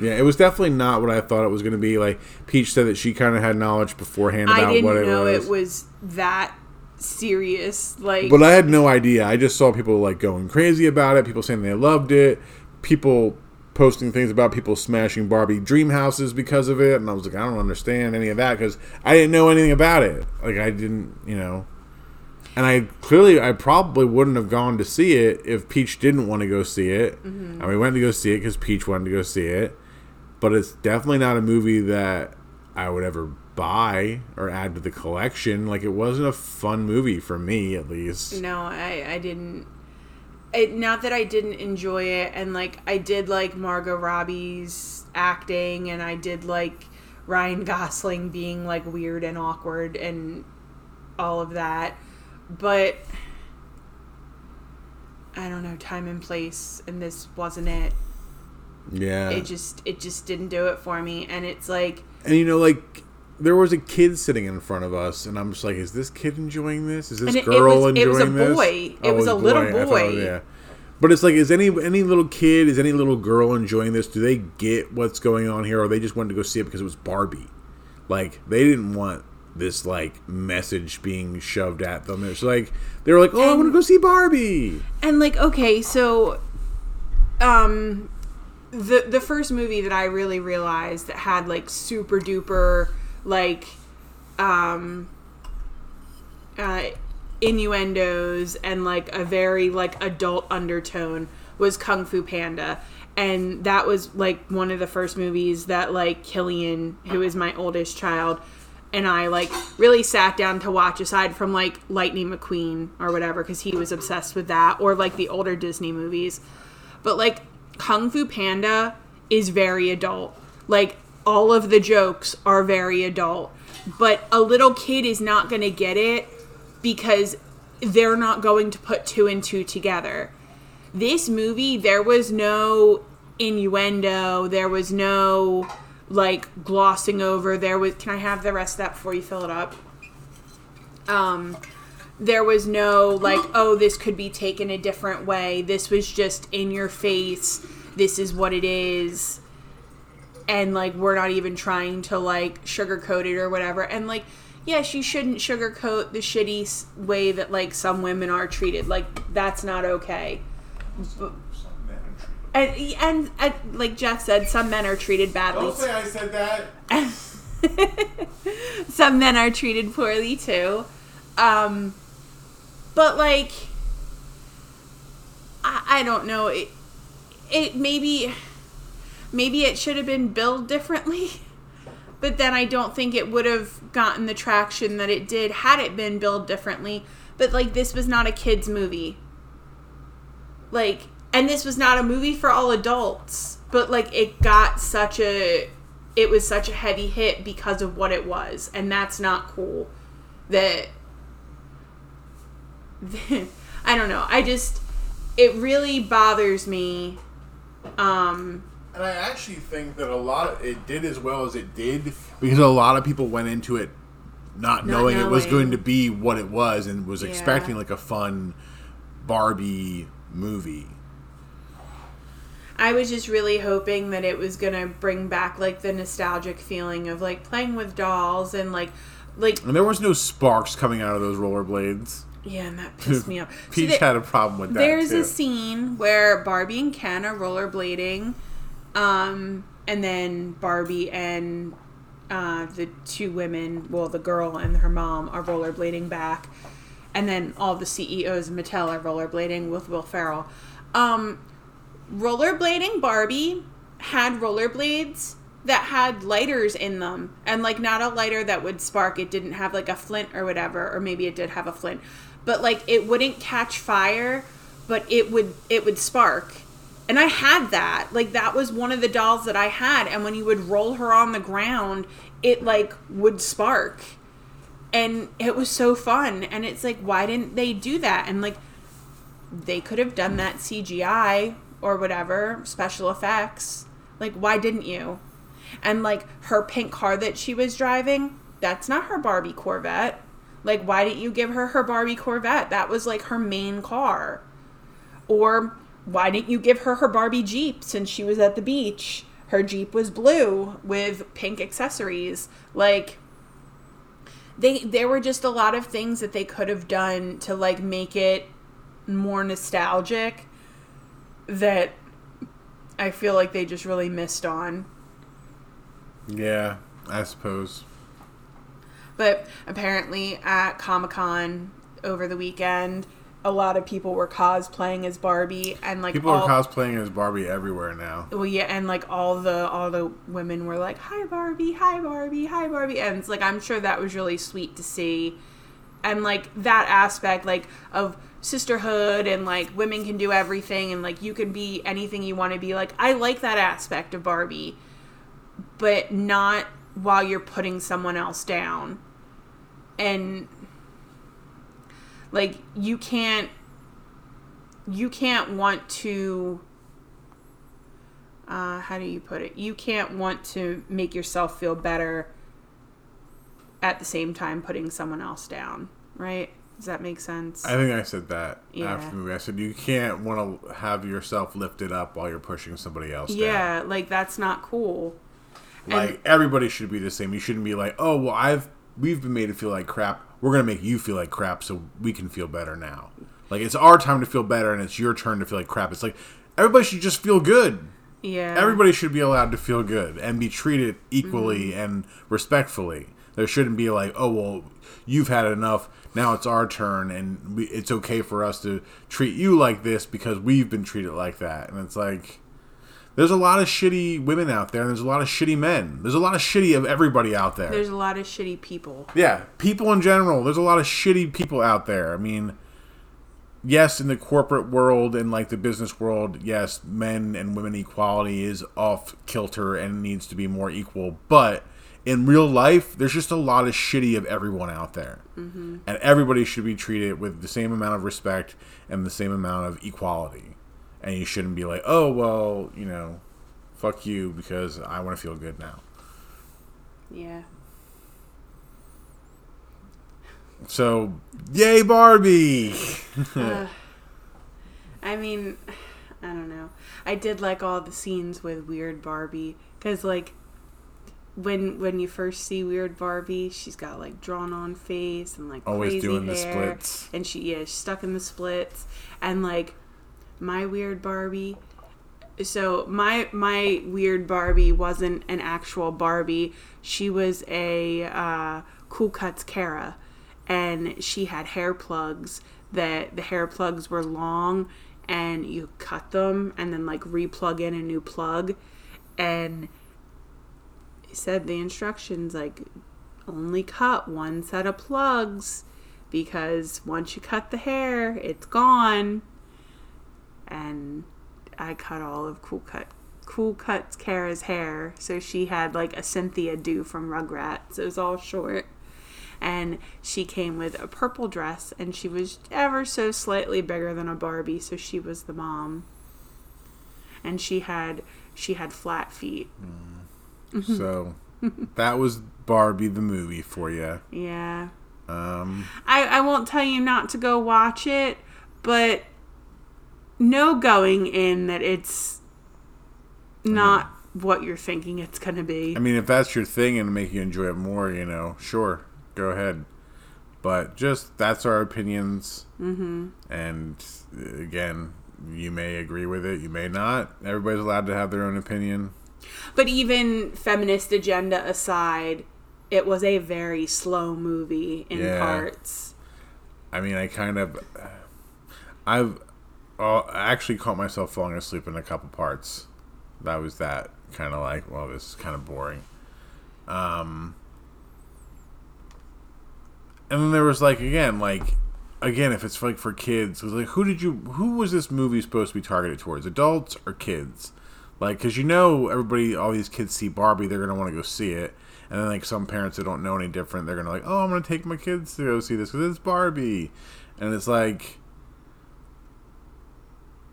[0.00, 1.98] Yeah, it was definitely not what I thought it was going to be.
[1.98, 5.06] Like Peach said that she kind of had knowledge beforehand about I didn't what it
[5.06, 5.44] know was.
[5.44, 6.54] it was that
[6.96, 7.98] serious.
[7.98, 9.26] Like But I had no idea.
[9.26, 11.24] I just saw people like going crazy about it.
[11.24, 12.40] People saying they loved it.
[12.82, 13.36] People
[13.74, 17.34] posting things about people smashing Barbie dream houses because of it, and I was like,
[17.34, 20.24] I don't understand any of that because I didn't know anything about it.
[20.42, 21.66] Like I didn't, you know.
[22.56, 26.42] And I clearly, I probably wouldn't have gone to see it if Peach didn't want
[26.42, 27.60] to go see it, mm-hmm.
[27.60, 29.76] and we went to go see it because Peach wanted to go see it.
[30.40, 32.34] But it's definitely not a movie that
[32.76, 35.66] I would ever buy or add to the collection.
[35.66, 38.40] Like it wasn't a fun movie for me, at least.
[38.40, 39.66] no, I I didn't.
[40.52, 45.90] It, not that I didn't enjoy it, and like I did like Margot Robbie's acting,
[45.90, 46.86] and I did like
[47.26, 50.44] Ryan Gosling being like weird and awkward and
[51.18, 51.96] all of that,
[52.50, 52.96] but
[55.36, 57.92] I don't know time and place, and this wasn't it.
[58.92, 59.30] Yeah.
[59.30, 62.58] It just it just didn't do it for me, and it's like and you know,
[62.58, 63.02] like
[63.40, 66.08] there was a kid sitting in front of us, and I'm just like, is this
[66.10, 67.10] kid enjoying this?
[67.10, 68.56] Is this it- it girl was- it enjoying was a this?
[68.56, 68.68] boy.
[68.68, 70.08] It Oh, was a little I thought boy.
[70.10, 70.40] yeah.
[71.00, 74.06] But it's like, is any any little kid, is any little girl enjoying this?
[74.06, 76.64] Do they get what's going on here, or they just wanted to go see it
[76.64, 77.48] because it was Barbie?
[78.08, 79.24] Like they didn't want
[79.56, 82.24] this like message being shoved at them.
[82.24, 82.72] It's like
[83.04, 84.80] they were like, oh, I want to go see Barbie.
[85.02, 86.40] and like okay so
[87.40, 88.08] um
[88.70, 92.88] the the first movie that i really realized that had like super duper
[93.24, 93.66] like
[94.38, 95.08] um
[96.58, 96.82] uh
[97.40, 101.28] innuendos and like a very like adult undertone
[101.58, 102.80] was kung fu panda
[103.16, 107.54] and that was like one of the first movies that like killian who is my
[107.54, 108.40] oldest child
[108.94, 113.42] and I like really sat down to watch aside from like Lightning McQueen or whatever
[113.42, 116.40] because he was obsessed with that or like the older Disney movies.
[117.02, 117.40] But like
[117.76, 118.94] Kung Fu Panda
[119.28, 120.38] is very adult.
[120.68, 120.96] Like
[121.26, 123.52] all of the jokes are very adult.
[123.98, 126.28] But a little kid is not going to get it
[126.80, 127.36] because
[127.80, 130.30] they're not going to put two and two together.
[130.94, 133.04] This movie, there was no
[133.38, 135.68] innuendo, there was no
[136.14, 137.58] like glossing over.
[137.58, 139.74] There was can i have the rest of that before you fill it up?
[141.08, 141.56] Um
[142.18, 145.62] there was no like oh this could be taken a different way.
[145.62, 147.66] This was just in your face.
[147.96, 149.40] This is what it is.
[150.48, 153.82] And like we're not even trying to like sugarcoat it or whatever.
[153.82, 154.24] And like
[154.64, 158.86] yes you shouldn't sugarcoat the shitty way that like some women are treated.
[158.86, 160.40] Like that's not okay
[162.54, 166.32] and, and, and like jeff said some men are treated badly Don't say I said
[166.32, 166.66] that.
[168.88, 170.84] some men are treated poorly too.
[171.36, 171.94] Um,
[172.94, 173.52] but like,
[175.62, 176.48] I, I don't know.
[176.48, 176.68] It,
[177.50, 178.34] it maybe,
[179.32, 181.32] maybe it should have been billed differently.
[182.20, 185.80] but then I don't think it would have gotten the traction that it did had
[185.80, 187.04] it been billed differently.
[187.36, 189.16] But like this was not a kids movie.
[190.70, 191.02] Like
[191.34, 195.68] and this was not a movie for all adults, but like it got such a
[196.16, 199.88] it was such a heavy hit because of what it was, and that's not cool.
[200.48, 200.88] That
[203.84, 204.24] I don't know.
[204.28, 204.80] I just
[205.36, 207.18] it really bothers me.
[207.98, 208.62] Um,
[208.94, 212.12] and I actually think that a lot of it did as well as it did
[212.40, 213.90] because a lot of people went into it
[214.56, 217.28] not, Not knowing, it was going to be what it was and was Yeah.
[217.28, 218.54] expecting like a fun
[219.26, 220.86] Barbie movie.
[222.76, 227.08] I was just really hoping that it was gonna bring back like the nostalgic feeling
[227.08, 228.90] of like playing with dolls and like
[229.36, 232.22] like And there was no sparks coming out of those rollerblades.
[232.44, 233.50] yeah, and that pissed me off.
[233.66, 235.20] So Peach had a problem with that There's too.
[235.20, 238.34] a scene where Barbie and Ken are rollerblading,
[238.94, 241.74] um, and then Barbie and
[242.30, 246.48] uh, the two women, well, the girl and her mom, are rollerblading back,
[247.14, 250.46] and then all the CEOs of Mattel are rollerblading with Will Ferrell.
[250.94, 251.38] Um,
[252.12, 253.64] rollerblading Barbie
[253.98, 259.18] had rollerblades that had lighters in them and like not a lighter that would spark.
[259.18, 262.00] It didn't have like a flint or whatever or maybe it did have a flint.
[262.44, 264.44] But like it wouldn't catch fire
[264.86, 266.54] but it would it would spark.
[267.08, 268.08] And i had that.
[268.12, 270.94] Like that was one of the dolls that i had and when you would roll
[270.94, 272.06] her on the ground
[272.42, 274.00] it like would spark.
[274.92, 278.26] And it was so fun and it's like why didn't they do that?
[278.28, 278.58] And like
[279.50, 281.54] they could have done that CGI
[281.84, 283.84] or whatever, special effects.
[284.18, 285.20] Like, why didn't you?
[285.82, 290.22] And like her pink car that she was driving, that's not her Barbie Corvette.
[290.64, 292.70] Like, why didn't you give her her Barbie Corvette?
[292.70, 294.42] That was like her main car.
[295.28, 299.26] Or why didn't you give her her Barbie Jeep since she was at the beach?
[299.48, 302.48] Her Jeep was blue with pink accessories.
[302.72, 303.18] Like,
[304.56, 307.82] they there were just a lot of things that they could have done to like
[307.82, 308.48] make it
[309.06, 310.46] more nostalgic
[311.46, 311.92] that
[312.98, 314.84] I feel like they just really missed on.
[316.28, 316.76] yeah,
[317.08, 317.84] I suppose.
[319.16, 321.70] But apparently at Comic Con
[322.02, 323.06] over the weekend,
[323.44, 327.10] a lot of people were cosplaying as Barbie and like People all, are cosplaying as
[327.10, 328.26] Barbie everywhere now.
[328.32, 332.46] well yeah and like all the all the women were like hi Barbie hi Barbie
[332.46, 335.36] hi Barbie and it's like I'm sure that was really sweet to see
[336.02, 341.22] and like that aspect like of sisterhood and like women can do everything and like
[341.22, 342.74] you can be anything you want to be.
[342.74, 344.76] Like I like that aspect of Barbie
[345.78, 348.98] but not while you're putting someone else down.
[349.98, 350.48] And
[352.32, 353.50] like you can't
[354.90, 356.60] you can't want to
[358.46, 359.56] uh, how do you put it?
[359.56, 362.28] You can't want to make yourself feel better
[363.82, 367.92] at the same time putting someone else down right does that make sense I think
[367.92, 368.94] I said that Yeah.
[368.94, 369.32] after the movie.
[369.32, 373.30] I said you can't want to have yourself lifted up while you're pushing somebody else
[373.30, 373.38] down.
[373.40, 375.14] yeah like that's not cool
[375.86, 377.32] Like And- everybody should be the same.
[377.34, 378.68] You shouldn't be like, oh well, I've
[378.98, 380.20] we've been made to feel like crap.
[380.40, 383.10] We're gonna make you feel like crap so we can feel better now.
[383.50, 385.92] Like it's our time to feel better, and it's your turn to feel like crap.
[385.92, 386.16] It's like
[386.56, 387.86] everybody should just feel good.
[388.22, 391.78] yeah Everybody should be allowed to feel good and be treated equally Mm-hmm.
[391.78, 393.08] and respectfully.
[393.36, 394.64] There shouldn't be like, oh well,
[395.06, 395.88] you've had enough.
[396.14, 400.06] Now it's our turn, and we, it's okay for us to treat you like this
[400.06, 401.70] because we've been treated like that.
[401.70, 402.40] And it's like,
[403.16, 406.00] there's a lot of shitty women out there, and there's a lot of shitty men.
[406.02, 407.70] There's a lot of shitty of everybody out there.
[407.70, 410.44] there's a lot of shitty people Yeah, people in general.
[410.44, 412.14] There's a lot of shitty people out there.
[412.14, 412.56] I mean,
[413.64, 418.44] yes, in the corporate world and like the business world, yes, men and women equality
[418.44, 421.18] is off kilter and needs to be more equal.
[421.28, 421.64] But
[422.06, 425.78] in real life, there's just a lot of shitty of everyone out there, mm-hmm.
[425.86, 428.54] and everybody should be treated with the same amount of respect
[428.88, 430.56] and the same amount of equality.
[431.02, 433.20] And you shouldn't be like, oh well, you know,
[433.74, 435.80] fuck you because I want to feel good now.
[437.10, 437.42] yeah
[440.66, 441.14] So,
[441.52, 442.74] yay, Barbie!
[443.36, 443.68] Uh,
[445.04, 445.56] I mean,
[446.22, 446.70] I don't know.
[447.06, 450.32] I did like all the scenes with Weird Barbie because, like,
[451.36, 455.62] when when you first see Weird Barbie, she's got like drawn on face and like
[455.66, 457.08] Always crazy doing the hair, splits.
[457.12, 458.86] and she yeah she's stuck in the splits,
[459.20, 459.74] and like
[460.40, 461.56] my Weird Barbie.
[462.42, 466.52] So my my Weird Barbie wasn't an actual Barbie.
[466.82, 469.96] She was a uh, Cool Cuts Kara,
[470.48, 472.40] and she had hair plugs
[472.72, 474.68] that the hair plugs were long
[475.08, 478.54] and you cut them and then like replug in a new plug
[479.16, 479.68] and
[481.14, 482.62] said the instructions like
[483.26, 485.64] only cut one set of plugs
[486.10, 489.22] because once you cut the hair, it's gone.
[490.46, 491.04] And
[491.58, 492.86] I cut all of Cool Cut
[493.26, 497.78] Cool Cuts Kara's hair, so she had like a Cynthia do from Rugrats.
[497.78, 498.66] It was all short.
[499.40, 504.08] And she came with a purple dress, and she was ever so slightly bigger than
[504.08, 505.84] a Barbie, so she was the mom.
[507.22, 508.02] And she had
[508.34, 509.48] she had flat feet.
[509.60, 510.03] Mm.
[510.62, 511.14] So
[511.74, 514.00] that was Barbie the movie for you.
[514.10, 514.68] Yeah.
[515.08, 518.18] Um, I, I won't tell you not to go watch it,
[518.62, 519.02] but
[520.18, 522.20] no going in that it's
[523.44, 525.76] not what you're thinking it's going to be.
[525.76, 528.86] I mean, if that's your thing and make you enjoy it more, you know, sure,
[529.14, 529.64] go ahead.
[530.40, 532.46] But just that's our opinions.
[532.60, 533.08] Mm-hmm.
[533.30, 533.84] And
[534.16, 534.94] uh, again,
[535.30, 537.14] you may agree with it, you may not.
[537.24, 538.90] Everybody's allowed to have their own opinion.
[539.54, 542.24] But even feminist agenda aside,
[542.70, 545.18] it was a very slow movie in Yeah.
[545.18, 545.94] parts.
[546.72, 547.58] I mean, I kind of,
[548.86, 549.18] I've
[549.78, 552.66] uh, actually caught myself falling asleep in a couple parts.
[553.20, 555.82] That was that kind of like, well, this is kind of boring.
[556.66, 557.36] Um,
[560.10, 561.54] and then there was like again, like
[562.02, 564.90] again, if it's like for kids, it was like who did you, who was this
[564.90, 567.52] movie supposed to be targeted towards, adults or kids?
[568.00, 571.02] Like, because you know, everybody, all these kids see Barbie, they're gonna want to go
[571.02, 571.54] see it.
[571.90, 574.30] And then like some parents that don't know any different, they're gonna like, oh, I'm
[574.30, 576.70] gonna take my kids to go see this because it's Barbie,
[577.18, 577.98] and it's like.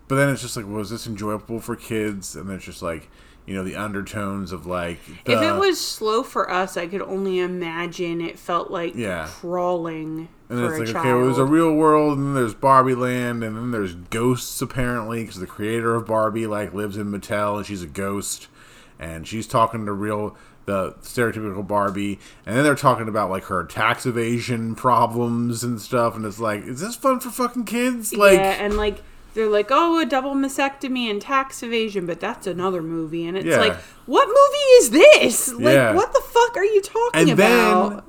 [0.08, 2.36] But then it's just like, was this enjoyable for kids?
[2.36, 3.08] And then it's just like,
[3.46, 4.98] you know, the undertones of like.
[5.26, 9.28] if it was slow for us, I could only imagine it felt like Yeah.
[9.30, 11.06] crawling And for it's a like, child.
[11.06, 14.60] okay, well, there's a real world, and then there's Barbie Land, and then there's ghosts
[14.62, 18.48] apparently, because the creator of Barbie like lives in Mattel, and she's a ghost,
[18.98, 23.64] and she's talking to real the stereotypical Barbie, and then they're talking about like her
[23.64, 28.14] tax evasion problems and stuff, and it's like, is this fun for fucking kids?
[28.14, 29.02] Like, yeah, and like
[29.34, 33.46] they're like, oh, a double mastectomy and tax evasion, but that's another movie, and it's
[33.46, 33.58] Yeah.
[33.58, 33.76] like,
[34.06, 35.52] what movie is this?
[35.54, 35.92] Like, Yeah.
[35.94, 37.90] what the fuck are you talking and about?
[37.90, 38.02] then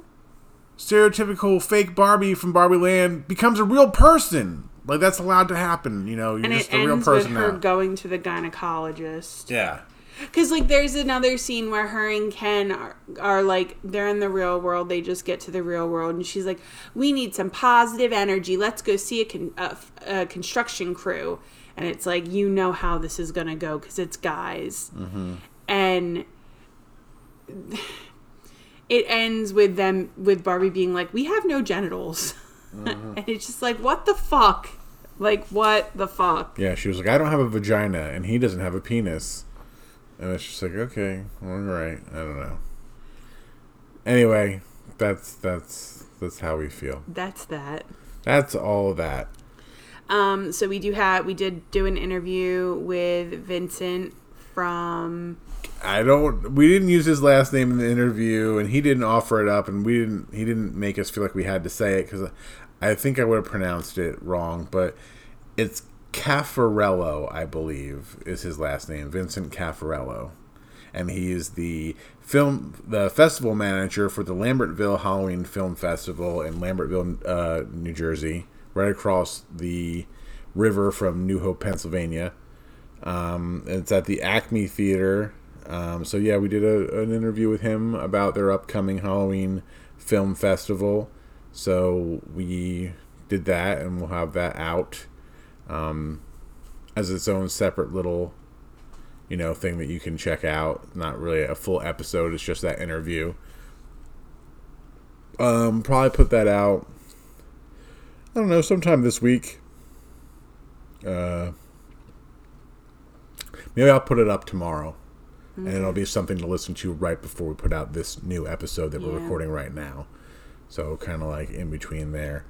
[0.78, 4.70] stereotypical fake Barbie from Barbie Land becomes a real person.
[4.86, 6.36] Like that's allowed to happen, you know.
[6.36, 7.58] You're and just it a real ends with person her now.
[7.60, 9.50] going to the gynecologist.
[9.50, 9.80] yeah.
[10.20, 14.30] Because like, there's another scene where her and Ken are, are like, they're in the
[14.30, 14.90] real world.
[14.90, 16.60] They just get to the real world, and she's like,
[16.94, 18.58] "We need some positive energy.
[18.58, 21.40] Let's go see a, con- a, a construction crew."
[21.76, 25.36] And it's like, you know how this is gonna go because it's guys, mm-hmm.
[25.68, 26.26] and
[28.90, 32.36] it ends with them with Barbie being like, "We have no genitals,"
[32.76, 33.14] mm-hmm.
[33.18, 34.70] and it's just like, what the fuck?
[35.20, 36.58] Like, what the fuck?
[36.58, 39.46] Yeah, she was like, I don't have a vagina, and he doesn't have a penis.
[40.24, 42.58] And it's just like, okay, all right, I don't know.
[44.06, 44.62] Anyway,
[44.98, 47.04] that's that's that's how we feel.
[47.10, 47.84] That's that.
[48.24, 49.28] That's all of that.
[50.08, 54.14] Um, so we do have we did do an interview with Vincent
[54.54, 55.40] from
[55.84, 56.56] I don't.
[56.56, 59.68] We didn't use his last name in the interview, and he didn't offer it up,
[59.68, 60.34] and we didn't.
[60.34, 62.30] He didn't make us feel like we had to say it because
[62.82, 64.96] I think I would have pronounced it wrong, but
[65.58, 65.84] it's
[66.14, 70.32] Caffarello, I believe, is his last name, Vincent Caffarello,
[70.94, 76.56] and he is the film, the festival manager for the Lambertville Halloween Film Festival in
[76.56, 80.06] Lambertville, uh, New Jersey, right across the
[80.56, 82.32] river from New Hope, Pennsylvania.
[83.02, 85.34] Um, it's at the Acme Theater.
[85.66, 89.64] Um, so yeah, we did a, an interview with him about their upcoming Halloween
[89.98, 91.10] film festival.
[91.52, 92.94] So we
[93.30, 95.08] did that, and we'll have that out
[95.68, 96.22] um,
[96.96, 98.34] as its own separate little,
[99.30, 100.96] you know, thing that you can check out.
[100.96, 103.34] Not really a full episode; it's just that interview.
[105.40, 106.88] Um, probably put that out.
[108.36, 109.60] I don't know, sometime this week.
[111.06, 111.52] Uh,
[113.76, 114.96] maybe I'll put it up tomorrow,
[115.56, 118.92] and it'll be something to listen to right before we put out this new episode
[118.92, 120.08] that we're recording right now.
[120.70, 122.46] So kind of like in between there.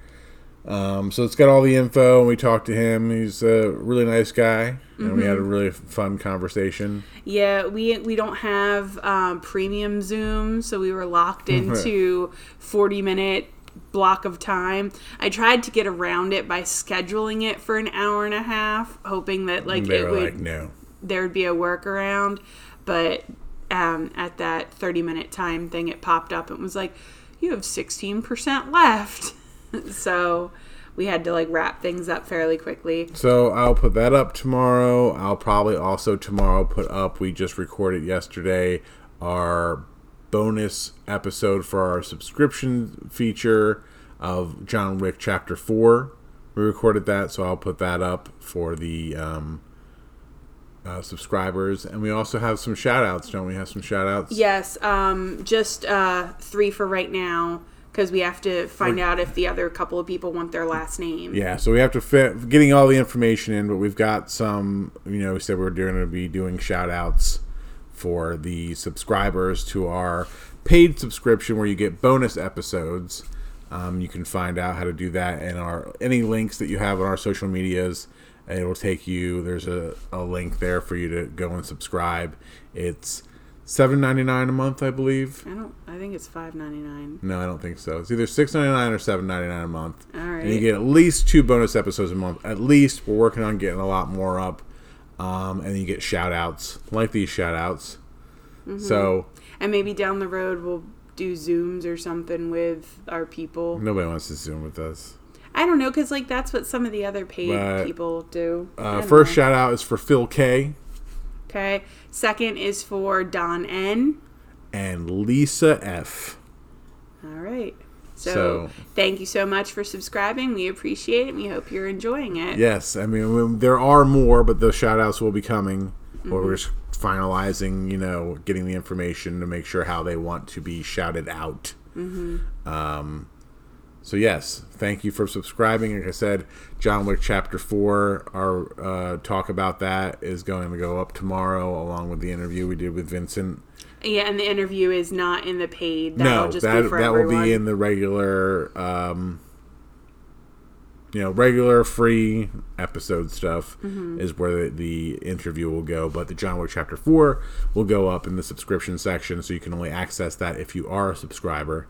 [0.65, 3.09] Um, so it's got all the info, and we talked to him.
[3.09, 7.03] He's a really nice guy, and we had a really fun conversation.
[7.25, 13.47] yeah we we don't have um, premium Zoom, so we were locked into forty minute
[13.91, 14.91] block of time.
[15.19, 18.97] I tried to get around it by scheduling it for an hour and a half,
[19.03, 20.71] hoping that like they it would like, "No."
[21.01, 22.39] there would be a workaround,
[22.85, 23.25] but
[23.69, 26.95] um, at that 30 minute time thing, it popped up and was like,
[27.39, 29.33] you have 16% left.
[29.91, 30.51] so
[30.95, 33.09] we had to like wrap things up fairly quickly.
[33.13, 35.11] So I'll put that up tomorrow.
[35.13, 37.19] I'll probably also tomorrow put up.
[37.19, 38.81] We just recorded yesterday
[39.21, 39.85] our
[40.31, 43.83] bonus episode for our subscription feature
[44.19, 46.11] of John Wick Chapter 4.
[46.55, 49.61] We recorded that, so I'll put that up for the um,
[50.85, 51.85] uh, subscribers.
[51.85, 53.55] And we also have some shout outs, don't we?
[53.55, 54.31] Have some shout outs?
[54.31, 57.61] Yes, um, just uh, three for right now
[57.93, 60.99] because we have to find out if the other couple of people want their last
[60.99, 61.35] name.
[61.35, 64.91] Yeah, so we have to fit getting all the information in, but we've got some,
[65.05, 67.41] you know, we said we're going to be doing shout outs
[67.91, 70.27] for the subscribers to our
[70.63, 73.23] paid subscription where you get bonus episodes.
[73.69, 76.79] Um, you can find out how to do that and our any links that you
[76.79, 78.07] have on our social medias.
[78.47, 79.43] It will take you.
[79.43, 82.35] There's a, a link there for you to go and subscribe.
[82.73, 83.21] It's
[83.65, 85.43] seven ninety nine a month, I believe.
[85.45, 85.73] I don't.
[85.87, 87.19] I think it's five ninety nine.
[87.21, 87.97] No, I don't think so.
[87.99, 90.05] It's either six ninety nine or seven ninety nine a month.
[90.13, 90.43] All right.
[90.43, 92.43] And you get at least two bonus episodes a month.
[92.45, 94.61] At least we're working on getting a lot more up.
[95.19, 97.97] Um, and you get shout outs like these shout outs.
[98.67, 98.79] Mm-hmm.
[98.79, 99.27] So
[99.59, 100.83] And maybe down the road we'll
[101.15, 103.77] do zooms or something with our people.
[103.77, 105.13] nobody wants to zoom with us.
[105.53, 108.69] I don't know because like that's what some of the other paid But, people do.
[108.75, 109.35] Uh, first know.
[109.35, 110.73] shout out is for Phil K
[111.53, 111.83] Okay.
[112.09, 114.17] Second is for Don N.
[114.71, 116.39] and Lisa F.
[117.23, 117.75] All right.
[118.15, 120.55] So, So- thank you so much for subscribing.
[120.55, 121.35] We appreciate it.
[121.35, 122.57] We hope you're enjoying it.
[122.57, 125.93] Yes, I mean there are more, but those shout outs will be coming.
[126.31, 130.47] Or we're just finalizing, you know, getting the information to make sure how they want
[130.49, 131.73] to be shouted out.
[132.65, 133.27] Um,
[134.03, 135.97] so yes, thank you for subscribing.
[135.97, 136.45] Like I said,
[136.77, 141.81] John Wick Chapter Four, our uh, talk about that is going to go up tomorrow,
[141.81, 143.61] along with the interview we did with Vincent.
[144.03, 146.17] Yeah, and the interview is not in the paid.
[146.17, 147.43] That'll no, just that be for that will everyone.
[147.45, 149.39] be in the regular, um,
[151.13, 154.19] you know, regular free episode stuff Mm-hmm.
[154.19, 156.09] is where the, the interview will go.
[156.09, 157.41] But the John Wick Chapter Four
[157.73, 160.87] will go up in the subscription section, so you can only access that if you
[160.89, 161.87] are a subscriber.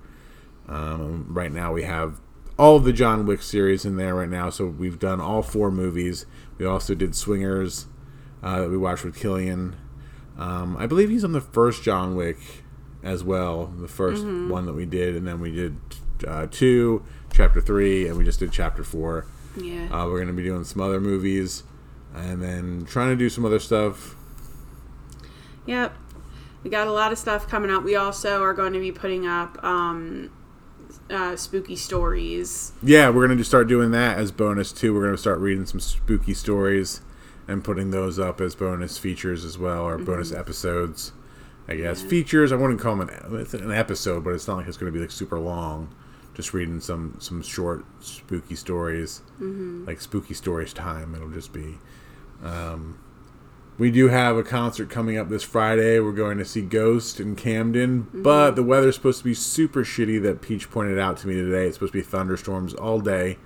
[0.68, 2.20] Um, right now, we have
[2.58, 4.50] all of the John Wick series in there right now.
[4.50, 6.26] So we've done all four movies.
[6.58, 7.88] We also did Swingers
[8.42, 9.76] uh, that we watched with Killian.
[10.38, 12.38] Um, I believe he's on the first John Wick
[13.04, 15.78] as well, the 1st one that we did, and then we did
[16.26, 17.04] uh, two,
[17.34, 19.26] chapter three, and we just did chapter four.
[19.58, 19.86] yeah.
[19.92, 21.64] Uh, we're going to be doing some other movies,
[22.16, 24.16] and then trying to do some other stuff.
[25.66, 25.94] Yep.
[26.64, 27.84] We got a lot of stuff coming up.
[27.84, 30.32] We also are going to be putting up um,
[31.10, 32.72] uh, spooky stories.
[32.82, 34.94] Yeah, we're going to start doing that as bonus too.
[34.94, 37.02] We're going to start reading some spooky stories
[37.48, 41.12] and putting those up as bonus features as well, or bonus episodes.
[41.68, 42.52] I guess features.
[42.52, 45.02] I wouldn't call them an, an episode, but it's not like it's going to be
[45.02, 45.94] like super long.
[46.34, 49.22] Just reading some some short spooky stories,
[49.86, 51.16] like spooky stories time.
[51.16, 51.78] It'll just be.
[52.44, 52.98] Um,
[53.78, 56.00] we do have a concert coming up this Friday.
[56.00, 60.22] We're going to see Ghost in Camden, but the weather's supposed to be super shitty.
[60.22, 61.68] That Peach pointed out to me today.
[61.68, 63.38] It's supposed to be thunderstorms all day.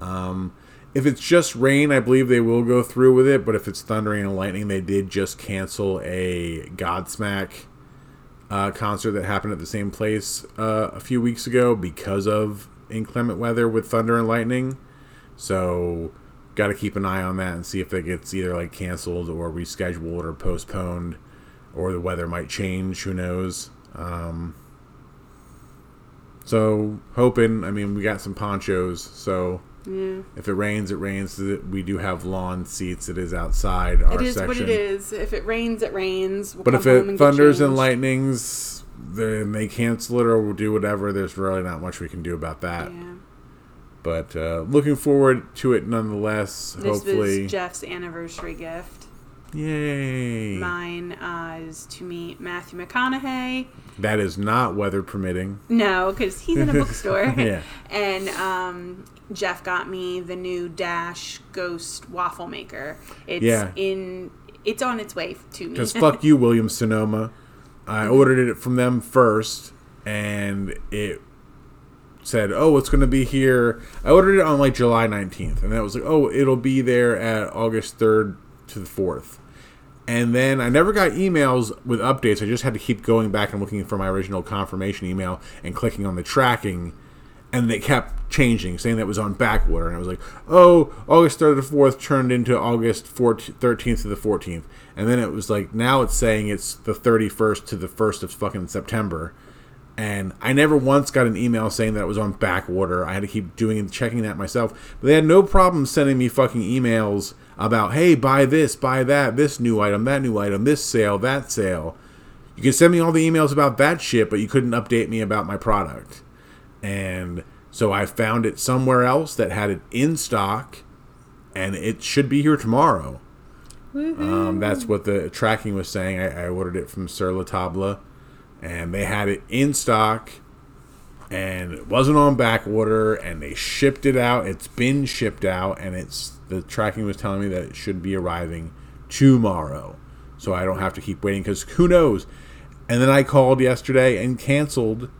[0.00, 0.54] Um,
[0.94, 3.44] if it's just rain, I believe they will go through with it.
[3.44, 7.64] But if it's thundering and lightning, they did just cancel a Godsmack
[8.50, 12.68] uh, concert that happened at the same place uh, a few weeks ago because of
[12.90, 14.78] inclement weather with thunder and lightning.
[15.36, 16.12] So,
[16.54, 19.28] got to keep an eye on that and see if it gets either like canceled
[19.28, 21.16] or rescheduled or postponed,
[21.74, 23.02] or the weather might change.
[23.02, 23.70] Who knows?
[23.94, 24.54] Um,
[26.44, 27.64] so, hoping.
[27.64, 30.18] I mean, we got some ponchos, so Yeah.
[30.36, 31.38] if it rains, it rains.
[31.38, 33.08] We do have lawn seats.
[33.08, 34.48] It is outside our It is section.
[34.48, 35.12] what it is.
[35.12, 36.54] If it rains, it rains.
[36.54, 40.72] We'll But if it and thunders and lightnings, then they cancel it or we'll do
[40.72, 41.12] whatever.
[41.12, 42.92] There's really not much we can do about that.
[42.92, 43.02] Yeah.
[44.04, 46.74] But uh, looking forward to it nonetheless.
[46.74, 49.06] Hopefully this hopefully, was Jeff's anniversary gift.
[49.52, 50.58] yay!
[50.58, 53.66] Mine uh, is to meet Matthew McConaughey.
[53.98, 55.58] That is not weather permitting.
[55.68, 57.24] No, because he's in a bookstore.
[57.38, 57.62] Yeah.
[57.90, 62.98] And um, Jeff got me the new Dash Ghost waffle maker.
[63.26, 63.72] It's Yeah.
[63.74, 64.30] in.
[64.66, 65.70] It's on its way to me.
[65.70, 67.32] Because fuck you, William Sonoma.
[67.86, 69.72] I ordered it from them first,
[70.06, 71.20] and it
[72.24, 75.72] said, "Oh, it's going to be here." I ordered it on like July nineteenth, and
[75.72, 78.36] that was like, "Oh, it'll be there at August third
[78.68, 79.38] to the 4th.
[80.06, 82.42] And then I never got emails with updates.
[82.42, 85.74] I just had to keep going back and looking for my original confirmation email and
[85.74, 86.92] clicking on the tracking,
[87.52, 89.86] and they kept changing, saying that was on back order.
[89.86, 94.08] And I was like, "Oh, August third to the fourth turned into August thirteenth to
[94.08, 97.76] the fourteenth." And then it was like, now it's saying it's the thirty first to
[97.76, 99.32] the first of fucking September.
[99.96, 103.06] And I never once got an email saying that it was on back order.
[103.06, 104.96] I had to keep doing and checking that myself.
[105.00, 109.36] But they had no problem sending me fucking emails about, hey, buy this, buy that,
[109.36, 111.96] this new item, that new item, this sale, that sale.
[112.56, 115.20] you can send me all the emails about that shit, but you couldn't update me
[115.20, 116.22] about my product.
[116.82, 120.78] And so I found it somewhere else that had it in stock,
[121.54, 123.20] and it should be here tomorrow.
[123.94, 126.18] Um, that's what the tracking was saying.
[126.18, 128.00] I, I ordered it from Sur La Table,
[128.64, 130.30] and they had it in stock,
[131.30, 134.46] and it wasn't on back order, and they shipped it out.
[134.46, 138.16] It's been shipped out, and it's the tracking was telling me that it should be
[138.16, 138.72] arriving
[139.10, 139.96] tomorrow,
[140.38, 142.26] so I don't have to keep waiting because who knows.
[142.88, 145.10] And then I called yesterday and canceled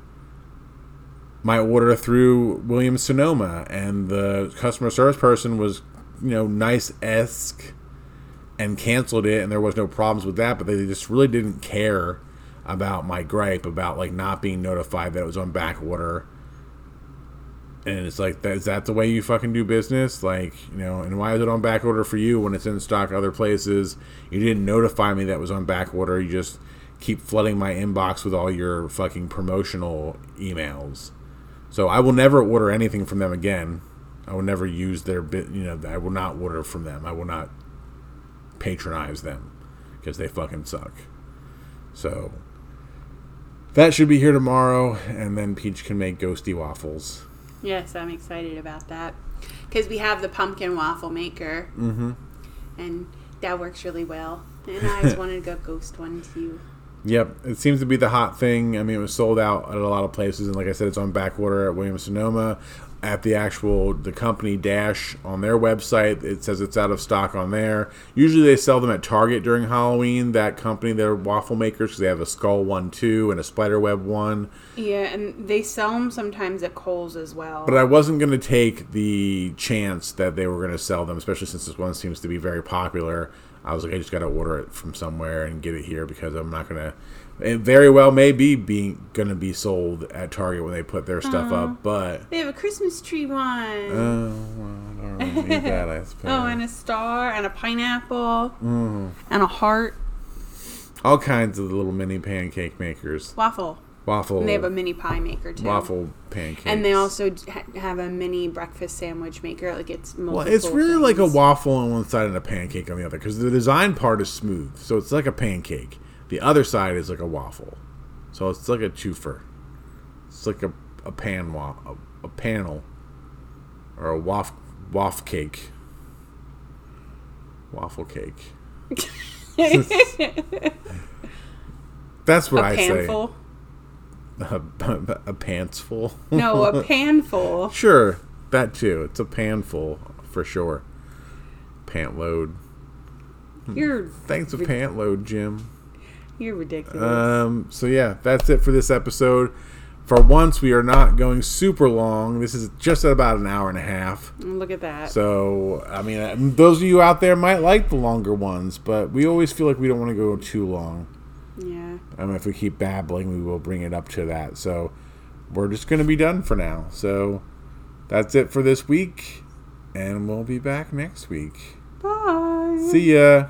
[1.43, 5.83] my order through Williams Sonoma, and the customer service person was,
[6.23, 7.75] you know, nice esque
[8.59, 10.57] and canceled it, and there was no problems with that.
[10.57, 12.21] But they just really didn't care
[12.65, 16.27] about my gripe about like not being notified that it was on back order.
[17.87, 20.23] And it's like, is that the way you fucking do business?
[20.23, 22.81] Like, you know, and why is it on back order for you when it's in
[22.81, 23.99] stock other places?
[24.31, 26.19] You didn't notify me that was on back order.
[26.19, 26.59] You just
[27.01, 31.11] keep flooding my inbox with all your fucking promotional emails.
[31.69, 33.83] So I will never order anything from them again.
[34.27, 35.51] I will never use their bit.
[35.51, 37.05] You know, I will not order from them.
[37.05, 37.51] I will not
[38.59, 39.53] patronize them
[40.01, 40.93] because they fucking suck.
[41.93, 42.33] So
[43.75, 47.25] that should be here tomorrow, and then Peach can make ghosty waffles.
[47.63, 49.15] Yes, I'm excited about that
[49.69, 52.13] because we have the pumpkin waffle maker, mm-hmm.
[52.79, 53.07] and
[53.41, 54.45] that works really well.
[54.67, 56.61] And I just wanted to go ghost one too.
[57.07, 58.79] Yep, it seems to be the hot thing.
[58.79, 60.89] I mean, it was sold out at a lot of places, and like I said,
[60.89, 62.59] it's on back order at Williams Sonoma.
[63.05, 67.35] At the actual the company dash on their website, it says it's out of stock
[67.35, 67.91] on there.
[68.15, 70.33] Usually, they sell them at Target during Halloween.
[70.33, 73.79] That company, they're waffle makers because they have a skull one too and a spider
[73.79, 74.49] web one.
[74.75, 77.67] Yeah, and they sell them sometimes at Kohl's as well.
[77.67, 81.19] But I wasn't going to take the chance that they were going to sell them,
[81.19, 83.31] especially since this one seems to be very popular.
[83.67, 86.07] I was like, I just got to order it from somewhere and get it here
[86.07, 86.95] because I'm not going to.
[87.41, 91.05] It very well may be being going to be sold at Target when they put
[91.07, 93.41] their stuff up, but they have a Christmas tree one.
[93.43, 95.89] oh, well, I don't really that.
[95.89, 99.09] I oh, and a star, and a pineapple, Mm-hmm.
[99.31, 99.95] and a heart
[101.05, 103.79] all kinds of little mini pancake makers, waffle.
[104.07, 105.65] waffle, And they have a mini pie maker too.
[105.65, 109.75] waffle pancakes, And they also ha- have a mini breakfast sandwich maker.
[109.75, 112.91] Like it's multiple Well, it's really like a waffle on one side and a pancake
[112.91, 115.99] on the other because the design part is smooth, so it's like a pancake.
[116.35, 117.79] The other side is like a waffle,
[118.33, 119.43] so it's like a twofer.
[120.27, 120.73] It's like a,
[121.05, 121.95] a pan wa- a,
[122.25, 122.83] a panel
[123.97, 124.51] or a waff
[124.91, 125.71] waff cake,
[127.71, 128.47] waffle cake.
[132.27, 133.29] That's what a I panful.
[133.29, 134.47] say.
[134.51, 134.61] A,
[135.27, 136.19] a pants full.
[136.33, 137.71] No, a panful.
[137.71, 138.19] Sure,
[138.51, 139.05] that too.
[139.05, 140.01] It's a panful
[140.33, 140.83] for sure.
[141.87, 142.57] Pant load.
[143.73, 145.71] You're Thanks for pant load, Jim.
[146.39, 147.03] You're ridiculous.
[147.03, 149.53] Um, so yeah, that's it for this episode.
[150.07, 152.41] For once, we are not going super long.
[152.41, 154.35] This is just at about an hour and a half.
[154.39, 155.11] Look at that.
[155.11, 159.13] So, I mean, uh, those of you out there might like the longer ones, but
[159.13, 161.07] we always feel like we don't want to go too long.
[161.57, 161.97] yeah.
[162.19, 164.59] I mean, if we keep babbling, we will bring it up to that.
[164.59, 164.93] So,
[165.51, 166.85] we're just going to be done for now.
[166.91, 167.41] So,
[168.09, 169.43] that's it for this week,
[169.95, 171.79] and we'll be back next week.
[172.03, 172.89] Bye.
[172.91, 173.49] See ya.